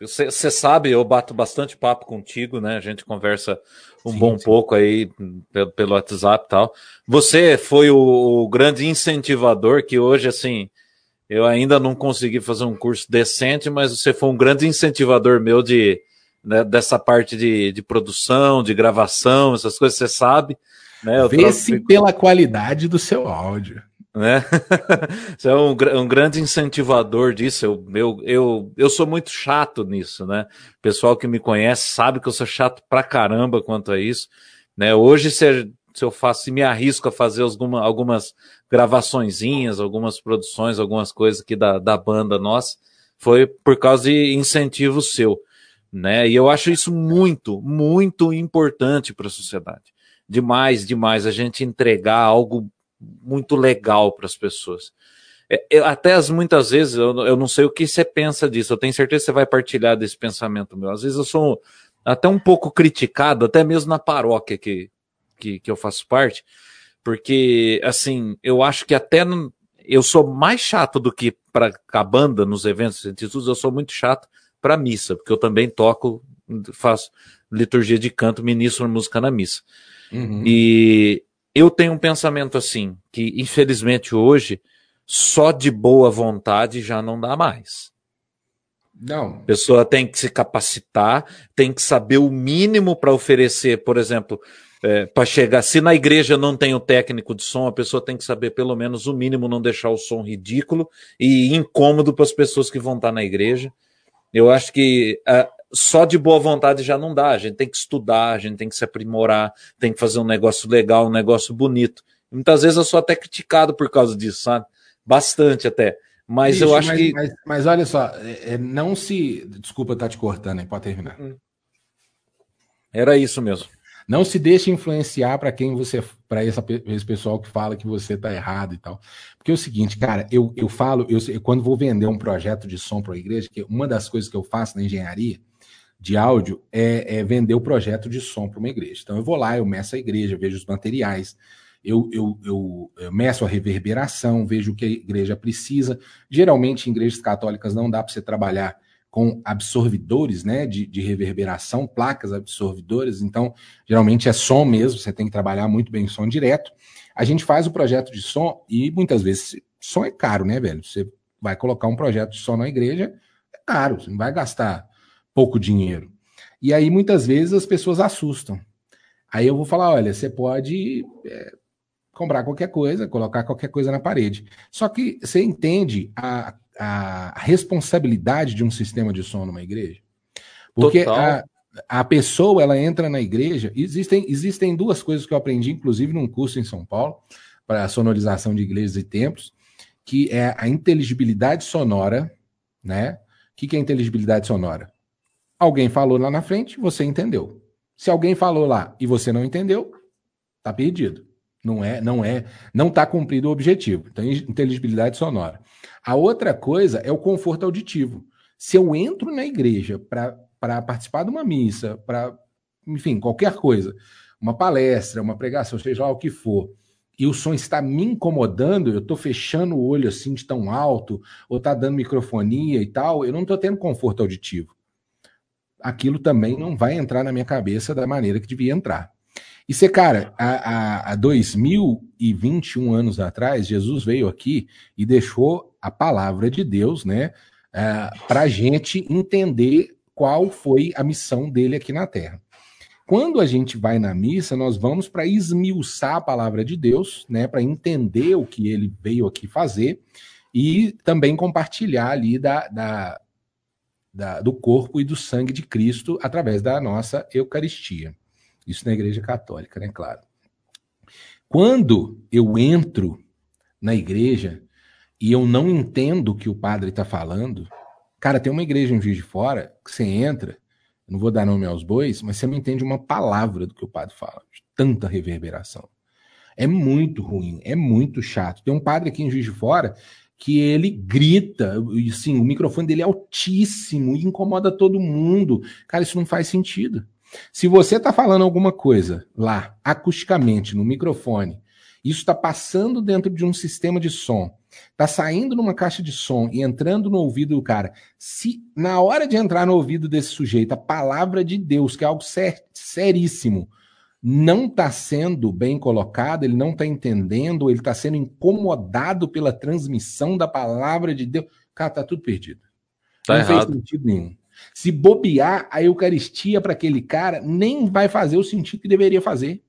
[0.00, 2.76] Você sabe, eu bato bastante papo contigo, né?
[2.76, 3.58] A gente conversa
[4.04, 4.44] um sim, bom sim.
[4.44, 5.08] pouco aí
[5.52, 6.74] pelo, pelo WhatsApp e tal.
[7.06, 10.68] Você foi o, o grande incentivador que hoje, assim,
[11.28, 15.62] eu ainda não consegui fazer um curso decente, mas você foi um grande incentivador meu
[15.62, 16.00] de,
[16.44, 20.58] né, dessa parte de, de produção, de gravação, essas coisas, você sabe.
[21.02, 21.26] Né?
[21.28, 23.82] Vê-se pela qualidade do seu áudio.
[24.14, 24.44] Né?
[25.36, 27.64] Você é um, um, grande incentivador disso.
[27.64, 30.46] Eu, eu, eu, eu sou muito chato nisso, né?
[30.78, 34.28] O pessoal que me conhece sabe que eu sou chato pra caramba quanto a isso.
[34.76, 34.94] Né?
[34.94, 38.34] Hoje, se, se eu faço, se me arrisco a fazer alguma, algumas
[38.70, 42.76] gravaçõezinhas, algumas produções, algumas coisas aqui da, da banda nossa,
[43.18, 45.38] foi por causa de incentivo seu.
[45.90, 46.28] Né?
[46.28, 49.92] E eu acho isso muito, muito importante para a sociedade
[50.28, 52.70] demais, demais a gente entregar algo
[53.00, 54.92] muito legal para as pessoas.
[55.50, 58.72] É, eu, até as, muitas vezes, eu, eu não sei o que você pensa disso,
[58.72, 60.90] eu tenho certeza que você vai partilhar desse pensamento meu.
[60.90, 61.60] Às vezes eu sou
[62.04, 64.90] até um pouco criticado, até mesmo na paróquia que,
[65.38, 66.44] que, que eu faço parte,
[67.04, 69.24] porque, assim, eu acho que até
[69.84, 73.92] eu sou mais chato do que para a banda nos eventos científicos, eu sou muito
[73.92, 74.28] chato
[74.60, 76.24] para missa, porque eu também toco,
[76.72, 77.10] faço
[77.50, 79.62] liturgia de canto, ministro música na missa.
[80.12, 80.42] Uhum.
[80.46, 81.22] E
[81.54, 84.60] eu tenho um pensamento assim, que infelizmente hoje,
[85.06, 87.92] só de boa vontade já não dá mais.
[88.94, 89.36] Não.
[89.36, 91.24] A pessoa tem que se capacitar,
[91.56, 94.40] tem que saber o mínimo para oferecer, por exemplo,
[94.82, 95.62] é, para chegar.
[95.62, 98.76] Se na igreja não tem o técnico de som, a pessoa tem que saber pelo
[98.76, 100.88] menos o mínimo, não deixar o som ridículo
[101.18, 103.72] e incômodo para as pessoas que vão estar na igreja.
[104.32, 107.30] Eu acho que uh, só de boa vontade já não dá.
[107.30, 110.24] A gente tem que estudar, a gente tem que se aprimorar, tem que fazer um
[110.24, 112.02] negócio legal, um negócio bonito.
[112.30, 114.66] Muitas vezes eu sou até criticado por causa disso, sabe?
[115.04, 115.96] Bastante até.
[116.26, 117.12] Mas Bicho, eu acho mas, que.
[117.12, 119.46] Mas, mas, olha só, é, é não se.
[119.60, 120.66] Desculpa estar tá te cortando, hein?
[120.66, 121.20] Pode terminar.
[121.20, 121.36] Hum.
[122.92, 123.68] Era isso mesmo.
[124.06, 128.32] Não se deixe influenciar para quem você, para esse pessoal que fala que você está
[128.32, 129.00] errado e tal.
[129.38, 132.66] Porque é o seguinte, cara, eu, eu falo, eu, eu quando vou vender um projeto
[132.66, 135.38] de som para a igreja, que uma das coisas que eu faço na engenharia
[136.02, 139.02] de áudio é, é vender o projeto de som para uma igreja.
[139.04, 141.36] Então eu vou lá, eu meço a igreja, vejo os materiais,
[141.84, 146.00] eu, eu, eu, eu meço a reverberação, vejo o que a igreja precisa.
[146.28, 148.76] Geralmente, em igrejas católicas não dá para você trabalhar
[149.12, 153.54] com absorvidores né, de, de reverberação, placas absorvidoras, então
[153.86, 156.72] geralmente é som mesmo, você tem que trabalhar muito bem som direto.
[157.14, 160.82] A gente faz o projeto de som e muitas vezes som é caro, né, velho?
[160.82, 161.06] Você
[161.40, 163.14] vai colocar um projeto de som na igreja,
[163.54, 164.90] é caro, você não vai gastar
[165.34, 166.10] pouco dinheiro.
[166.60, 168.60] E aí muitas vezes as pessoas assustam.
[169.32, 171.52] Aí eu vou falar: olha, você pode é,
[172.12, 174.44] comprar qualquer coisa, colocar qualquer coisa na parede.
[174.70, 180.00] Só que você entende a a responsabilidade de um sistema de som numa igreja?
[180.74, 181.44] Porque a,
[181.88, 183.72] a pessoa ela entra na igreja.
[183.74, 187.16] Existem, existem duas coisas que eu aprendi, inclusive, num curso em São Paulo,
[187.66, 189.52] para sonorização de igrejas e templos,
[190.04, 192.34] que é a inteligibilidade sonora,
[192.82, 193.18] né?
[193.52, 194.91] O que, que é inteligibilidade sonora?
[195.62, 197.62] Alguém falou lá na frente, você entendeu.
[197.96, 199.92] Se alguém falou lá e você não entendeu,
[200.60, 201.24] tá perdido.
[201.64, 204.08] Não é, não é, não está cumprido o objetivo.
[204.10, 205.60] Então, inteligibilidade sonora.
[206.04, 208.24] A outra coisa é o conforto auditivo.
[208.58, 212.36] Se eu entro na igreja para participar de uma missa, para,
[212.84, 213.94] enfim, qualquer coisa,
[214.40, 216.72] uma palestra, uma pregação, seja lá o que for,
[217.16, 221.20] e o som está me incomodando, eu estou fechando o olho assim de tão alto,
[221.48, 224.74] ou está dando microfonia e tal, eu não estou tendo conforto auditivo.
[225.82, 229.10] Aquilo também não vai entrar na minha cabeça da maneira que devia entrar.
[229.68, 234.66] E você, cara, há, há 2021 anos atrás, Jesus veio aqui
[234.98, 237.32] e deixou a palavra de Deus, né,
[237.74, 242.40] uh, é, para a gente entender qual foi a missão dele aqui na Terra.
[243.06, 247.46] Quando a gente vai na missa, nós vamos para esmiuçar a palavra de Deus, né,
[247.46, 250.00] para entender o que ele veio aqui fazer
[250.54, 253.20] e também compartilhar ali da, da,
[254.12, 258.14] da, do corpo e do sangue de Cristo através da nossa Eucaristia.
[258.66, 259.88] Isso na Igreja Católica, né?
[259.92, 260.20] Claro.
[261.48, 263.22] Quando eu entro
[263.80, 264.62] na igreja
[265.20, 267.68] e eu não entendo o que o padre está falando,
[268.18, 270.56] cara, tem uma igreja em Juiz de Fora que você entra,
[271.06, 273.88] não vou dar nome aos bois, mas você não entende uma palavra do que o
[273.88, 275.88] padre fala, de tanta reverberação.
[276.56, 278.62] É muito ruim, é muito chato.
[278.62, 279.94] Tem um padre aqui em Juiz de Fora
[280.42, 285.62] que ele grita, e sim, o microfone dele é altíssimo e incomoda todo mundo.
[285.86, 287.06] Cara, isso não faz sentido.
[287.52, 291.60] Se você está falando alguma coisa lá, acusticamente, no microfone,
[292.04, 294.50] isso está passando dentro de um sistema de som,
[294.90, 297.92] está saindo numa caixa de som e entrando no ouvido do cara.
[298.18, 302.08] Se na hora de entrar no ouvido desse sujeito, a palavra de Deus, que é
[302.08, 303.68] algo ser, seríssimo,
[304.22, 310.36] não está sendo bem colocada, ele não está entendendo, ele está sendo incomodado pela transmissão
[310.36, 312.60] da palavra de Deus, cara, está tudo perdido.
[313.26, 313.66] Tá não errado.
[313.66, 314.36] fez sentido nenhum.
[314.72, 319.64] Se bobear a Eucaristia para aquele cara, nem vai fazer o sentido que deveria fazer.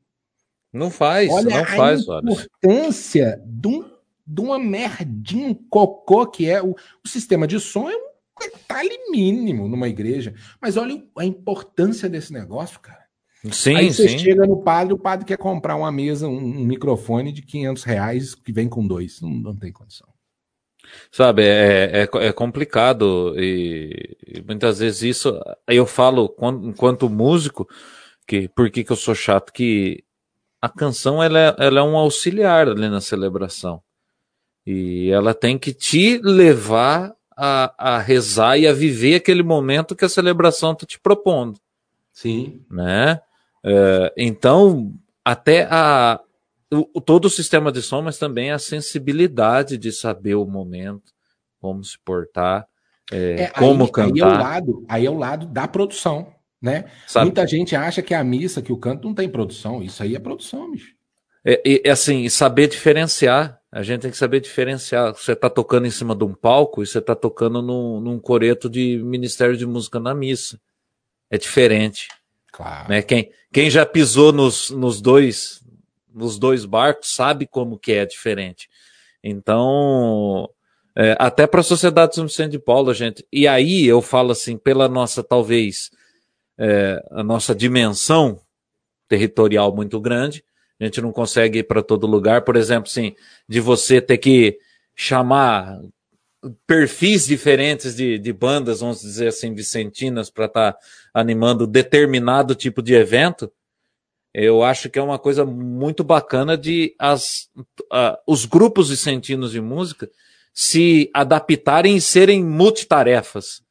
[0.72, 3.92] Não faz, olha não faz, a importância de, um,
[4.26, 8.98] de uma merdinha, um cocô que é o, o sistema de som é um detalhe
[9.10, 10.34] mínimo numa igreja.
[10.62, 13.03] Mas olha a importância desse negócio, cara.
[13.52, 14.20] Sim, Aí você sim.
[14.20, 18.54] chega no padre, o padre quer comprar uma mesa, um, microfone de 500 reais que
[18.54, 19.20] vem com dois.
[19.22, 20.08] Não, não tem condição.
[21.12, 26.34] Sabe, é, é, é complicado e, e, muitas vezes isso, eu falo
[26.64, 27.68] enquanto músico,
[28.28, 30.04] que por que, que eu sou chato, que
[30.62, 33.82] a canção ela é, ela é um auxiliar ali na celebração.
[34.66, 40.06] E ela tem que te levar a, a rezar e a viver aquele momento que
[40.06, 41.60] a celebração está te propondo.
[42.14, 42.62] Sim.
[42.72, 43.20] Né?
[43.66, 44.94] É, então,
[45.24, 46.20] até a,
[46.72, 51.14] o, todo o sistema de som, mas também a sensibilidade de saber o momento,
[51.60, 52.68] como se portar,
[53.12, 54.14] é, é, como aí, cantar.
[54.14, 56.86] Aí é, o lado, aí é o lado da produção, né?
[57.08, 57.26] Sabe?
[57.26, 59.82] Muita gente acha que a missa, que o canto não tem produção.
[59.82, 60.94] Isso aí é produção, bicho.
[61.46, 63.60] É, é assim, saber diferenciar.
[63.72, 65.14] A gente tem que saber diferenciar.
[65.14, 68.70] Você está tocando em cima de um palco e você está tocando num, num coreto
[68.70, 70.60] de Ministério de Música na missa.
[71.30, 72.08] É diferente.
[72.54, 72.88] Claro.
[72.88, 73.02] Né?
[73.02, 75.62] Quem, quem já pisou nos, nos dois
[76.14, 78.70] nos dois barcos sabe como que é diferente.
[79.24, 80.48] Então,
[80.96, 83.26] é, até para a Sociedade São Vicente de Paulo, gente.
[83.32, 85.90] E aí eu falo assim, pela nossa, talvez,
[86.56, 88.40] é, a nossa dimensão
[89.08, 90.44] territorial muito grande,
[90.80, 92.44] a gente não consegue ir para todo lugar.
[92.44, 93.16] Por exemplo, assim,
[93.50, 94.60] de você ter que
[94.96, 95.80] chamar
[96.68, 100.80] perfis diferentes de, de bandas, vamos dizer assim, vicentinas, para estar tá
[101.14, 103.52] animando determinado tipo de evento,
[104.34, 109.62] eu acho que é uma coisa muito bacana de as, uh, os grupos vicentinos de
[109.62, 110.10] música
[110.52, 113.62] se adaptarem e serem multitarefas.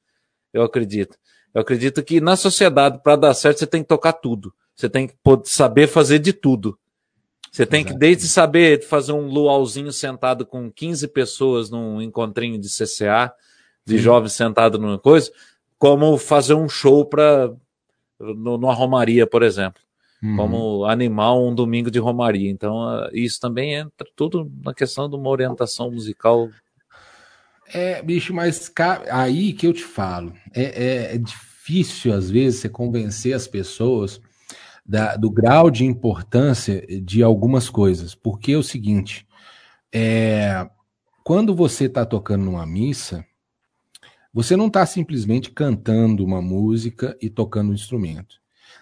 [0.53, 1.16] Eu acredito.
[1.53, 4.55] Eu acredito que na sociedade, para dar certo, você tem que tocar tudo.
[4.74, 5.14] Você tem que
[5.45, 6.78] saber fazer de tudo.
[7.51, 7.95] Você tem Exato.
[7.95, 13.32] que desde saber fazer um luauzinho sentado com 15 pessoas num encontrinho de CCA,
[13.84, 14.03] de Sim.
[14.03, 15.30] jovens sentados numa coisa,
[15.83, 17.53] como fazer um show para
[18.20, 19.83] numa romaria, por exemplo.
[20.22, 20.37] Uhum.
[20.37, 22.49] Como animar um domingo de romaria.
[22.49, 26.49] Então, ah, isso também entra tudo na questão de uma orientação musical
[27.74, 28.70] é, bicho, mas
[29.11, 34.20] aí que eu te falo, é, é, é difícil às vezes você convencer as pessoas
[34.85, 39.26] da, do grau de importância de algumas coisas, porque é o seguinte,
[39.93, 40.68] é,
[41.24, 43.24] quando você está tocando numa missa,
[44.33, 48.37] você não está simplesmente cantando uma música e tocando um instrumento.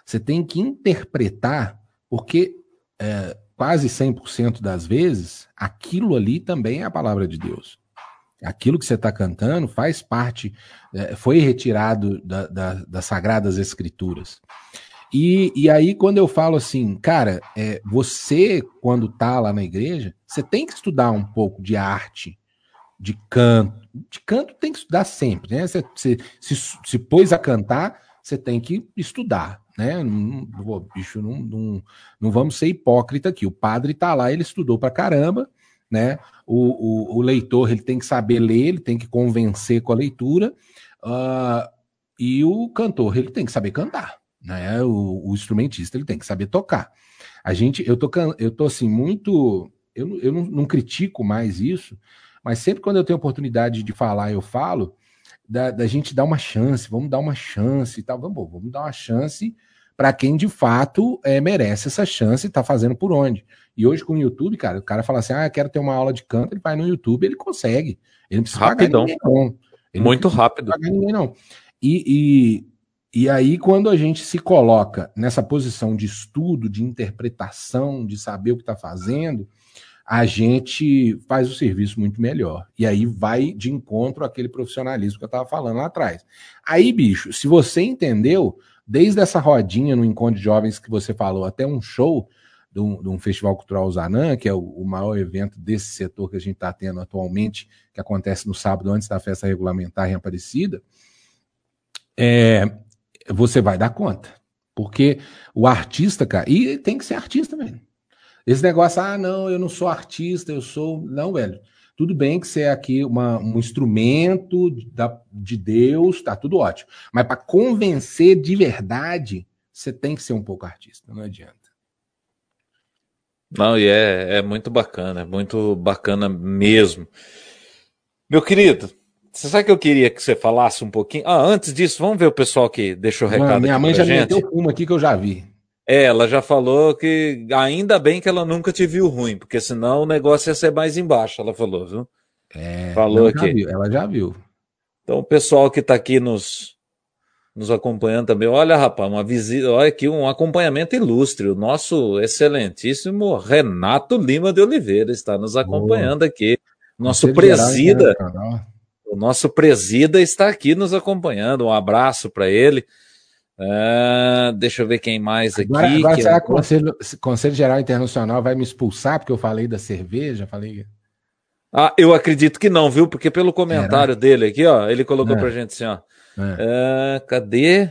[0.04, 2.56] Você tem que interpretar, porque
[3.00, 7.80] é, quase 100% das vezes, aquilo ali também é a palavra de Deus
[8.42, 10.52] aquilo que você está cantando faz parte,
[10.94, 14.40] é, foi retirado da, da, das Sagradas Escrituras.
[15.12, 20.14] E, e aí, quando eu falo assim, cara, é, você, quando tá lá na igreja,
[20.26, 22.38] você tem que estudar um pouco de arte,
[23.00, 23.80] de canto.
[24.10, 25.66] De canto tem que estudar sempre, né?
[25.66, 26.18] Se,
[26.84, 30.04] se pôs a cantar, você tem que estudar, né?
[30.04, 31.82] Não, não, bicho, não, não,
[32.20, 33.46] não vamos ser hipócrita aqui.
[33.46, 35.48] O padre tá lá, ele estudou pra caramba,
[35.90, 36.18] né?
[36.46, 39.96] O, o, o, leitor ele tem que saber ler, ele tem que convencer com a
[39.96, 40.52] leitura,
[41.02, 41.68] uh,
[42.18, 44.82] e o cantor ele tem que saber cantar, né?
[44.82, 46.92] O, o, instrumentista ele tem que saber tocar.
[47.42, 51.96] A gente, eu tô, eu tô assim muito, eu, eu não, não critico mais isso,
[52.42, 54.94] mas sempre quando eu tenho oportunidade de falar, eu falo
[55.48, 58.82] da, da gente dar uma chance, vamos dar uma chance e tal, vamos, vamos dar
[58.82, 59.54] uma chance
[59.96, 63.44] para quem de fato é, merece essa chance e está fazendo por onde.
[63.76, 66.12] E hoje com o YouTube, cara, o cara fala assim: ah, quero ter uma aula
[66.12, 67.98] de canto, ele vai no YouTube, ele consegue.
[68.30, 69.06] Ele não precisa Rapidão.
[69.06, 69.54] pagar ninguém,
[69.94, 70.02] não.
[70.02, 70.70] Muito não rápido.
[70.70, 71.34] Pagar ninguém, não.
[71.82, 72.64] E,
[73.12, 78.16] e, e aí, quando a gente se coloca nessa posição de estudo, de interpretação, de
[78.16, 79.48] saber o que está fazendo,
[80.10, 82.66] a gente faz o serviço muito melhor.
[82.76, 86.26] E aí vai de encontro àquele profissionalismo que eu estava falando lá atrás.
[86.66, 91.44] Aí, bicho, se você entendeu, desde essa rodinha no encontro de jovens que você falou,
[91.44, 92.28] até um show
[92.72, 96.28] de um, de um Festival Cultural Zanã, que é o, o, maior evento desse setor
[96.28, 100.14] que a gente está tendo atualmente, que acontece no sábado antes da festa regulamentar em
[100.14, 100.82] Aparecida,
[102.18, 102.64] é,
[103.28, 104.28] você vai dar conta.
[104.74, 105.20] Porque
[105.54, 107.80] o artista, cara, e tem que ser artista mesmo.
[108.46, 111.02] Esse negócio, ah, não, eu não sou artista, eu sou.
[111.02, 111.60] Não, velho.
[111.96, 116.88] Tudo bem que você é aqui uma, um instrumento da, de Deus, tá tudo ótimo.
[117.12, 121.54] Mas para convencer de verdade, você tem que ser um pouco artista, não adianta.
[123.50, 127.06] Não, e é, é muito bacana, é muito bacana mesmo.
[128.30, 128.90] Meu querido,
[129.32, 131.24] você sabe que eu queria que você falasse um pouquinho?
[131.26, 133.48] Ah, antes disso, vamos ver o pessoal que deixou o recado.
[133.48, 134.32] Mano, minha mãe já gente.
[134.32, 135.49] meteu uma aqui que eu já vi.
[135.90, 140.02] É, ela já falou que ainda bem que ela nunca te viu ruim, porque senão
[140.02, 142.08] o negócio ia ser mais embaixo, ela falou, viu?
[142.54, 143.52] É, falou aqui.
[143.52, 144.32] Viu, ela já viu.
[145.02, 146.76] Então, o pessoal que está aqui nos,
[147.56, 151.48] nos acompanhando também, olha, rapaz, uma visita, olha aqui um acompanhamento ilustre.
[151.48, 156.56] O nosso excelentíssimo Renato Lima de Oliveira está nos acompanhando aqui.
[156.96, 158.14] Nosso presida,
[159.04, 161.66] o nosso presida está aqui nos acompanhando.
[161.66, 162.86] Um abraço para ele.
[163.60, 165.68] Uh, deixa eu ver quem mais aqui.
[165.70, 166.40] Agora, agora será eu...
[166.40, 170.46] que o Conselho, Conselho Geral Internacional vai me expulsar porque eu falei da cerveja?
[170.46, 170.86] Falei.
[171.70, 173.06] Ah, eu acredito que não, viu?
[173.06, 175.38] Porque pelo comentário dele aqui, ó, ele colocou é.
[175.38, 175.98] pra gente assim, ó.
[176.38, 177.18] É.
[177.18, 177.90] Uh, cadê?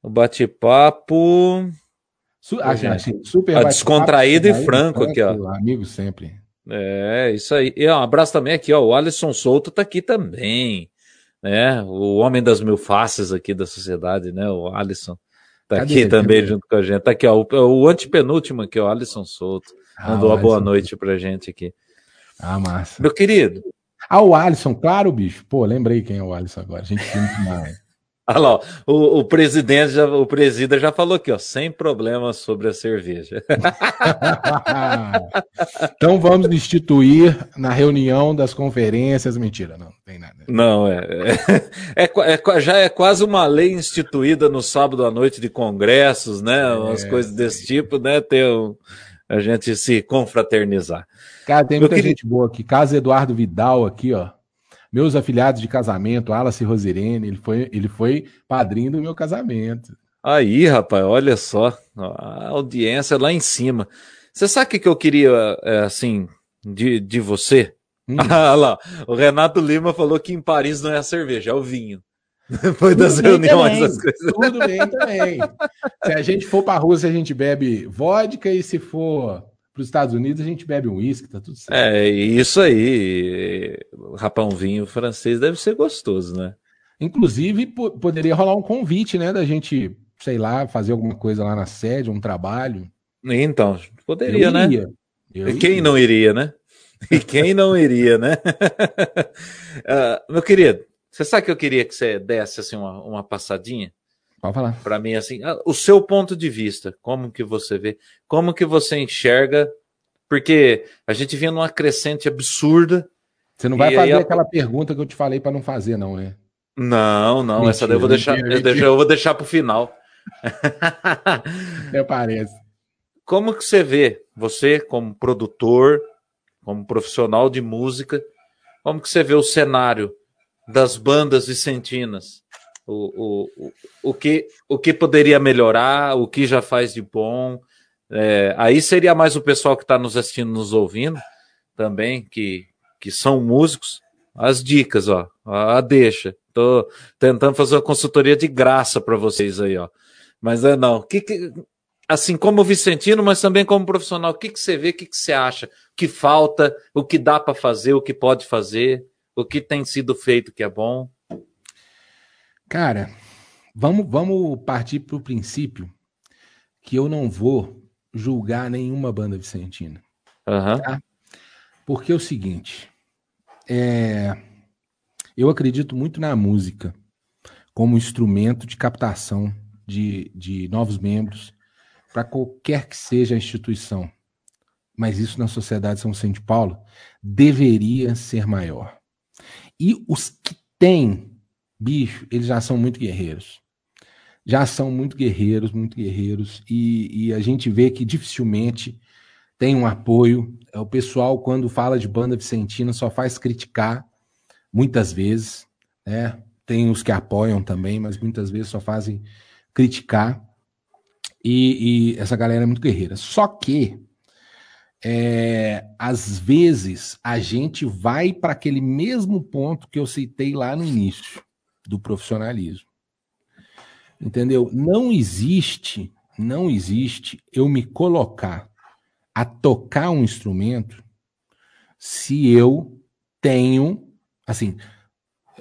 [0.00, 1.68] O bate-papo.
[2.40, 5.32] Su ah, gente, super bate descontraído e franco aqui, ó.
[5.56, 6.36] Amigo sempre.
[6.70, 7.72] É, isso aí.
[7.76, 8.80] E um abraço também aqui, ó.
[8.80, 10.88] O Alisson Souto tá aqui também.
[11.42, 11.82] Né?
[11.82, 14.48] O homem das mil faces aqui da sociedade, né?
[14.50, 15.16] O Alisson.
[15.68, 17.02] Tá Cadê aqui também junto com a gente.
[17.02, 17.34] Tá aqui, ó.
[17.34, 18.88] O, o antepenúltimo aqui, ó.
[18.88, 19.72] Alisson Souto.
[19.98, 21.72] Ah, Mandou uma boa noite pra gente aqui.
[22.40, 23.02] Ah, massa.
[23.02, 23.62] Meu querido.
[24.08, 25.44] Ah, o Alisson, claro, bicho.
[25.46, 26.82] Pô, lembrei quem é o Alisson agora.
[26.82, 27.85] A gente tem mais.
[28.28, 32.66] Olha lá, o, o presidente, já, o presida já falou aqui, ó, sem problemas sobre
[32.66, 33.40] a cerveja.
[35.96, 39.36] então vamos instituir na reunião das conferências.
[39.36, 40.34] Mentira, não, não tem nada.
[40.48, 41.06] Não, é,
[41.94, 46.42] é, é, é, já é quase uma lei instituída no sábado à noite de congressos,
[46.42, 46.74] né?
[46.74, 48.20] Umas é, coisas desse tipo, né?
[48.20, 48.74] Ter um,
[49.28, 51.06] a gente se confraternizar.
[51.46, 52.10] Cara, tem muita queria...
[52.10, 52.64] gente boa aqui.
[52.64, 54.30] Caso Eduardo Vidal aqui, ó.
[54.96, 59.94] Meus afilhados de casamento, Alice Rosirene, ele foi, ele foi padrinho do meu casamento.
[60.24, 63.86] Aí, rapaz, olha só, a audiência lá em cima.
[64.32, 66.26] Você sabe o que, eu queria, é, assim,
[66.64, 67.74] de, de você?
[68.08, 68.16] Hum.
[68.30, 71.62] Ah lá, o Renato Lima falou que em Paris não é a cerveja, é o
[71.62, 72.02] vinho.
[72.78, 74.32] Tudo das reuniões, as coisas.
[74.32, 75.40] Tudo bem também.
[76.06, 79.44] se a gente for para a Rússia, a gente bebe vodka, e se for
[79.76, 81.78] para os Estados Unidos, a gente bebe um uísque, tá tudo certo.
[81.78, 83.78] É, isso aí.
[84.16, 86.54] Rapão vinho francês deve ser gostoso, né?
[86.98, 91.66] Inclusive, poderia rolar um convite, né, da gente, sei lá, fazer alguma coisa lá na
[91.66, 92.90] sede, um trabalho.
[93.22, 94.66] Então, poderia, né?
[95.34, 95.82] Eu quem iria.
[95.82, 96.54] não iria, né?
[97.10, 98.38] E quem não iria, né?
[99.84, 103.92] uh, meu querido, você sabe que eu queria que você desse assim uma, uma passadinha?
[104.40, 104.78] Pode falar.
[104.82, 108.64] Para mim, assim, ah, o seu ponto de vista, como que você vê, como que
[108.64, 109.68] você enxerga,
[110.28, 113.08] porque a gente vinha numa crescente absurda.
[113.56, 114.18] Você não vai fazer a...
[114.18, 116.36] aquela pergunta que eu te falei para não fazer, não, né?
[116.76, 118.86] Não, não, mentira, essa daí eu vou deixar, mentira, eu, mentira.
[118.86, 119.96] eu vou deixar para o final.
[121.88, 122.54] Até parece.
[123.24, 126.00] Como que você vê, você como produtor,
[126.62, 128.22] como profissional de música,
[128.82, 130.12] como que você vê o cenário
[130.68, 132.44] das bandas vicentinas?
[132.86, 133.72] O, o,
[134.10, 137.60] o, que, o que poderia melhorar, o que já faz de bom.
[138.10, 141.18] É, aí seria mais o pessoal que está nos assistindo, nos ouvindo
[141.76, 142.66] também, que,
[143.00, 144.00] que são músicos.
[144.34, 146.36] As dicas, ó, a deixa.
[146.52, 146.86] Tô
[147.18, 149.88] tentando fazer uma consultoria de graça para vocês aí, ó.
[150.40, 151.02] Mas é não.
[151.02, 151.52] Que, que,
[152.06, 155.16] assim como Vicentino, mas também como profissional, o que, que você vê, o que, que
[155.16, 155.66] você acha?
[155.66, 159.84] O que falta, o que dá para fazer, o que pode fazer, o que tem
[159.84, 161.08] sido feito que é bom?
[162.68, 163.10] Cara,
[163.74, 165.92] vamos, vamos partir para o princípio
[166.82, 170.02] que eu não vou julgar nenhuma banda vicentina.
[170.46, 170.80] Uhum.
[170.80, 171.02] Tá?
[171.84, 172.88] Porque é o seguinte,
[173.68, 174.36] é,
[175.36, 176.94] eu acredito muito na música
[177.74, 179.54] como instrumento de captação
[179.86, 181.52] de, de novos membros
[182.12, 184.10] para qualquer que seja a instituição.
[184.96, 186.78] Mas isso na Sociedade São Vicente de Paulo
[187.22, 188.98] deveria ser maior.
[189.78, 191.35] E os que têm
[191.78, 193.60] bicho, eles já são muito guerreiros.
[194.44, 199.00] Já são muito guerreiros, muito guerreiros, e, e a gente vê que dificilmente
[199.58, 200.56] tem um apoio.
[200.72, 204.06] É, o pessoal, quando fala de banda vicentina, só faz criticar,
[204.72, 205.66] muitas vezes,
[206.06, 206.42] né?
[206.64, 209.22] Tem os que apoiam também, mas muitas vezes só fazem
[209.72, 210.42] criticar.
[211.44, 213.16] E, e essa galera é muito guerreira.
[213.16, 214.00] Só que,
[215.04, 220.84] é, às vezes, a gente vai para aquele mesmo ponto que eu citei lá no
[220.84, 221.46] início
[221.88, 222.88] do profissionalismo.
[224.20, 224.70] Entendeu?
[224.72, 228.68] Não existe, não existe eu me colocar
[229.34, 231.04] a tocar um instrumento
[231.98, 233.00] se eu
[233.40, 234.12] tenho,
[234.46, 234.76] assim,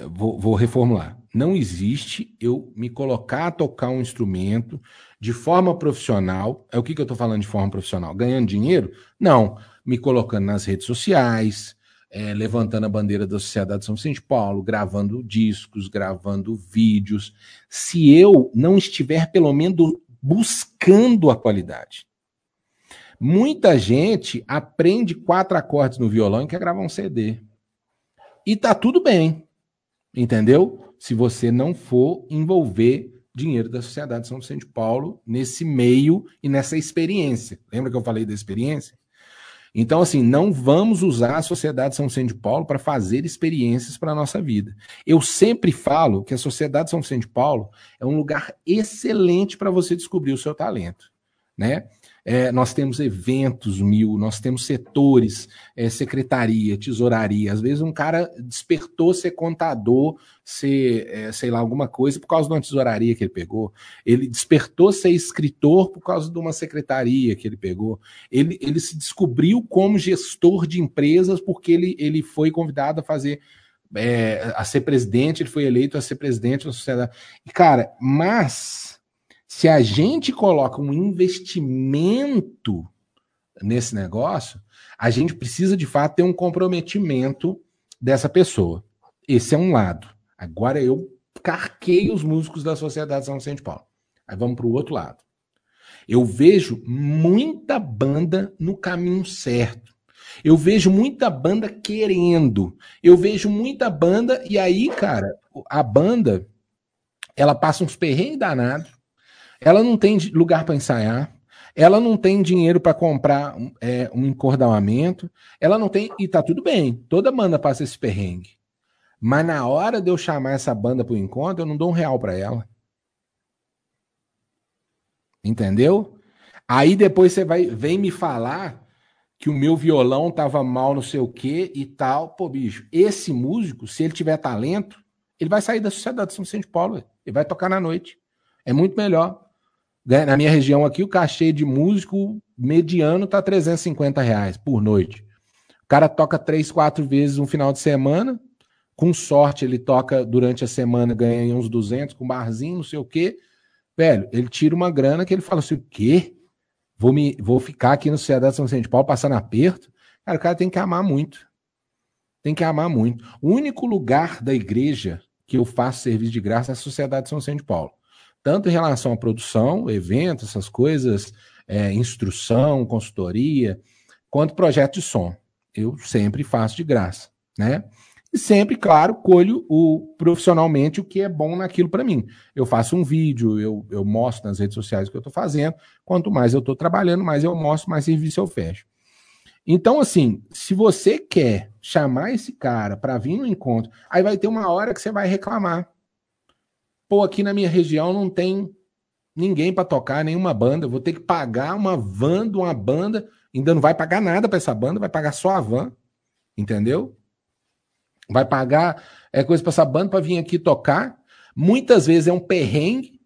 [0.10, 1.20] vou, vou reformular.
[1.34, 4.82] Não existe eu me colocar a tocar um instrumento
[5.20, 6.66] de forma profissional.
[6.72, 8.16] É o que, que eu estou falando de forma profissional?
[8.16, 8.92] Ganhando dinheiro?
[9.20, 9.58] Não.
[9.86, 11.75] Me colocando nas redes sociais,
[12.16, 17.34] é, levantando a bandeira da Sociedade de São Vicente de Paulo, gravando discos, gravando vídeos,
[17.70, 22.08] se eu não estiver pelo menos buscando a qualidade.
[23.20, 27.42] Muita gente aprende quatro acordes no violão e quer gravar um CD.
[28.48, 29.46] E tá tudo bem,
[30.16, 30.96] entendeu?
[30.98, 36.26] Se você não for envolver dinheiro da Sociedade de São Vicente de Paulo nesse meio
[36.42, 37.60] e nessa experiência.
[37.70, 38.98] Lembra que eu falei da experiência?
[39.78, 44.14] Então, assim, não vamos usar a Sociedade São Vicente de Paulo para fazer experiências para
[44.14, 44.74] a nossa vida.
[45.06, 47.70] Eu sempre falo que a Sociedade São Vicente de Paulo
[48.00, 51.12] é um lugar excelente para você descobrir o seu talento.
[51.58, 51.88] né?
[52.28, 57.54] É, nós temos eventos mil, nós temos setores, é, secretaria, tesouraria.
[57.54, 62.50] Às vezes um cara despertou ser contador, ser, é, sei lá, alguma coisa por causa
[62.50, 63.72] de uma tesouraria que ele pegou.
[64.04, 68.00] Ele despertou ser escritor por causa de uma secretaria que ele pegou.
[68.32, 73.40] Ele, ele se descobriu como gestor de empresas porque ele, ele foi convidado a fazer.
[73.96, 77.16] É, a ser presidente, ele foi eleito a ser presidente da sociedade.
[77.54, 79.00] Cara, mas
[79.58, 82.86] se a gente coloca um investimento
[83.64, 84.60] nesse negócio,
[85.00, 87.58] a gente precisa de fato ter um comprometimento
[88.00, 88.84] dessa pessoa.
[89.26, 90.10] Esse é um lado.
[90.38, 91.10] Agora eu
[91.42, 93.86] carquei os músicos da Sociedade São Vicente Paulo.
[94.28, 95.24] Aí vamos para o outro lado.
[96.06, 99.96] Eu vejo muita banda no caminho certo.
[100.44, 102.78] Eu vejo muita banda querendo.
[103.02, 105.34] Eu vejo muita banda, e aí, cara,
[105.70, 106.46] a banda
[107.38, 108.96] ela passa uns perrengues danados
[109.62, 111.36] ela não tem lugar para ensaiar,
[111.76, 115.30] ela não tem dinheiro para comprar é, um encordamento,
[115.60, 116.10] ela não tem.
[116.18, 118.52] E tá tudo bem, toda banda passa esse perrengue.
[119.20, 121.94] Mas na hora de eu chamar essa banda para o encontro, eu não dou um
[121.94, 122.68] real para ela.
[125.44, 126.18] Entendeu?
[126.68, 128.84] Aí depois você vai vem me falar
[129.38, 132.30] que o meu violão tava mal, não sei o quê e tal.
[132.30, 135.04] Pô, bicho, esse músico, se ele tiver talento,
[135.40, 138.18] ele vai sair da Sociedade de São Vicente de Paulo, ele vai tocar na noite.
[138.66, 139.45] É muito melhor.
[140.06, 145.26] Né, na minha região aqui, o cachê de músico mediano tá 350 reais por noite.
[145.84, 148.40] O cara toca três, quatro vezes no final de semana.
[148.96, 153.06] Com sorte, ele toca durante a semana, ganha uns 200 com barzinho, não sei o
[153.06, 153.38] quê.
[153.98, 156.36] Velho, ele tira uma grana que ele fala assim: o quê?
[156.98, 159.92] Vou, me, vou ficar aqui no Sociedade São Vicente Paulo passando aperto?
[160.24, 161.48] Cara, o cara tem que amar muito.
[162.42, 163.26] Tem que amar muito.
[163.42, 167.40] O único lugar da igreja que eu faço serviço de graça é a Sociedade São
[167.40, 167.92] Vicente Paulo
[168.46, 171.34] tanto em relação à produção, eventos, essas coisas,
[171.68, 173.82] é, instrução, consultoria,
[174.30, 175.36] quanto projeto de som.
[175.74, 177.84] Eu sempre faço de graça, né?
[178.32, 182.24] E sempre, claro, colho o profissionalmente o que é bom naquilo para mim.
[182.56, 185.74] Eu faço um vídeo, eu, eu mostro nas redes sociais o que eu estou fazendo.
[186.04, 188.86] Quanto mais eu estou trabalhando, mais eu mostro, mais serviço eu fecho.
[189.66, 194.48] Então, assim, se você quer chamar esse cara para vir no encontro, aí vai ter
[194.48, 195.90] uma hora que você vai reclamar.
[197.08, 198.74] Pô, aqui na minha região não tem
[199.36, 200.88] ninguém para tocar, nenhuma banda.
[200.88, 203.28] vou ter que pagar uma van de uma banda.
[203.54, 205.92] Ainda não vai pagar nada para essa banda, vai pagar só a van.
[206.58, 207.18] Entendeu?
[208.30, 211.18] Vai pagar é coisa para essa banda para vir aqui tocar.
[211.56, 213.20] Muitas vezes é um perrengue.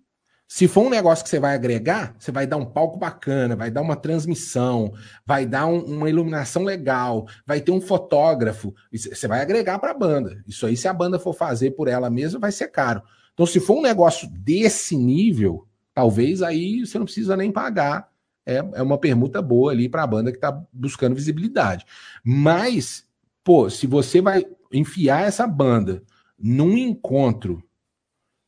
[0.48, 3.70] Se for um negócio que você vai agregar, você vai dar um palco bacana, vai
[3.70, 4.92] dar uma transmissão,
[5.24, 8.74] vai dar um, uma iluminação legal, vai ter um fotógrafo.
[8.92, 10.44] Você vai agregar para a banda.
[10.48, 13.04] Isso aí, se a banda for fazer por ela mesma, vai ser caro.
[13.40, 18.10] Então, se for um negócio desse nível, talvez aí você não precisa nem pagar.
[18.46, 21.86] É, é uma permuta boa ali para a banda que está buscando visibilidade.
[22.22, 23.06] Mas,
[23.42, 26.04] pô, se você vai enfiar essa banda
[26.38, 27.64] num encontro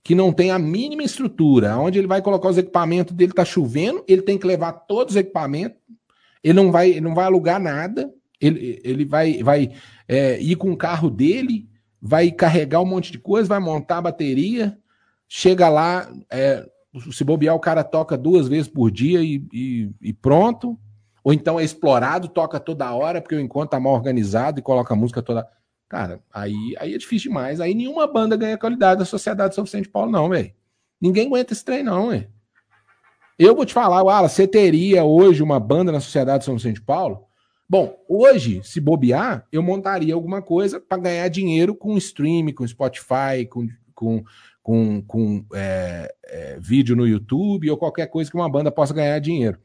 [0.04, 4.04] que não tem a mínima estrutura, onde ele vai colocar os equipamentos dele, tá chovendo,
[4.10, 5.80] ele tem que levar todos os equipamentos,
[6.44, 9.72] ele não vai, ele não vai alugar nada, ele, ele vai, vai
[10.06, 11.70] é, ir com o carro dele,
[12.02, 14.78] vai carregar um monte de coisa, vai montar a bateria,
[15.34, 16.68] chega lá, é,
[17.10, 20.78] se bobear, o cara toca duas vezes por dia e, e, e, pronto.
[21.24, 24.94] Ou então é explorado, toca toda hora, porque o encontro tá mal organizado e coloca
[24.94, 25.48] a música toda.
[25.88, 27.62] Cara, aí, aí é difícil demais.
[27.62, 30.52] Aí nenhuma banda ganha qualidade da Sociedade São Vicente de Paulo, não, velho.
[31.00, 32.28] Ninguém aguenta esse trem, não, velho.
[33.40, 36.82] Eu vou te falar, Wala, você teria hoje uma banda na Sociedade São Vicente de
[36.82, 37.26] Paulo?
[37.70, 43.46] Bom, hoje, se bobear, eu montaria alguma coisa para ganhar dinheiro com stream, com Spotify,
[43.50, 43.66] com,
[43.96, 44.26] com
[44.62, 49.20] com, com é, é, vídeo no YouTube ou qualquer coisa que uma banda possa ganhar
[49.20, 49.60] dinheiro.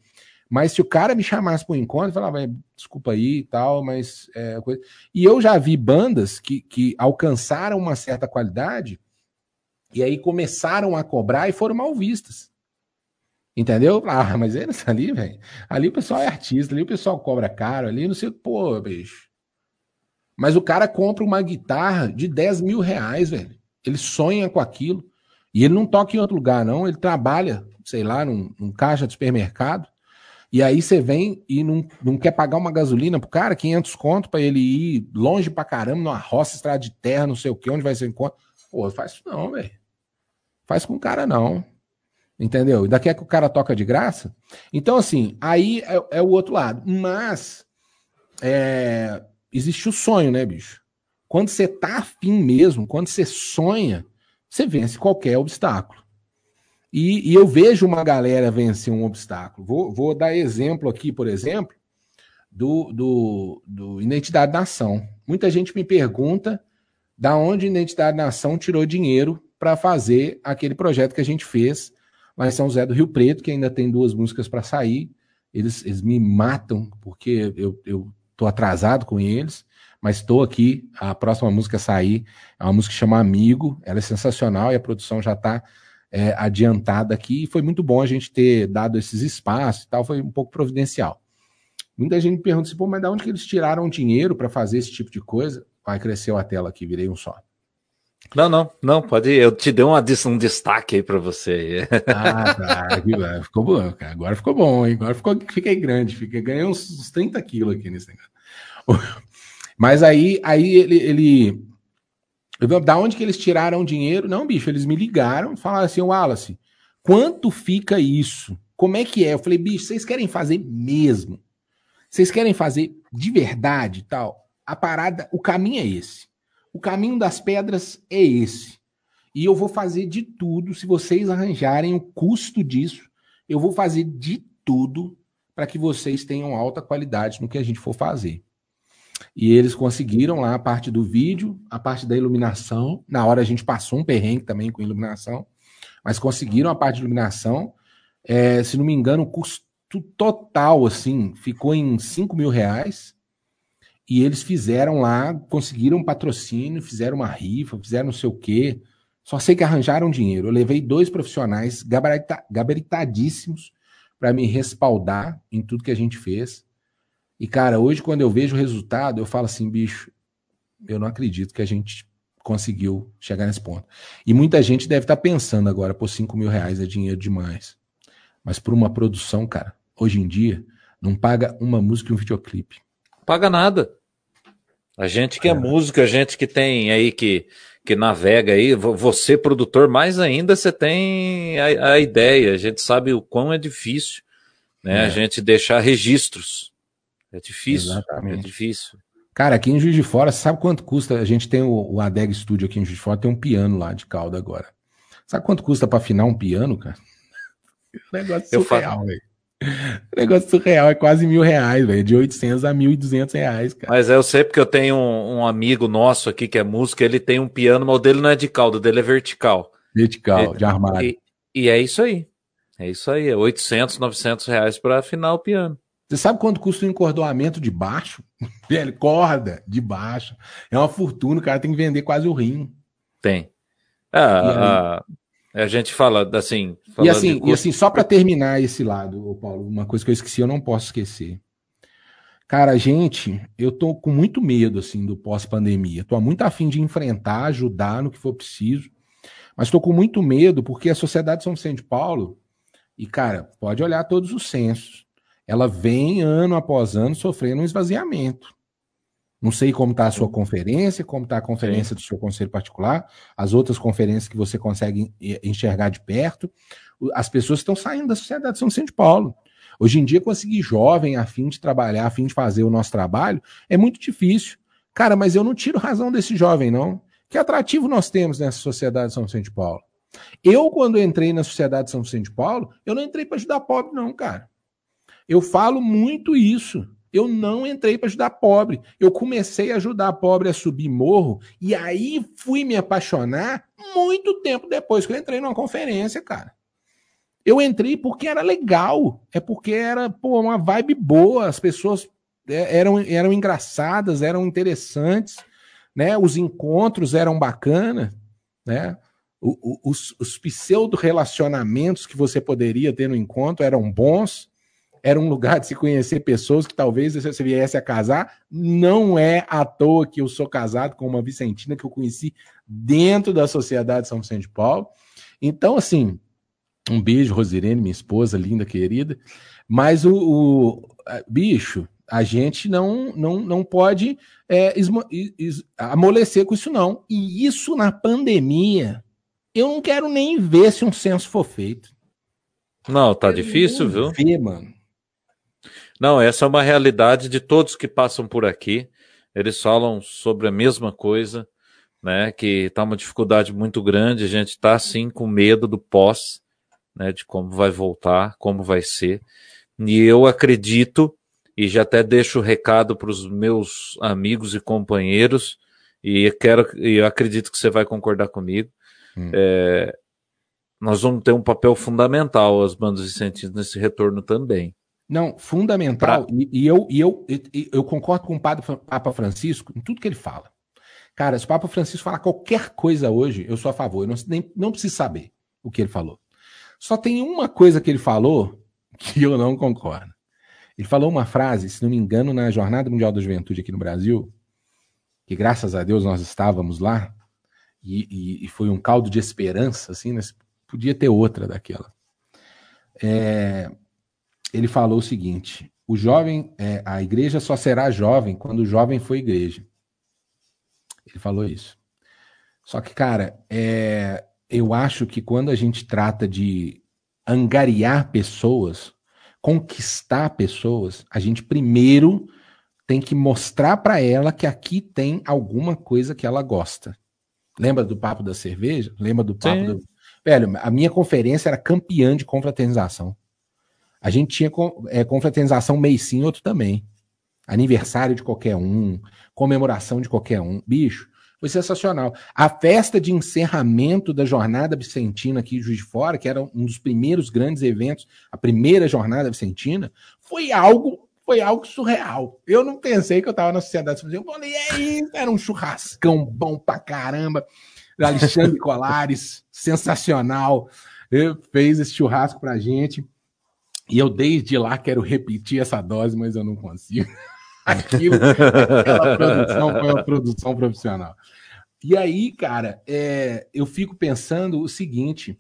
[0.49, 2.38] Mas se o cara me chamasse para um encontro, eu falava,
[2.76, 4.80] desculpa aí e tal, mas é coisa.
[5.12, 9.01] E eu já vi bandas que, que alcançaram uma certa qualidade
[9.92, 12.51] e aí começaram a cobrar e foram mal vistas.
[13.57, 14.03] Entendeu?
[14.07, 15.40] Ah, mas eles ali, velho.
[15.68, 19.28] Ali o pessoal é artista, ali o pessoal cobra caro, ali não sei, pô, bicho.
[20.38, 23.59] Mas o cara compra uma guitarra de 10 mil reais, velho.
[23.87, 25.05] Ele sonha com aquilo.
[25.55, 26.87] E ele não toca em outro lugar, não.
[26.87, 29.89] Ele trabalha, sei lá, num, num caixa de supermercado.
[30.53, 34.30] E aí você vem e não, não quer pagar uma gasolina pro cara, 500 conto
[34.30, 37.70] para ele ir longe pra caramba, numa roça, estrada de terra, não sei o que,
[37.70, 38.39] onde vai ser encontro.
[38.70, 39.70] Pô, faz isso não, velho.
[40.66, 41.64] Faz com o cara não.
[42.39, 42.84] Entendeu?
[42.84, 44.34] E daqui é que o cara toca de graça.
[44.72, 46.82] Então, assim, aí é, é o outro lado.
[46.87, 47.64] Mas
[48.43, 50.82] é, existe o sonho, né, bicho?
[51.37, 54.07] Quando você tá afim mesmo, quando você sonha,
[54.49, 56.03] você vence qualquer obstáculo.
[56.91, 59.66] E, e, eu vejo uma galera vencer um obstáculo.
[59.66, 61.76] Vou, vou dar exemplo aqui, por exemplo,
[62.51, 65.07] do, do, do Identidade Nação.
[65.26, 66.59] Muita gente me pergunta
[67.18, 71.93] da onde Identidade Nação tirou dinheiro para fazer aquele projeto que a gente fez
[72.34, 75.11] lá em São José do Rio Preto, que ainda tem duas músicas para sair.
[75.53, 79.66] Eles, eles me matam porque eu, eu tô atrasado com eles,
[80.07, 80.88] mas estou aqui.
[81.00, 82.24] A próxima música a sair
[82.61, 85.64] é uma música que chama Amigo, ela é sensacional e a produção já está
[86.12, 87.42] é, adiantada aqui.
[87.42, 90.52] E foi muito bom a gente ter dado esses espaços e tal, foi um pouco
[90.52, 91.20] providencial.
[91.98, 94.78] Muita gente me pergunta assim, pô, mas de onde que eles tiraram dinheiro para fazer
[94.78, 95.66] esse tipo de coisa?
[95.84, 97.34] Vai, cresceu a tela aqui, virei um só.
[98.32, 99.40] Não, não, não, pode ir.
[99.40, 101.88] Eu te dei uma, um destaque aí para você.
[102.07, 103.42] Ah, tá.
[103.42, 104.12] ficou bom, cara.
[104.12, 104.94] Agora ficou bom, hein?
[104.94, 106.14] Agora ficou, fiquei grande.
[106.14, 108.30] Fiquei, ganhei uns, uns 30 quilos aqui nesse negócio.
[109.77, 111.66] Mas aí, aí ele, ele.
[112.85, 114.29] Da onde que eles tiraram dinheiro?
[114.29, 116.59] Não, bicho, eles me ligaram falaram assim: Wallace,
[117.03, 118.59] quanto fica isso?
[118.77, 119.33] Como é que é?
[119.33, 121.41] Eu falei, bicho, vocês querem fazer mesmo?
[122.11, 124.47] Vocês querem fazer de verdade tal?
[124.64, 126.29] A parada, o caminho é esse.
[126.72, 128.79] O caminho das pedras é esse.
[129.35, 133.09] E eu vou fazer de tudo, se vocês arranjarem o custo disso,
[133.49, 135.16] eu vou fazer de tudo
[135.55, 138.43] para que vocês tenham alta qualidade no que a gente for fazer.
[139.34, 143.04] E eles conseguiram lá a parte do vídeo, a parte da iluminação.
[143.08, 145.46] Na hora a gente passou um perrengue também com iluminação,
[146.04, 147.72] mas conseguiram a parte de iluminação.
[148.24, 149.64] É, se não me engano, o custo
[150.16, 153.14] total, assim, ficou em 5 mil reais.
[154.08, 158.80] E eles fizeram lá, conseguiram um patrocínio, fizeram uma rifa, fizeram não sei o quê.
[159.24, 160.48] Só sei que arranjaram dinheiro.
[160.48, 163.72] Eu levei dois profissionais gabarita, gabaritadíssimos
[164.18, 166.64] para me respaldar em tudo que a gente fez.
[167.39, 170.11] E, cara, hoje, quando eu vejo o resultado, eu falo assim, bicho,
[170.89, 172.07] eu não acredito que a gente
[172.43, 173.84] conseguiu chegar nesse ponto.
[174.26, 177.76] E muita gente deve estar tá pensando agora, por 5 mil reais é dinheiro demais.
[178.45, 180.64] Mas por uma produção, cara, hoje em dia,
[181.03, 182.76] não paga uma música e um videoclipe.
[183.26, 183.91] Paga nada.
[184.97, 187.47] A gente que é, é músico, a gente que tem aí que,
[187.84, 193.12] que navega aí, você produtor, mais ainda você tem a, a ideia, a gente sabe
[193.12, 194.22] o quão é difícil,
[194.82, 195.03] né?
[195.03, 195.07] É.
[195.07, 196.72] A gente deixar registros.
[197.33, 198.39] É difícil, é Exatamente.
[198.39, 198.99] é difícil.
[199.35, 201.18] Cara, aqui em Juiz de Fora, sabe quanto custa?
[201.18, 203.77] A gente tem o, o Adeg Studio aqui em Juiz de Fora, tem um piano
[203.77, 204.66] lá de calda agora.
[205.27, 206.97] Sabe quanto custa para afinar um piano, cara?
[208.12, 209.20] negócio surreal, velho.
[210.16, 212.05] negócio surreal, é quase mil reais, velho.
[212.05, 213.93] De 800 a 1.200 reais, cara.
[213.93, 217.18] Mas eu sei porque eu tenho um, um, amigo nosso aqui que é músico, ele
[217.18, 219.72] tem um piano, mas o dele não é de caldo, o dele é vertical.
[219.95, 221.09] Vertical, de armário.
[221.09, 221.18] E,
[221.55, 222.29] e, é isso aí.
[222.79, 225.79] É isso aí, é 800, 900 reais para afinar o piano.
[226.09, 228.22] Você sabe quanto custa um encordoamento de baixo?
[228.70, 230.36] Velho, corda de baixo.
[230.70, 232.72] É uma fortuna, o cara tem que vender quase o rim.
[233.20, 233.50] Tem.
[234.12, 235.04] Ah,
[235.52, 236.76] a gente fala assim.
[237.02, 240.40] E assim, e assim, só para terminar esse lado, Paulo, uma coisa que eu esqueci,
[240.40, 241.40] eu não posso esquecer.
[242.46, 246.04] Cara, gente, eu tô com muito medo assim do pós-pandemia.
[246.04, 248.88] Tô muito afim de enfrentar, ajudar no que for preciso,
[249.57, 252.38] mas tô com muito medo porque a sociedade São Vicente de Paulo,
[252.96, 255.05] e cara, pode olhar todos os censos,
[255.47, 258.55] ela vem ano após ano sofrendo um esvaziamento.
[259.40, 263.07] Não sei como está a sua conferência, como está a conferência do seu conselho particular,
[263.36, 266.51] as outras conferências que você consegue enxergar de perto.
[267.14, 269.34] As pessoas estão saindo da sociedade de São Vicente de Paulo.
[269.78, 272.90] Hoje em dia, conseguir jovem a fim de trabalhar, a fim de fazer o nosso
[272.90, 274.57] trabalho, é muito difícil.
[274.94, 277.03] Cara, mas eu não tiro razão desse jovem, não.
[277.28, 279.82] Que atrativo nós temos nessa sociedade de São Vicente de Paulo?
[280.42, 283.61] Eu, quando entrei na sociedade de São Vicente de Paulo, eu não entrei para ajudar
[283.61, 284.49] pobre, não, cara.
[285.29, 286.87] Eu falo muito isso.
[287.12, 288.81] Eu não entrei para ajudar pobre.
[289.01, 294.69] Eu comecei a ajudar pobre a subir morro e aí fui me apaixonar muito tempo
[294.69, 296.53] depois que eu entrei numa conferência, cara.
[297.44, 302.09] Eu entrei porque era legal, é porque era pô, uma vibe boa, as pessoas
[302.48, 305.36] é, eram, eram engraçadas, eram interessantes,
[305.94, 306.19] né?
[306.19, 308.12] Os encontros eram bacanas,
[308.66, 308.97] né?
[309.40, 314.51] os, os pseudo-relacionamentos que você poderia ter no encontro eram bons
[315.07, 318.39] era um lugar de se conhecer pessoas que talvez você viesse a casar.
[318.51, 322.35] Não é à toa que eu sou casado com uma Vicentina que eu conheci
[322.66, 324.89] dentro da Sociedade São Vicente de Paulo.
[325.41, 326.19] Então, assim,
[326.91, 329.16] um beijo, Rosirene, minha esposa linda, querida.
[329.69, 330.83] Mas o, o
[331.28, 334.19] bicho, a gente não não, não pode
[334.49, 337.05] é, esmo, es, amolecer com isso, não.
[337.09, 339.05] E isso na pandemia,
[339.55, 341.95] eu não quero nem ver se um censo for feito.
[342.89, 344.11] Não, tá difícil, viu?
[344.11, 344.74] Ver, mano.
[346.01, 348.89] Não, essa é uma realidade de todos que passam por aqui.
[349.35, 351.47] Eles falam sobre a mesma coisa,
[352.02, 352.32] né?
[352.32, 354.24] Que está uma dificuldade muito grande.
[354.24, 356.40] A gente está sim com medo do pós,
[356.97, 359.20] né, de como vai voltar, como vai ser.
[359.78, 361.14] E eu acredito,
[361.56, 365.59] e já até deixo o recado para os meus amigos e companheiros,
[366.02, 368.70] e quero, e eu acredito que você vai concordar comigo.
[369.16, 369.31] Hum.
[369.35, 369.94] É,
[370.81, 374.74] nós vamos ter um papel fundamental, as bandas vicentinas, nesse retorno também.
[375.09, 376.27] Não, fundamental.
[376.27, 376.35] Pra...
[376.35, 380.01] E, e, eu, e eu, e, eu concordo com o Padre Papa Francisco em tudo
[380.01, 380.51] que ele fala.
[381.15, 384.03] Cara, se o Papa Francisco falar qualquer coisa hoje, eu sou a favor.
[384.03, 386.20] Eu não, nem, não preciso saber o que ele falou.
[386.78, 388.62] Só tem uma coisa que ele falou
[388.99, 390.12] que eu não concordo.
[390.77, 393.78] Ele falou uma frase, se não me engano, na Jornada Mundial da Juventude aqui no
[393.78, 394.31] Brasil,
[395.27, 397.15] que graças a Deus nós estávamos lá,
[397.83, 400.20] e, e, foi um caldo de esperança, assim, né?
[400.66, 401.93] podia ter outra daquela.
[403.01, 403.70] É,
[404.52, 408.98] ele falou o seguinte: o jovem, é, a igreja só será jovem quando o jovem
[408.98, 409.64] for igreja.
[411.06, 411.78] Ele falou isso.
[412.64, 416.82] Só que, cara, é, eu acho que quando a gente trata de
[417.27, 418.93] angariar pessoas,
[419.40, 422.27] conquistar pessoas, a gente primeiro
[422.86, 426.97] tem que mostrar para ela que aqui tem alguma coisa que ela gosta.
[427.59, 428.94] Lembra do papo da cerveja?
[428.98, 429.66] Lembra do papo Sim.
[429.66, 429.85] do.
[430.24, 433.16] Velho, a minha conferência era campeã de confraternização.
[434.01, 434.51] A gente tinha
[434.89, 436.85] é, confraternização mês sim, outro também.
[437.47, 439.01] Aniversário de qualquer um,
[439.35, 440.60] comemoração de qualquer um.
[440.66, 441.09] Bicho,
[441.39, 442.14] foi sensacional.
[442.35, 446.64] A festa de encerramento da Jornada Vicentina aqui em Juiz de Fora, que era um
[446.64, 452.40] dos primeiros grandes eventos, a primeira Jornada Vicentina, foi algo foi algo surreal.
[452.47, 454.23] Eu não pensei que eu estava na sociedade civil.
[454.24, 457.44] Eu falei, é isso, era um churrascão bom pra caramba.
[458.01, 460.70] Alexandre Colares, sensacional.
[461.51, 463.05] Fez esse churrasco pra gente.
[463.88, 467.10] E eu desde lá quero repetir essa dose, mas eu não consigo.
[467.64, 471.16] Aquilo, aquela produção foi uma produção profissional.
[471.82, 475.36] E aí, cara, é, eu fico pensando o seguinte: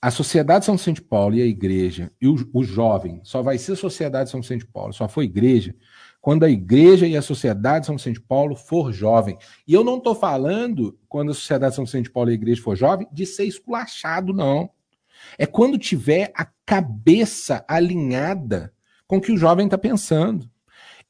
[0.00, 3.56] a Sociedade São Vicente de Paulo e a igreja, e o, o jovem, só vai
[3.56, 5.74] ser Sociedade São Vicente de Paulo, só foi igreja,
[6.20, 9.38] quando a igreja e a Sociedade São Vicente de Paulo for jovem.
[9.66, 12.62] E eu não estou falando, quando a Sociedade São Vicente de Paulo e a igreja
[12.62, 14.70] for jovem, de ser esculachado, não.
[15.38, 18.72] É quando tiver a cabeça alinhada
[19.06, 20.50] com o que o jovem está pensando.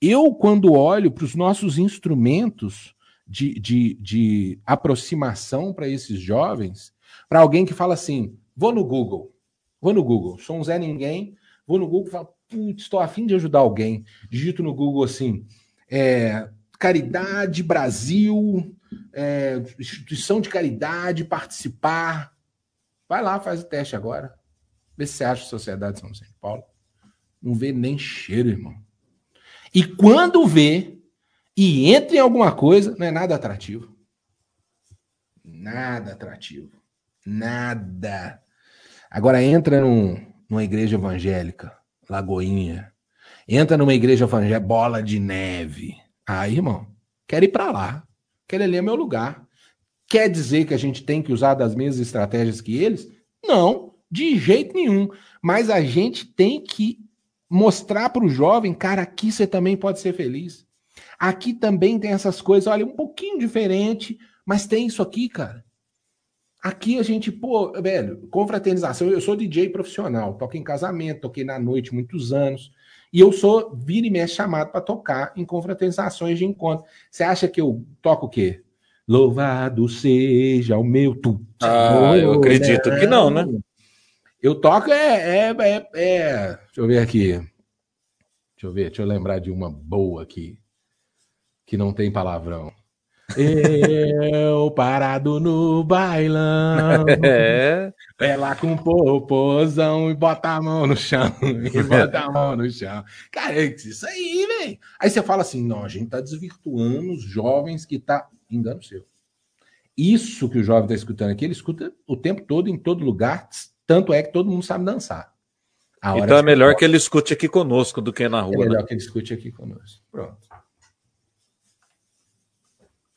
[0.00, 2.94] Eu, quando olho para os nossos instrumentos
[3.26, 6.92] de, de, de aproximação para esses jovens,
[7.28, 9.34] para alguém que fala assim: vou no Google,
[9.80, 11.34] vou no Google, sou um Zé Ninguém,
[11.66, 14.04] vou no Google e falo, putz, estou afim de ajudar alguém.
[14.30, 15.46] Digito no Google assim:
[15.90, 16.48] é,
[16.78, 18.76] Caridade Brasil,
[19.12, 22.35] é, instituição de caridade, participar.
[23.08, 24.34] Vai lá, faz o teste agora.
[24.96, 26.64] Vê se você acha Sociedade São Vicente de Paulo.
[27.40, 28.74] Não vê nem cheiro, irmão.
[29.74, 30.98] E quando vê
[31.56, 33.96] e entra em alguma coisa, não é nada atrativo.
[35.44, 36.70] Nada atrativo.
[37.24, 38.42] Nada.
[39.10, 40.16] Agora entra num,
[40.48, 41.76] numa igreja evangélica,
[42.08, 42.92] Lagoinha.
[43.48, 45.94] Entra numa igreja evangélica, bola de neve.
[46.26, 46.86] Aí, irmão,
[47.26, 48.06] quero ir para lá.
[48.48, 49.45] Quero ali é meu lugar.
[50.08, 53.10] Quer dizer que a gente tem que usar das mesmas estratégias que eles?
[53.44, 55.08] Não, de jeito nenhum.
[55.42, 56.98] Mas a gente tem que
[57.48, 60.66] mostrar para o jovem, cara, aqui você também pode ser feliz.
[61.18, 65.64] Aqui também tem essas coisas, olha, um pouquinho diferente, mas tem isso aqui, cara.
[66.62, 69.08] Aqui a gente, pô, velho, confraternização.
[69.08, 72.72] Eu sou DJ profissional, toco em casamento, toquei na noite muitos anos.
[73.12, 76.84] E eu sou, vira e mexe, chamado para tocar em confraternizações de encontro.
[77.10, 78.62] Você acha que eu toco o quê?
[79.08, 81.40] Louvado seja o meu tu.
[81.62, 83.46] Ah, eu acredito que não, né?
[84.42, 87.32] Eu toco é, é, é, é, Deixa eu ver aqui.
[87.32, 90.58] Deixa eu ver, deixa eu lembrar de uma boa aqui.
[91.64, 92.72] Que não tem palavrão.
[93.36, 97.04] Eu parado no bailão.
[98.18, 98.34] É.
[98.36, 101.34] Lá com popozão e bota a mão no chão.
[101.42, 103.04] E bota a mão no chão.
[103.30, 104.78] Cara, é isso aí, velho.
[104.98, 108.26] Aí você fala assim: não, a gente tá desvirtuando os jovens que tá.
[108.50, 109.04] Engano seu.
[109.96, 113.48] Isso que o jovem tá escutando aqui, ele escuta o tempo todo, em todo lugar.
[113.86, 115.32] Tanto é que todo mundo sabe dançar.
[116.02, 118.54] então é melhor que, que ele escute aqui conosco do que na rua.
[118.54, 118.86] É melhor né?
[118.86, 120.04] que ele escute aqui conosco.
[120.10, 120.46] Pronto.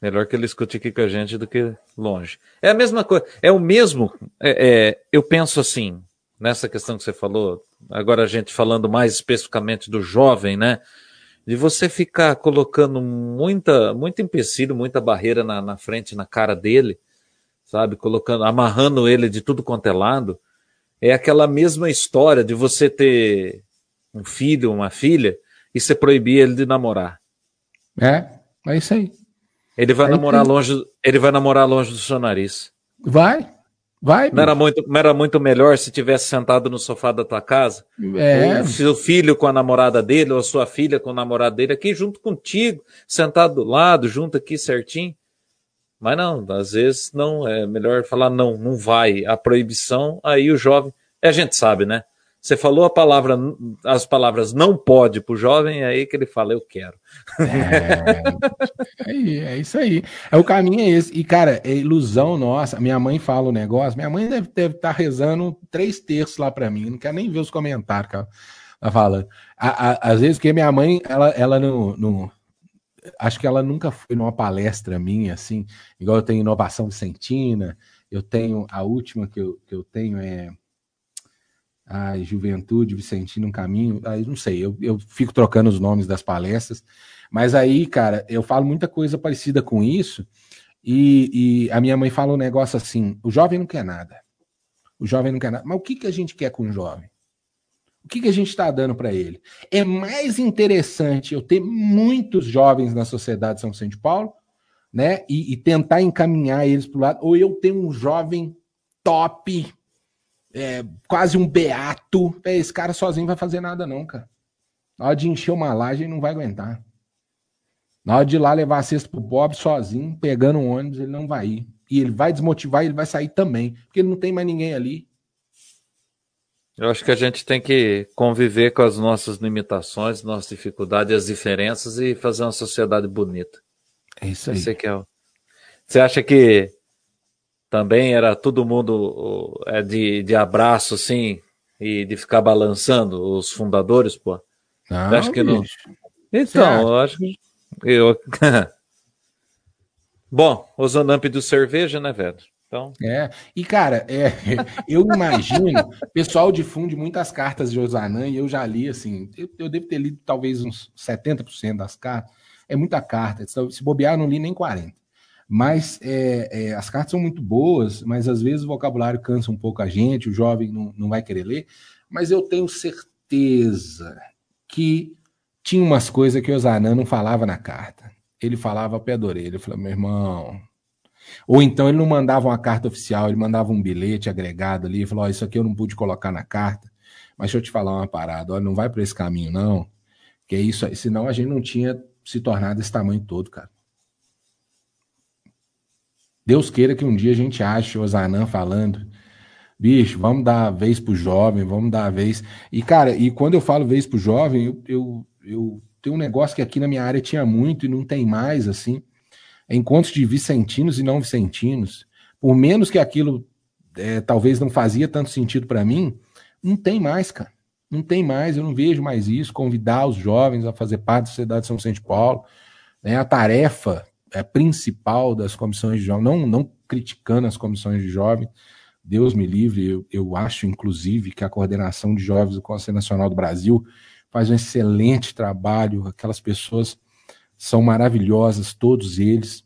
[0.02, 2.40] Melhor que ele escute aqui com a gente do que longe.
[2.62, 3.26] É a mesma coisa.
[3.42, 4.14] É o mesmo.
[4.40, 6.02] É, é, eu penso assim,
[6.40, 10.80] nessa questão que você falou, agora a gente falando mais especificamente do jovem, né?
[11.46, 17.00] De você ficar colocando muita, muito empecilho, muita barreira na, na frente, na cara dele,
[17.66, 17.96] sabe?
[17.96, 20.40] Colocando, amarrando ele de tudo quanto é lado.
[21.02, 23.64] É aquela mesma história de você ter
[24.14, 25.38] um filho, uma filha,
[25.74, 27.20] e você proibir ele de namorar.
[28.00, 28.28] É,
[28.68, 29.12] é isso aí.
[29.78, 32.72] Ele vai aí namorar longe, ele vai namorar longe do seu nariz.
[33.00, 33.50] Vai,
[34.02, 34.32] Vai.
[34.32, 37.86] Não era, muito, não era muito melhor se tivesse sentado no sofá da tua casa?
[38.16, 38.64] É.
[38.64, 41.94] seu filho com a namorada dele, ou a sua filha com o namorado dele aqui
[41.94, 45.14] junto contigo, sentado do lado, junto aqui certinho.
[46.00, 49.26] Mas não, às vezes não, é melhor falar não, não vai.
[49.26, 52.04] A proibição, aí o jovem, a gente sabe, né?
[52.42, 53.38] Você falou a palavra,
[53.86, 56.98] as palavras não pode para o jovem, é aí que ele fala, eu quero.
[59.06, 60.04] É, é, isso aí.
[60.32, 61.12] É, o caminho é esse.
[61.14, 62.80] E, cara, é ilusão nossa.
[62.80, 66.70] Minha mãe fala o negócio, minha mãe deve estar tá rezando três terços lá para
[66.70, 66.90] mim.
[66.90, 68.28] Não quero nem ver os comentários que ela
[68.80, 69.28] tá falando.
[69.58, 72.32] às vezes, porque minha mãe, ela, ela não, não.
[73.20, 75.66] Acho que ela nunca foi numa palestra minha, assim,
[76.00, 77.78] igual eu tenho Inovação Vicentina,
[78.12, 80.50] eu tenho a última que eu, que eu tenho é
[81.90, 86.84] a Juventude, Vicentino Caminho, aí não sei, eu, eu fico trocando os nomes das palestras,
[87.32, 90.26] mas aí, cara, eu falo muita coisa parecida com isso,
[90.84, 94.22] e, e, a minha mãe fala um negócio assim: o jovem não quer nada.
[95.00, 95.64] O jovem não quer nada.
[95.66, 97.10] Mas o que, que a gente quer com o jovem?
[98.04, 99.42] O que, que a gente está dando para ele?
[99.70, 104.34] É mais interessante eu ter muitos jovens na sociedade de São Vicente de Paulo,
[104.92, 105.26] né?
[105.30, 108.56] E, e tentar encaminhar eles para o lado, ou eu ter um jovem
[109.04, 109.74] top,
[110.54, 112.40] é, quase um beato.
[112.46, 114.30] É, esse cara sozinho vai fazer nada, não, cara.
[114.98, 116.84] Na hora de encher uma laje, ele não vai aguentar.
[118.04, 121.12] Na hora de ir lá levar a cesta pro Bob sozinho, pegando um ônibus, ele
[121.12, 121.68] não vai ir.
[121.90, 124.74] E ele vai desmotivar e ele vai sair também, porque ele não tem mais ninguém
[124.74, 125.08] ali.
[126.78, 131.26] Eu acho que a gente tem que conviver com as nossas limitações, nossas dificuldades, as
[131.26, 133.60] diferenças e fazer uma sociedade bonita.
[134.22, 134.58] É isso aí.
[134.58, 135.06] Você, é o...
[135.86, 136.72] Você acha que
[137.70, 141.40] também era todo mundo é, de, de abraço, assim,
[141.80, 144.42] e de ficar balançando os fundadores, pô.
[144.90, 145.64] Não, acho que não.
[146.34, 147.40] Então, eu acho que.
[147.84, 148.20] Eu...
[150.32, 152.38] Bom, o Zonamp do cerveja, né, velho?
[152.68, 152.94] Então...
[153.02, 154.32] É, e cara, é,
[154.88, 159.50] eu imagino, o pessoal difunde muitas cartas de Osanã e eu já li, assim, eu,
[159.58, 162.32] eu devo ter lido talvez uns 70% das cartas,
[162.68, 164.94] é muita carta, se bobear, eu não li nem 40%.
[165.52, 169.58] Mas é, é, as cartas são muito boas, mas às vezes o vocabulário cansa um
[169.58, 171.66] pouco a gente, o jovem não, não vai querer ler.
[172.08, 174.16] Mas eu tenho certeza
[174.68, 175.18] que
[175.64, 178.12] tinha umas coisas que o Zanan não falava na carta.
[178.40, 179.48] Ele falava ao pé da orelha.
[179.48, 180.62] Ele falou, meu irmão.
[181.48, 185.26] Ou então ele não mandava uma carta oficial, ele mandava um bilhete agregado ali, falou:
[185.26, 186.92] oh, Isso aqui eu não pude colocar na carta,
[187.38, 189.88] mas deixa eu te falar uma parada, olha, não vai por esse caminho, não.
[190.48, 193.70] Que é isso senão a gente não tinha se tornado esse tamanho todo, cara.
[196.50, 199.06] Deus queira que um dia a gente ache o Osanã falando,
[199.78, 202.44] bicho, vamos dar vez pro jovem, vamos dar vez.
[202.72, 206.56] E, cara, e quando eu falo vez pro jovem, eu, eu, eu tenho um negócio
[206.56, 209.00] que aqui na minha área tinha muito e não tem mais, assim.
[209.70, 212.08] É encontros de vicentinos e não vicentinos.
[212.42, 213.48] Por menos que aquilo
[213.96, 216.18] é, talvez não fazia tanto sentido para mim,
[216.64, 217.52] não tem mais, cara.
[217.92, 219.54] Não tem mais, eu não vejo mais isso.
[219.54, 222.44] Convidar os jovens a fazer parte da sociedade de São Vicente Paulo.
[223.04, 224.04] Né, a tarefa
[224.34, 228.50] é, principal das comissões de jovens, não, não criticando as comissões de jovens,
[229.04, 233.30] Deus me livre, eu, eu acho, inclusive, que a coordenação de jovens do Conselho Nacional
[233.30, 233.84] do Brasil
[234.30, 236.98] faz um excelente trabalho, aquelas pessoas
[237.58, 239.66] são maravilhosas, todos eles,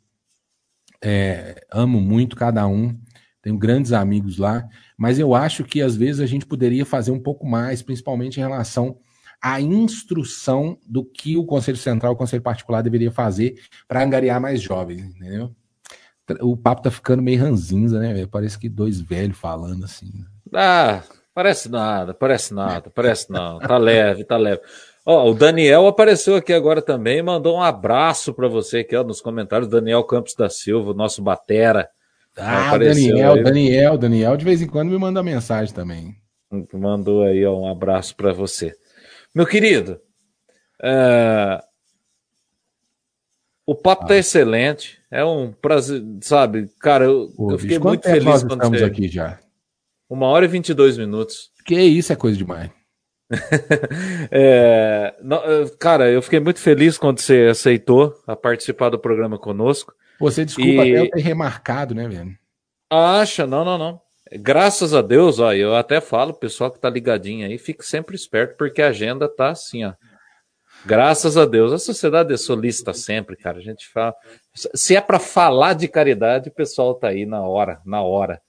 [1.03, 2.97] é, amo muito cada um,
[3.41, 4.65] tenho grandes amigos lá,
[4.97, 8.43] mas eu acho que às vezes a gente poderia fazer um pouco mais, principalmente em
[8.43, 8.97] relação
[9.43, 13.55] a instrução do que o Conselho Central o Conselho Particular deveria fazer
[13.85, 15.53] para angariar mais jovens, entendeu?
[16.39, 18.25] O papo tá ficando meio ranzinza, né?
[18.25, 20.09] Parece que dois velhos falando assim.
[20.53, 21.03] Ah,
[21.35, 23.59] parece nada, parece nada, parece não.
[23.59, 24.61] Tá leve, tá leve.
[25.05, 29.19] Ó, o Daniel apareceu aqui agora também, mandou um abraço para você aqui ó, nos
[29.19, 29.69] comentários.
[29.69, 31.89] Daniel Campos da Silva, nosso batera.
[32.37, 33.43] Ah, Daniel, aí.
[33.43, 36.15] Daniel, Daniel, de vez em quando me manda mensagem também.
[36.71, 38.73] Mandou aí ó, um abraço para você.
[39.33, 39.99] Meu querido,
[40.81, 41.59] é...
[43.65, 44.17] o papo tá ah.
[44.17, 45.01] excelente.
[45.09, 46.69] É um prazer, sabe?
[46.79, 48.85] Cara, eu, Pô, eu fiquei muito feliz nós quando estamos você...
[48.85, 49.39] aqui já.
[50.09, 51.51] Uma hora e 22 minutos.
[51.65, 52.69] Que isso é coisa demais.
[54.31, 55.13] é,
[55.79, 59.93] cara, eu fiquei muito feliz quando você aceitou a participar do programa conosco.
[60.19, 60.79] Você desculpa e...
[60.79, 62.37] até eu ter remarcado, né, velho?
[62.89, 63.47] Acha?
[63.47, 64.01] Não, não, não.
[64.39, 68.57] Graças a Deus, ó, eu até falo, pessoal que tá ligadinho aí, fique sempre esperto,
[68.57, 69.93] porque a agenda tá assim, ó.
[70.85, 71.71] Graças a Deus.
[71.71, 73.57] A sociedade é solista sempre, cara.
[73.57, 74.13] A gente fala.
[74.53, 78.41] Se é para falar de caridade, o pessoal tá aí na hora, na hora.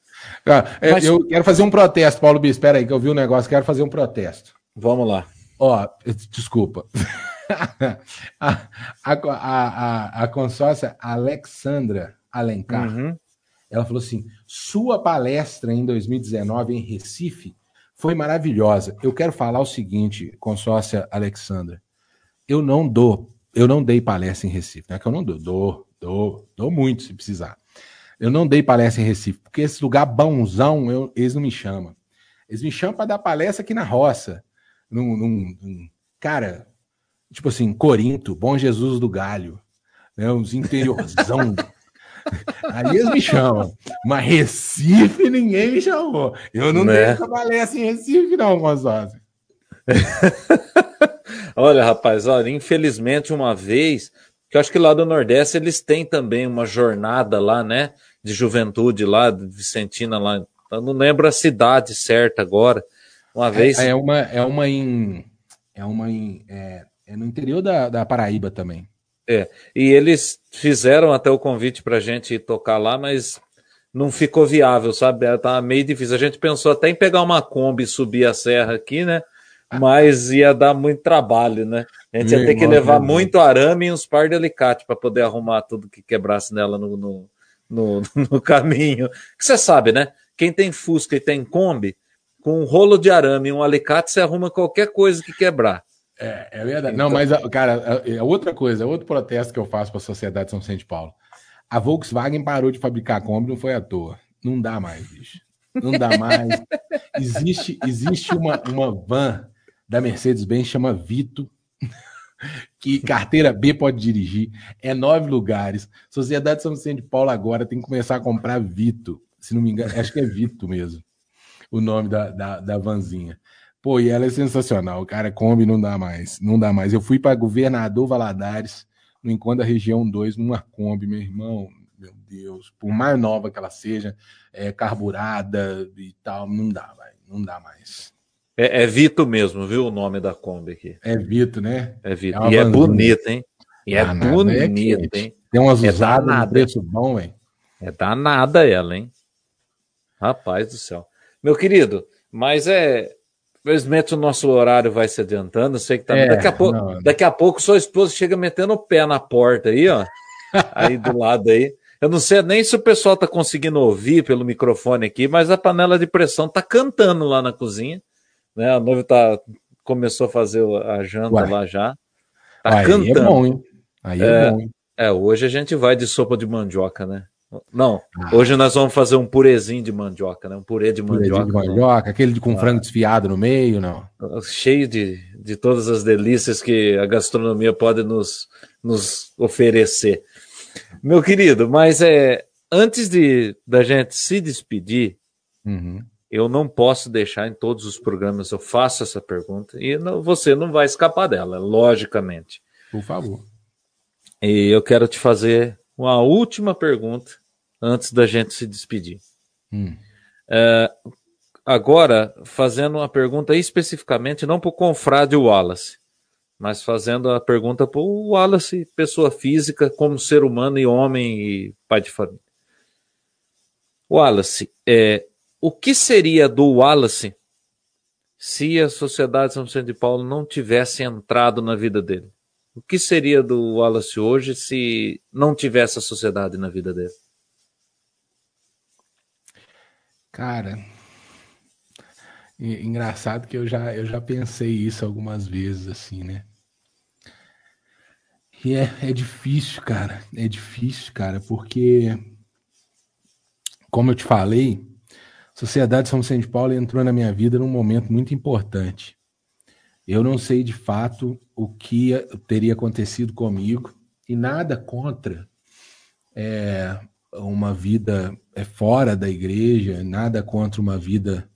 [0.44, 1.04] Ah, é, Mas...
[1.04, 2.56] Eu quero fazer um protesto, Paulo Bispo.
[2.56, 4.52] Espera aí, que eu vi um negócio, quero fazer um protesto.
[4.74, 5.26] Vamos lá.
[5.60, 5.86] Ó,
[6.30, 6.84] desculpa.
[8.40, 8.68] a,
[9.04, 12.88] a, a, a, consórcia Alexandra Alencar.
[12.88, 13.16] Uhum
[13.74, 17.56] Ela falou assim: sua palestra em 2019 em Recife
[17.96, 18.96] foi maravilhosa.
[19.02, 21.82] Eu quero falar o seguinte, consórcia Alexandra.
[22.46, 24.86] Eu não dou, eu não dei palestra em Recife.
[24.88, 27.58] Não é que eu não dou, dou, dou, dou muito se precisar.
[28.20, 31.96] Eu não dei palestra em Recife, porque esse lugar bonzão, eu, eles não me chamam.
[32.48, 34.44] Eles me chamam para dar palestra aqui na roça.
[34.88, 35.88] Num, num, num,
[36.20, 36.68] cara,
[37.32, 39.58] tipo assim, Corinto, Bom Jesus do Galho,
[40.16, 41.56] né, uns interiorzão.
[42.70, 43.72] Aí eles me chamam.
[44.06, 46.34] Mas Recife ninguém me chamou.
[46.52, 47.14] Eu não né?
[47.14, 49.20] tenho palestra em Recife, não, consórcio.
[51.56, 54.10] olha, rapaz, olha, infelizmente, uma vez,
[54.50, 57.92] que eu acho que lá do Nordeste eles têm também uma jornada lá, né?
[58.22, 60.44] De juventude lá, de Vicentina lá.
[60.72, 62.82] Eu não lembro a cidade certa agora.
[63.34, 63.78] Uma vez.
[63.78, 65.24] É, é uma, é uma em.
[65.74, 66.44] É uma em.
[66.48, 68.88] É, é no interior da, da Paraíba também.
[69.28, 73.40] É, e eles fizeram até o convite para a gente tocar lá, mas
[73.92, 75.26] não ficou viável, sabe?
[75.38, 76.16] Tá meio difícil.
[76.16, 79.22] A gente pensou até em pegar uma Kombi e subir a serra aqui, né?
[79.72, 81.86] Mas ia dar muito trabalho, né?
[82.12, 85.22] A gente ia ter que levar muito arame e uns par de alicate para poder
[85.22, 87.30] arrumar tudo que quebrasse nela no, no,
[87.70, 89.08] no, no caminho.
[89.38, 90.12] Que você sabe, né?
[90.36, 91.96] Quem tem Fusca e tem Kombi,
[92.42, 95.82] com um rolo de arame e um alicate, você arruma qualquer coisa que quebrar.
[96.18, 96.94] É, é verdade.
[96.94, 97.08] Então...
[97.08, 100.50] Não, mas, cara, é outra coisa, outro protesto que eu faço para a sociedade de
[100.50, 101.12] São Vicente de Paulo.
[101.68, 104.18] A Volkswagen parou de fabricar Kombi, não foi à toa.
[104.44, 105.40] Não dá mais, bicho.
[105.74, 106.48] Não dá mais.
[107.18, 109.48] existe existe uma, uma van
[109.88, 111.50] da Mercedes-Benz, chama Vito,
[112.78, 114.50] que carteira B pode dirigir.
[114.82, 115.88] É nove lugares.
[116.10, 119.20] Sociedade São Vicente de Paulo agora tem que começar a comprar Vito.
[119.40, 121.02] Se não me engano, acho que é Vito mesmo,
[121.70, 123.38] o nome da, da, da vanzinha.
[123.84, 125.04] Pô, e ela é sensacional.
[125.04, 126.40] Cara, Kombi não dá mais.
[126.40, 126.94] Não dá mais.
[126.94, 128.86] Eu fui para governador Valadares,
[129.22, 131.68] no encontro da região 2, numa Kombi, meu irmão.
[131.98, 134.16] Meu Deus, por mais nova que ela seja,
[134.54, 138.10] é, carburada e tal, não dá, vai, não dá mais.
[138.56, 140.98] É, é, Vito mesmo, viu o nome da Kombi aqui?
[141.04, 141.96] É Vito, né?
[142.02, 142.42] É Vito.
[142.42, 143.44] É e é bonito, hein?
[143.86, 145.36] E é danada, bonito, é hein?
[145.52, 147.34] Tem umas é usadas no preço bom, hein?
[147.82, 149.12] É danada ela, hein?
[150.18, 151.06] Rapaz do céu.
[151.42, 153.13] Meu querido, mas é
[153.64, 155.78] Infelizmente o nosso horário vai se adiantando.
[155.78, 156.14] Sei que tá...
[156.16, 159.18] É, daqui, a pouco, não, daqui a pouco sua esposa chega metendo o pé na
[159.18, 160.04] porta aí, ó.
[160.72, 161.74] Aí do lado aí.
[161.98, 165.56] Eu não sei nem se o pessoal tá conseguindo ouvir pelo microfone aqui, mas a
[165.56, 168.02] panela de pressão tá cantando lá na cozinha.
[168.54, 168.70] Né?
[168.70, 169.38] A noiva tá,
[169.82, 171.48] começou a fazer a janta Ué.
[171.48, 171.96] lá já.
[172.62, 173.18] Tá aí cantando.
[173.18, 173.64] É bom, hein?
[174.02, 174.70] Aí é, é bom, hein?
[174.96, 177.24] É, hoje a gente vai de sopa de mandioca, né?
[177.72, 178.34] Não, ah.
[178.34, 180.56] hoje nós vamos fazer um purezinho de mandioca, né?
[180.56, 181.44] Um purê de mandioca.
[181.44, 182.58] de mandioca, aquele com ah.
[182.58, 184.06] frango desfiado no meio, não?
[184.42, 188.48] Cheio de, de todas as delícias que a gastronomia pode nos,
[188.82, 190.22] nos oferecer.
[191.02, 195.16] Meu querido, mas é antes de da gente se despedir,
[195.64, 196.02] uhum.
[196.30, 200.54] eu não posso deixar em todos os programas eu faço essa pergunta e não, você
[200.54, 202.60] não vai escapar dela, logicamente.
[202.90, 203.40] Por favor.
[204.42, 207.43] E eu quero te fazer uma última pergunta
[207.84, 209.18] antes da gente se despedir.
[209.72, 209.96] Hum.
[210.48, 210.90] É,
[211.64, 215.98] agora, fazendo uma pergunta especificamente, não para o confrade Wallace,
[216.58, 221.74] mas fazendo a pergunta para o Wallace, pessoa física, como ser humano e homem e
[221.86, 222.40] pai de família.
[224.10, 225.26] Wallace, é,
[225.60, 227.34] o que seria do Wallace
[228.38, 232.30] se a Sociedade São Vicente de Paulo não tivesse entrado na vida dele?
[232.74, 237.12] O que seria do Wallace hoje se não tivesse a sociedade na vida dele?
[240.34, 240.84] Cara,
[242.58, 246.44] engraçado que eu já, eu já pensei isso algumas vezes, assim, né?
[248.64, 250.24] E é, é difícil, cara.
[250.34, 252.18] É difícil, cara, porque,
[253.92, 254.84] como eu te falei,
[255.54, 259.16] a Sociedade São Vicente de Paulo entrou na minha vida num momento muito importante.
[260.04, 262.10] Eu não sei de fato o que
[262.48, 263.94] teria acontecido comigo
[264.28, 265.48] e nada contra
[266.34, 266.98] é,
[267.32, 271.48] uma vida é, fora da igreja, nada contra uma vida.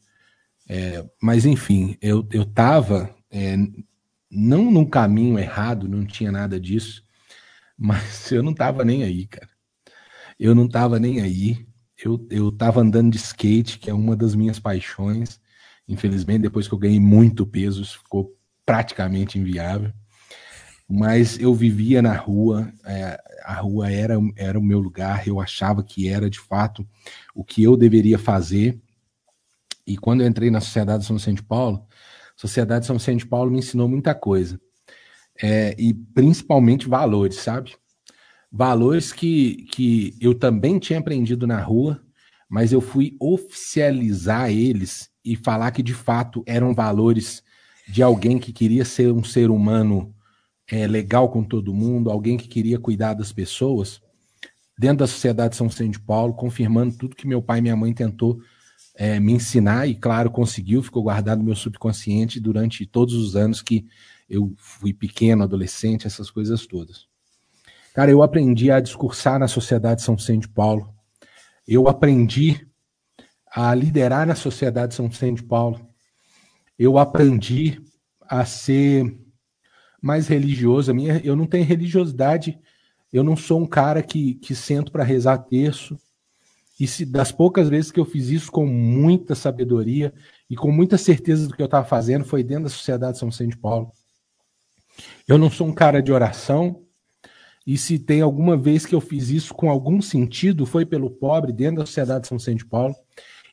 [0.69, 3.57] É, mas, enfim, eu estava é,
[4.31, 7.03] não num caminho errado, não tinha nada disso,
[7.77, 9.49] mas eu não estava nem aí, cara.
[10.39, 11.67] Eu não estava nem aí.
[12.03, 15.41] Eu, eu andando de skate, que é uma das minhas paixões.
[15.89, 19.93] Infelizmente, depois que eu ganhei muito peso, ficou praticamente inviável
[20.89, 25.83] mas eu vivia na rua, é, a rua era, era o meu lugar, eu achava
[25.83, 26.89] que era de fato
[27.35, 28.81] o que eu deveria fazer.
[29.87, 33.59] E quando eu entrei na Sociedade São Vicente Paulo, a Sociedade São Vicente Paulo me
[33.59, 34.59] ensinou muita coisa,
[35.41, 37.77] é, e principalmente valores, sabe?
[38.51, 42.03] Valores que, que eu também tinha aprendido na rua,
[42.49, 47.43] mas eu fui oficializar eles e falar que de fato eram valores
[47.87, 50.15] de alguém que queria ser um ser humano
[50.71, 54.01] é, legal com todo mundo, alguém que queria cuidar das pessoas,
[54.79, 57.93] dentro da Sociedade São Vicente de Paulo, confirmando tudo que meu pai e minha mãe
[57.93, 58.41] tentou
[58.95, 63.63] é, me ensinar, e claro, conseguiu, ficou guardado no meu subconsciente durante todos os anos
[63.63, 63.87] que
[64.29, 67.07] eu fui pequeno, adolescente, essas coisas todas.
[67.95, 70.95] Cara, eu aprendi a discursar na Sociedade São Vicente de Paulo.
[71.67, 72.67] Eu aprendi
[73.51, 75.81] a liderar na Sociedade São Vicente de Paulo.
[76.79, 77.81] Eu aprendi
[78.21, 79.17] a ser
[80.01, 80.91] mais religioso.
[80.91, 82.59] A minha, eu não tenho religiosidade.
[83.13, 85.99] Eu não sou um cara que, que sento para rezar terço.
[86.79, 90.13] E se das poucas vezes que eu fiz isso com muita sabedoria
[90.49, 93.51] e com muita certeza do que eu estava fazendo foi dentro da Sociedade São Vicente
[93.51, 93.91] de Paulo.
[95.27, 96.85] Eu não sou um cara de oração,
[97.69, 101.53] e se tem alguma vez que eu fiz isso com algum sentido, foi pelo pobre
[101.53, 102.97] dentro da sociedade de São Vicente de Paulo.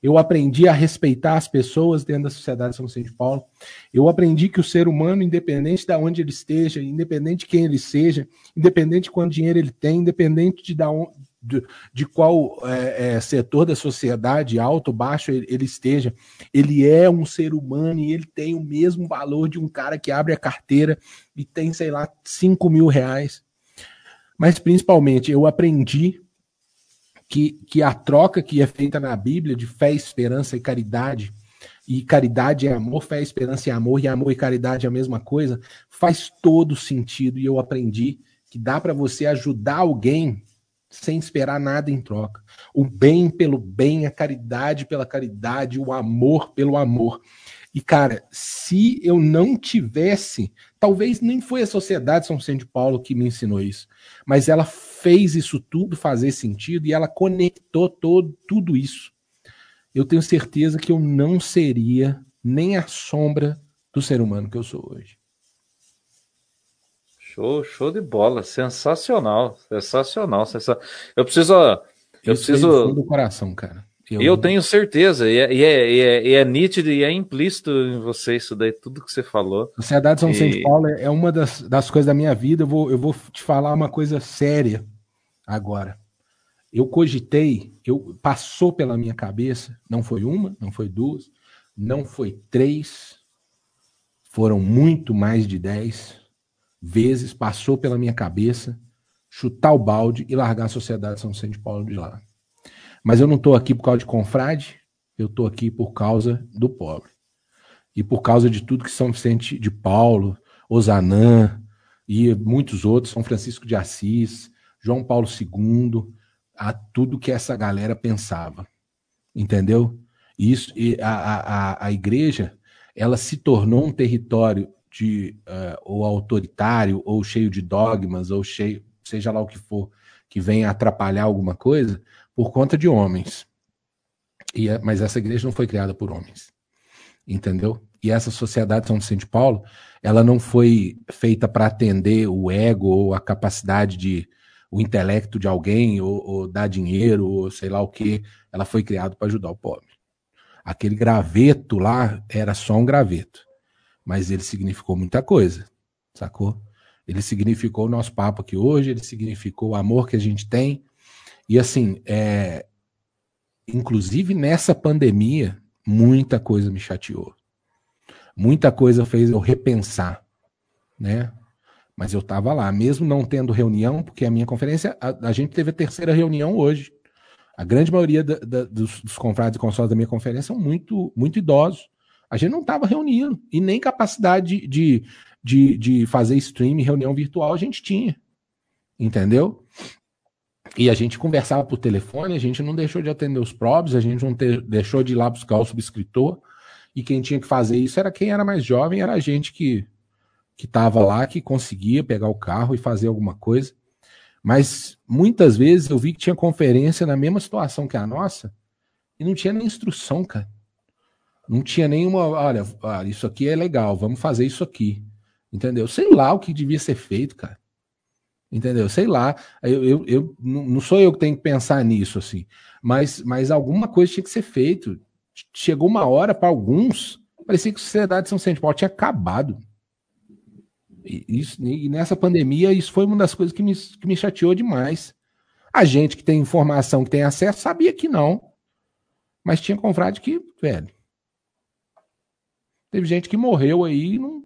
[0.06, 3.44] Eu aprendi a respeitar as pessoas dentro da sociedade de São Vicente de Paulo.
[3.92, 7.80] Eu aprendi que o ser humano, independente de onde ele esteja, independente de quem ele
[7.80, 10.86] seja, independente de quanto dinheiro ele tem, independente de, da
[11.42, 16.14] de, de qual é, é, setor da sociedade, alto, baixo ele, ele, esteja,
[16.54, 20.12] ele é um ser humano e ele tem o mesmo valor de um cara que
[20.12, 21.00] abre a carteira
[21.36, 23.44] e tem, sei lá, 5 mil reais.
[24.38, 26.22] Mas principalmente eu aprendi
[27.28, 31.34] que, que a troca que é feita na Bíblia de fé, esperança e caridade,
[31.88, 35.20] e caridade é amor, fé, esperança e amor, e amor e caridade é a mesma
[35.20, 37.40] coisa, faz todo sentido.
[37.40, 38.20] E eu aprendi
[38.50, 40.44] que dá para você ajudar alguém
[40.90, 42.42] sem esperar nada em troca.
[42.74, 47.22] O bem pelo bem, a caridade pela caridade, o amor pelo amor.
[47.76, 50.50] E, cara, se eu não tivesse,
[50.80, 53.86] talvez nem foi a Sociedade São Vicente de Paulo que me ensinou isso,
[54.26, 59.12] mas ela fez isso tudo fazer sentido e ela conectou todo, tudo isso.
[59.94, 63.62] Eu tenho certeza que eu não seria nem a sombra
[63.94, 65.18] do ser humano que eu sou hoje.
[67.20, 70.82] Show, show de bola, sensacional, sensacional, sensacional.
[71.14, 71.54] Eu preciso,
[72.24, 73.86] eu isso preciso do coração, cara.
[74.10, 77.12] Eu, eu tenho certeza, e é, e, é, e, é, e é, nítido e é
[77.12, 79.72] implícito em você isso daí, tudo que você falou.
[79.76, 80.30] Sociedade São.
[80.30, 82.64] Vicente Paulo é uma das, das coisas da minha vida.
[82.64, 84.86] Eu vou, eu vou te falar uma coisa séria
[85.46, 85.98] agora.
[86.72, 91.32] Eu cogitei, eu passou pela minha cabeça, não foi uma, não foi duas,
[91.76, 93.18] não foi três,
[94.24, 96.20] foram muito mais de dez
[96.82, 98.78] vezes, passou pela minha cabeça
[99.30, 102.22] chutar o balde e largar a Sociedade São Vicente Paulo de lá.
[103.06, 104.82] Mas eu não estou aqui por causa de confrade,
[105.16, 107.12] eu estou aqui por causa do pobre.
[107.96, 110.36] E por causa de tudo que São Vicente de Paulo,
[110.68, 111.62] Osanã
[112.08, 114.50] e muitos outros, São Francisco de Assis,
[114.82, 116.12] João Paulo II,
[116.58, 118.68] a tudo que essa galera pensava.
[119.36, 120.00] Entendeu?
[120.38, 122.58] Isso, e a, a, a igreja,
[122.96, 128.84] ela se tornou um território de uh, ou autoritário, ou cheio de dogmas, ou cheio,
[129.04, 129.92] seja lá o que for,
[130.28, 132.02] que venha atrapalhar alguma coisa,
[132.36, 133.48] por conta de homens.
[134.54, 136.52] E, é, mas essa igreja não foi criada por homens.
[137.28, 137.82] Entendeu?
[138.04, 139.64] E essa sociedade São Vicente Paulo,
[140.04, 144.28] ela não foi feita para atender o ego ou a capacidade de
[144.70, 148.22] o intelecto de alguém ou, ou dar dinheiro ou sei lá o que.
[148.52, 149.88] Ela foi criada para ajudar o pobre.
[150.64, 153.42] Aquele graveto lá era só um graveto,
[154.04, 155.70] mas ele significou muita coisa,
[156.14, 156.60] sacou?
[157.08, 160.84] Ele significou o nosso papo aqui hoje, ele significou o amor que a gente tem,
[161.48, 162.66] e assim, é,
[163.68, 167.34] inclusive nessa pandemia, muita coisa me chateou.
[168.36, 170.24] Muita coisa fez eu repensar,
[171.00, 171.32] né?
[171.96, 175.52] Mas eu estava lá, mesmo não tendo reunião, porque a minha conferência, a, a gente
[175.52, 176.92] teve a terceira reunião hoje.
[177.58, 181.14] A grande maioria da, da, dos, dos confrades e consórcios da minha conferência são muito,
[181.16, 181.88] muito idosos.
[182.30, 185.06] A gente não estava reunindo e nem capacidade de,
[185.42, 188.20] de, de fazer stream, reunião virtual a gente tinha.
[189.00, 189.65] Entendeu?
[190.78, 194.02] E a gente conversava por telefone, a gente não deixou de atender os próprios, a
[194.02, 196.40] gente não te, deixou de ir lá buscar o subscritor.
[196.96, 199.86] E quem tinha que fazer isso era quem era mais jovem, era a gente que
[200.58, 203.74] que estava lá, que conseguia pegar o carro e fazer alguma coisa.
[204.42, 208.54] Mas muitas vezes eu vi que tinha conferência na mesma situação que a nossa
[209.20, 210.48] e não tinha nem instrução, cara.
[211.48, 215.04] Não tinha nenhuma, olha, olha, isso aqui é legal, vamos fazer isso aqui.
[215.52, 215.88] Entendeu?
[215.88, 217.58] Sei lá o que devia ser feito, cara.
[218.56, 218.88] Entendeu?
[218.88, 219.36] Sei lá.
[219.62, 222.46] Eu, eu, eu, não sou eu que tenho que pensar nisso, assim.
[222.82, 224.98] Mas, mas alguma coisa tinha que ser feito.
[225.54, 229.60] Chegou uma hora para alguns, parecia que a sociedade de São Vicente Paulo tinha acabado.
[231.04, 234.56] E, isso, e nessa pandemia, isso foi uma das coisas que me, que me chateou
[234.56, 235.14] demais.
[235.74, 238.42] A gente que tem informação, que tem acesso, sabia que não.
[239.44, 240.96] Mas tinha confrade que, velho.
[242.90, 244.46] Teve gente que morreu aí e não.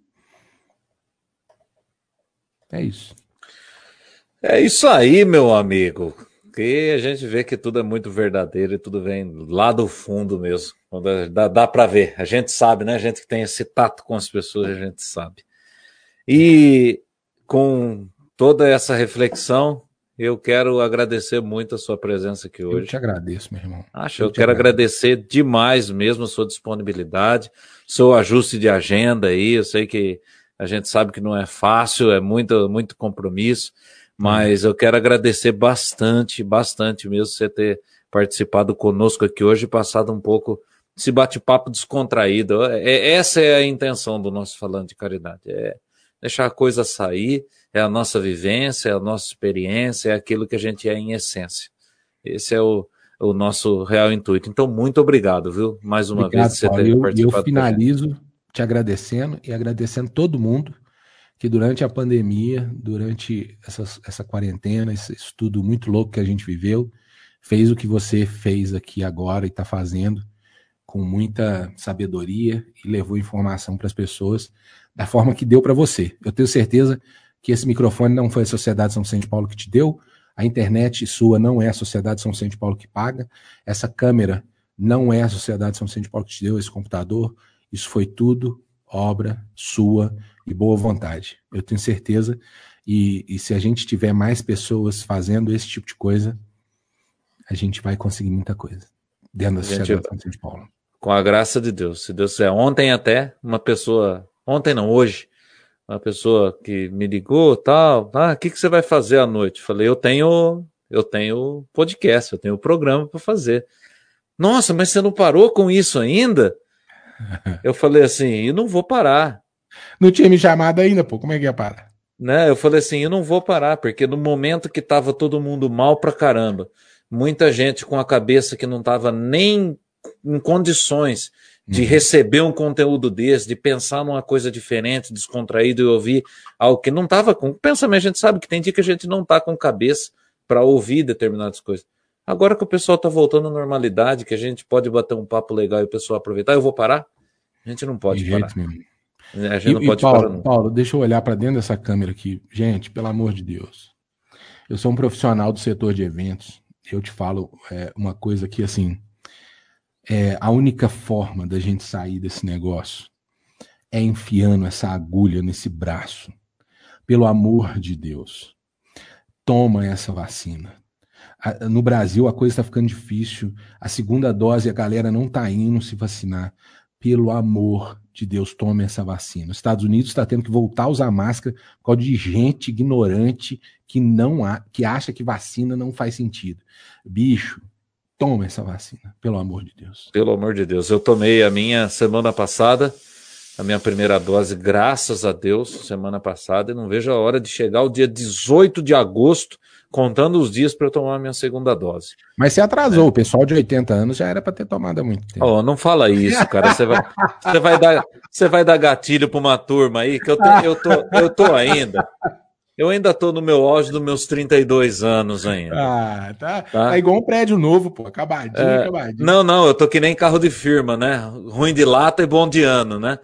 [2.72, 3.19] É isso.
[4.42, 6.14] É isso aí, meu amigo.
[6.54, 10.38] Que a gente vê que tudo é muito verdadeiro e tudo vem lá do fundo
[10.38, 10.72] mesmo.
[11.30, 12.14] Dá, dá para ver.
[12.16, 12.94] A gente sabe, né?
[12.94, 15.44] A gente que tem esse tato com as pessoas, a gente sabe.
[16.26, 17.00] E
[17.46, 19.82] com toda essa reflexão,
[20.18, 22.78] eu quero agradecer muito a sua presença aqui hoje.
[22.78, 23.84] Eu te agradeço, meu irmão.
[23.92, 25.06] Acho, eu, eu quero agradeço.
[25.06, 27.50] agradecer demais mesmo a sua disponibilidade,
[27.86, 29.52] seu ajuste de agenda aí.
[29.52, 30.20] Eu sei que
[30.58, 33.72] a gente sabe que não é fácil, é muito, muito compromisso,
[34.20, 37.80] mas eu quero agradecer bastante, bastante mesmo você ter
[38.10, 40.60] participado conosco aqui hoje e passado um pouco
[40.94, 42.62] esse bate-papo descontraído.
[42.64, 45.74] É, essa é a intenção do nosso Falando de Caridade, é
[46.20, 50.56] deixar a coisa sair, é a nossa vivência, é a nossa experiência, é aquilo que
[50.56, 51.70] a gente é em essência.
[52.22, 52.86] Esse é o,
[53.18, 54.50] o nosso real intuito.
[54.50, 55.78] Então, muito obrigado, viu?
[55.82, 57.38] Mais uma obrigado, vez você ter eu, participado.
[57.38, 58.20] Eu finalizo
[58.52, 60.74] te agradecendo e agradecendo todo mundo
[61.40, 66.44] que durante a pandemia, durante essa, essa quarentena, esse estudo muito louco que a gente
[66.44, 66.92] viveu,
[67.40, 70.22] fez o que você fez aqui agora e está fazendo
[70.84, 74.52] com muita sabedoria e levou informação para as pessoas
[74.94, 76.14] da forma que deu para você.
[76.22, 77.00] Eu tenho certeza
[77.40, 79.98] que esse microfone não foi a Sociedade São Vicente Paulo que te deu,
[80.36, 83.26] a internet sua não é a Sociedade São Vicente Paulo que paga,
[83.64, 84.44] essa câmera
[84.76, 87.34] não é a Sociedade São Vicente Paulo que te deu, esse computador,
[87.72, 90.14] isso foi tudo obra sua
[90.50, 91.38] e boa vontade.
[91.52, 92.38] Eu tenho certeza.
[92.86, 96.38] E, e se a gente tiver mais pessoas fazendo esse tipo de coisa,
[97.48, 98.86] a gente vai conseguir muita coisa
[99.32, 100.68] dentro da Sociedade São Vicente de Paulo.
[100.98, 102.04] Com a graça de Deus.
[102.04, 102.50] Se Deus quiser.
[102.50, 105.28] Ontem até, uma pessoa, ontem não, hoje,
[105.88, 109.62] uma pessoa que me ligou, tal, ah, o que, que você vai fazer à noite?
[109.62, 113.66] Falei, eu tenho, eu tenho podcast, eu tenho programa para fazer.
[114.38, 116.54] Nossa, mas você não parou com isso ainda?
[117.64, 119.42] eu falei assim, eu não vou parar.
[120.00, 121.90] Não tinha me chamado ainda, pô, como é que ia parar?
[122.18, 122.48] Né?
[122.48, 125.96] Eu falei assim, eu não vou parar, porque no momento que tava todo mundo mal
[125.98, 126.68] pra caramba,
[127.10, 129.78] muita gente com a cabeça que não tava nem
[130.24, 131.30] em condições
[131.66, 131.88] de uhum.
[131.88, 136.24] receber um conteúdo desse, de pensar numa coisa diferente, descontraído e ouvir
[136.58, 137.98] algo que não estava com pensamento.
[137.98, 140.10] A gente sabe que tem dia que a gente não está com cabeça
[140.48, 141.86] para ouvir determinadas coisas.
[142.26, 145.54] Agora que o pessoal está voltando à normalidade, que a gente pode bater um papo
[145.54, 147.06] legal e o pessoal aproveitar, eu vou parar?
[147.64, 148.52] A gente não pode de parar.
[149.34, 150.42] A gente e, não pode Paulo, parar.
[150.42, 152.42] Paulo, deixa eu olhar para dentro dessa câmera aqui.
[152.50, 153.90] Gente, pelo amor de Deus.
[154.68, 156.62] Eu sou um profissional do setor de eventos.
[156.90, 159.00] Eu te falo é, uma coisa que, assim,
[160.08, 163.06] é, a única forma da gente sair desse negócio
[163.92, 166.32] é enfiando essa agulha nesse braço.
[167.06, 168.54] Pelo amor de Deus,
[169.44, 170.80] toma essa vacina.
[171.68, 173.54] No Brasil a coisa está ficando difícil.
[173.80, 176.54] A segunda dose a galera não está indo se vacinar.
[177.00, 179.50] Pelo amor de Deus, tome essa vacina.
[179.50, 183.60] Os Estados Unidos está tendo que voltar a usar máscara por causa de gente ignorante
[183.86, 186.62] que não há, que acha que vacina não faz sentido.
[187.04, 187.60] Bicho,
[188.20, 190.10] Toma essa vacina, pelo amor de Deus.
[190.12, 190.90] Pelo amor de Deus.
[190.90, 192.94] Eu tomei a minha semana passada,
[193.56, 197.48] a minha primeira dose, graças a Deus, semana passada, e não vejo a hora de
[197.48, 199.56] chegar o dia 18 de agosto,
[199.90, 202.14] contando os dias para eu tomar a minha segunda dose.
[202.38, 203.08] Mas você atrasou, é.
[203.08, 205.44] o pessoal de 80 anos já era para ter tomado há muito tempo.
[205.44, 206.72] Oh, não fala isso, cara.
[206.72, 207.02] Você vai,
[207.42, 210.76] você vai, dar, você vai dar gatilho para uma turma aí, que eu, te, eu,
[210.76, 212.06] tô, eu tô ainda.
[212.78, 215.74] Eu ainda tô no meu auge dos meus 32 anos ainda.
[215.76, 216.62] Ah, tá.
[216.62, 216.94] tá?
[216.94, 218.06] É igual um prédio novo, pô.
[218.06, 219.26] Acabadinho, é, acabadinho.
[219.26, 221.30] Não, não, eu tô que nem carro de firma, né?
[221.48, 223.18] Ruim de lata e bom de ano, né?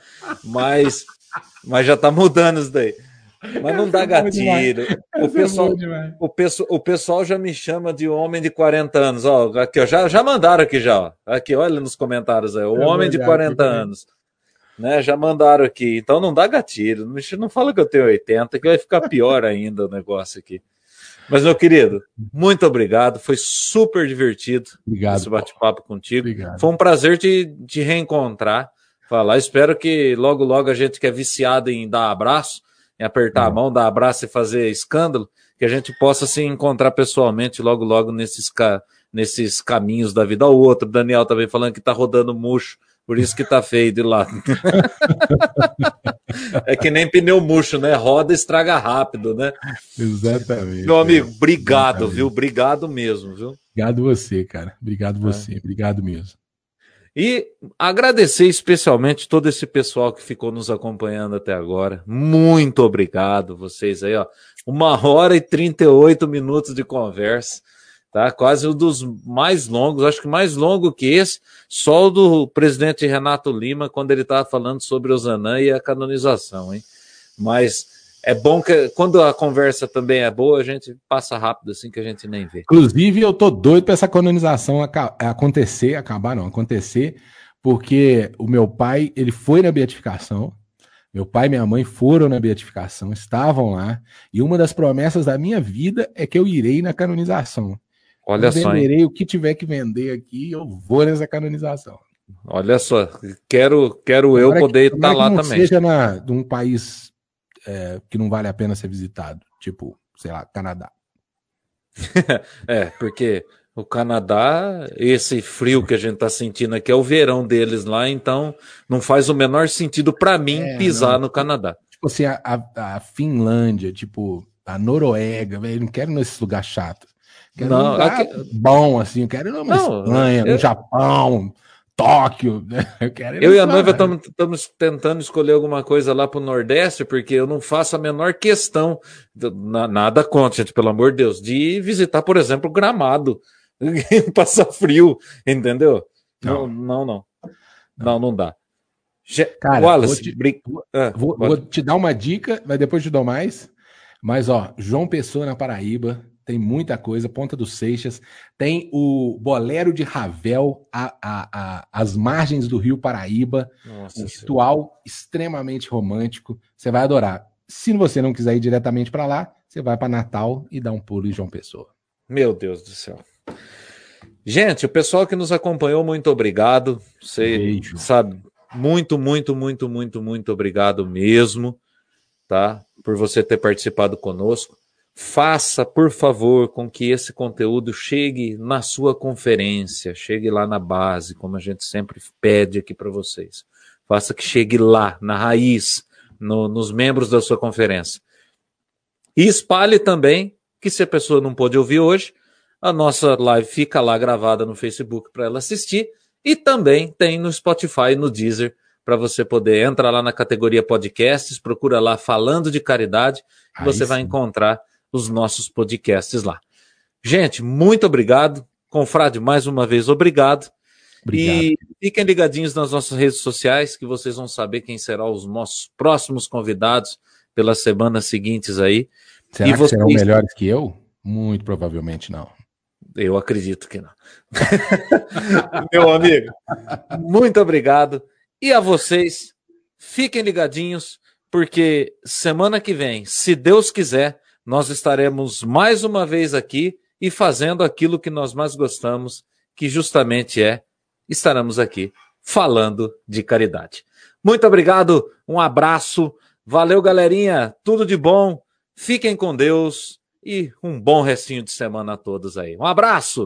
[0.44, 1.06] Mas,
[1.64, 2.94] mas já tá mudando isso daí.
[3.62, 4.86] Mas não dá gatilho.
[5.18, 5.72] O pessoal,
[6.18, 9.24] o, pessoal, o pessoal já me chama de homem de 40 anos.
[9.24, 11.00] Ó, aqui, ó, já, já mandaram aqui já.
[11.00, 11.12] Ó.
[11.24, 12.64] Aqui, olha nos comentários aí.
[12.64, 14.06] O homem de 40 anos
[14.78, 15.02] né?
[15.02, 15.96] Já mandaram aqui.
[15.96, 17.10] Então não dá gatilho.
[17.38, 20.60] Não fala que eu tenho 80, que vai ficar pior ainda o negócio aqui.
[21.28, 22.02] Mas, meu querido,
[22.32, 23.18] muito obrigado.
[23.18, 26.28] Foi super divertido obrigado, esse bate-papo contigo.
[26.28, 26.60] Obrigado.
[26.60, 28.70] Foi um prazer te, te reencontrar.
[29.08, 29.36] Falar.
[29.36, 32.60] Espero que logo, logo a gente que é viciado em dar abraço,
[32.98, 33.46] em apertar é.
[33.46, 35.28] a mão, dar abraço e fazer escândalo,
[35.58, 38.50] que a gente possa se encontrar pessoalmente logo, logo nesses,
[39.12, 40.46] nesses caminhos da vida.
[40.46, 44.02] O outro, Daniel também falando que tá rodando murcho por isso que tá feio de
[44.02, 44.32] lado.
[46.66, 47.94] é que nem pneu murcho, né?
[47.94, 49.52] Roda estraga rápido, né?
[49.96, 50.84] Exatamente.
[50.84, 52.16] Meu amigo, obrigado, Exatamente.
[52.16, 52.26] viu?
[52.26, 53.54] Obrigado mesmo, viu?
[53.70, 54.74] Obrigado você, cara.
[54.82, 55.54] Obrigado você.
[55.54, 55.58] É.
[55.58, 56.36] Obrigado mesmo.
[57.18, 57.48] E
[57.78, 62.02] agradecer especialmente todo esse pessoal que ficou nos acompanhando até agora.
[62.06, 64.26] Muito obrigado, vocês aí, ó.
[64.66, 67.62] Uma hora e 38 minutos de conversa.
[68.12, 68.30] tá?
[68.30, 71.40] Quase um dos mais longos, acho que mais longo que esse,
[71.70, 75.80] só o do presidente Renato Lima, quando ele estava falando sobre o Zanã e a
[75.80, 76.84] canonização, hein?
[77.38, 77.95] Mas
[78.26, 82.00] é bom que quando a conversa também é boa, a gente passa rápido assim que
[82.00, 82.62] a gente nem vê.
[82.62, 87.14] Inclusive, eu tô doido para essa canonização acontecer, acabar não, acontecer,
[87.62, 90.52] porque o meu pai, ele foi na beatificação,
[91.14, 94.00] meu pai e minha mãe foram na beatificação, estavam lá,
[94.34, 97.78] e uma das promessas da minha vida é que eu irei na canonização.
[98.26, 98.72] Olha eu só.
[98.72, 101.96] Venderei o que tiver que vender aqui, eu vou nessa canonização.
[102.44, 103.08] Olha só,
[103.48, 105.60] quero, quero eu poder estar lá não também.
[105.60, 107.14] Seja na, num país
[107.66, 110.90] é, que não vale a pena ser visitado, tipo, sei lá, Canadá.
[112.68, 113.44] é, porque
[113.74, 118.08] o Canadá, esse frio que a gente está sentindo aqui é o verão deles lá,
[118.08, 118.54] então
[118.88, 121.20] não faz o menor sentido para mim é, pisar não.
[121.20, 121.76] no Canadá.
[121.90, 127.06] Tipo assim, a, a, a Finlândia, tipo, a Noruega, velho, não quero nesse lugar chato.
[127.56, 128.50] Quero não, um lugar aqui...
[128.52, 130.52] bom, assim, eu quero ir numa não, Espanha, eu...
[130.52, 131.54] no Japão,
[131.96, 132.62] Tóquio.
[132.68, 132.86] Né?
[133.00, 137.04] Eu, quero eu e a noiva estamos tentando escolher alguma coisa lá para o Nordeste,
[137.04, 139.00] porque eu não faço a menor questão,
[139.90, 143.40] nada contra, gente, pelo amor de Deus, de visitar, por exemplo, Gramado.
[144.34, 146.04] passar frio, entendeu?
[146.42, 147.24] Não, não, não.
[147.96, 148.54] Não, não dá.
[149.60, 150.60] Cara, Wallace, vou, te, brin...
[150.94, 153.70] ah, vou, vou, te dar uma dica, mas depois te dou mais.
[154.22, 157.28] Mas, ó, João Pessoa na Paraíba, tem muita coisa.
[157.28, 158.22] Ponta dos Seixas,
[158.56, 163.68] tem o Bolero de Ravel, a, a, a, as margens do Rio Paraíba.
[163.84, 166.58] Nossa um ritual extremamente romântico.
[166.76, 167.44] Você vai adorar.
[167.68, 171.00] Se você não quiser ir diretamente para lá, você vai para Natal e dá um
[171.00, 171.88] pulo em João Pessoa.
[172.28, 173.18] Meu Deus do céu.
[174.44, 177.02] Gente, o pessoal que nos acompanhou, muito obrigado.
[177.20, 177.98] Você Beijo.
[177.98, 178.40] sabe,
[178.72, 181.76] muito, muito, muito, muito, muito obrigado mesmo,
[182.46, 182.84] tá?
[183.02, 184.76] Por você ter participado conosco.
[185.18, 191.34] Faça, por favor, com que esse conteúdo chegue na sua conferência, chegue lá na base,
[191.34, 193.64] como a gente sempre pede aqui para vocês.
[194.06, 196.04] Faça que chegue lá, na raiz,
[196.38, 198.20] no, nos membros da sua conferência.
[199.34, 202.34] E espalhe também que se a pessoa não pôde ouvir hoje,
[202.78, 206.10] a nossa live fica lá gravada no Facebook para ela assistir
[206.44, 211.58] e também tem no Spotify no Deezer para você poder entrar lá na categoria podcasts,
[211.58, 213.42] procura lá falando de caridade
[213.80, 214.08] e você sim.
[214.10, 214.78] vai encontrar
[215.16, 216.60] os nossos podcasts lá.
[217.24, 218.66] Gente, muito obrigado.
[218.88, 220.70] Confrade, mais uma vez, obrigado.
[221.22, 221.56] obrigado.
[221.56, 225.90] E fiquem ligadinhos nas nossas redes sociais que vocês vão saber quem serão os nossos
[225.96, 227.18] próximos convidados
[227.54, 229.08] pelas semanas seguintes aí.
[229.50, 229.90] Será e que vocês...
[229.90, 230.96] serão melhores que eu?
[231.24, 232.48] Muito provavelmente não.
[233.16, 234.10] Eu acredito que não.
[235.92, 236.52] Meu amigo,
[237.18, 238.22] muito obrigado.
[238.60, 239.54] E a vocês,
[239.98, 241.18] fiquem ligadinhos,
[241.50, 247.84] porque semana que vem, se Deus quiser, nós estaremos mais uma vez aqui e fazendo
[247.84, 249.44] aquilo que nós mais gostamos,
[249.76, 250.82] que justamente é
[251.28, 252.12] estaremos aqui
[252.42, 254.04] falando de caridade.
[254.42, 256.34] Muito obrigado, um abraço,
[256.64, 258.60] valeu galerinha, tudo de bom,
[258.94, 262.76] fiquem com Deus e um bom restinho de semana a todos aí.
[262.76, 263.44] Um abraço!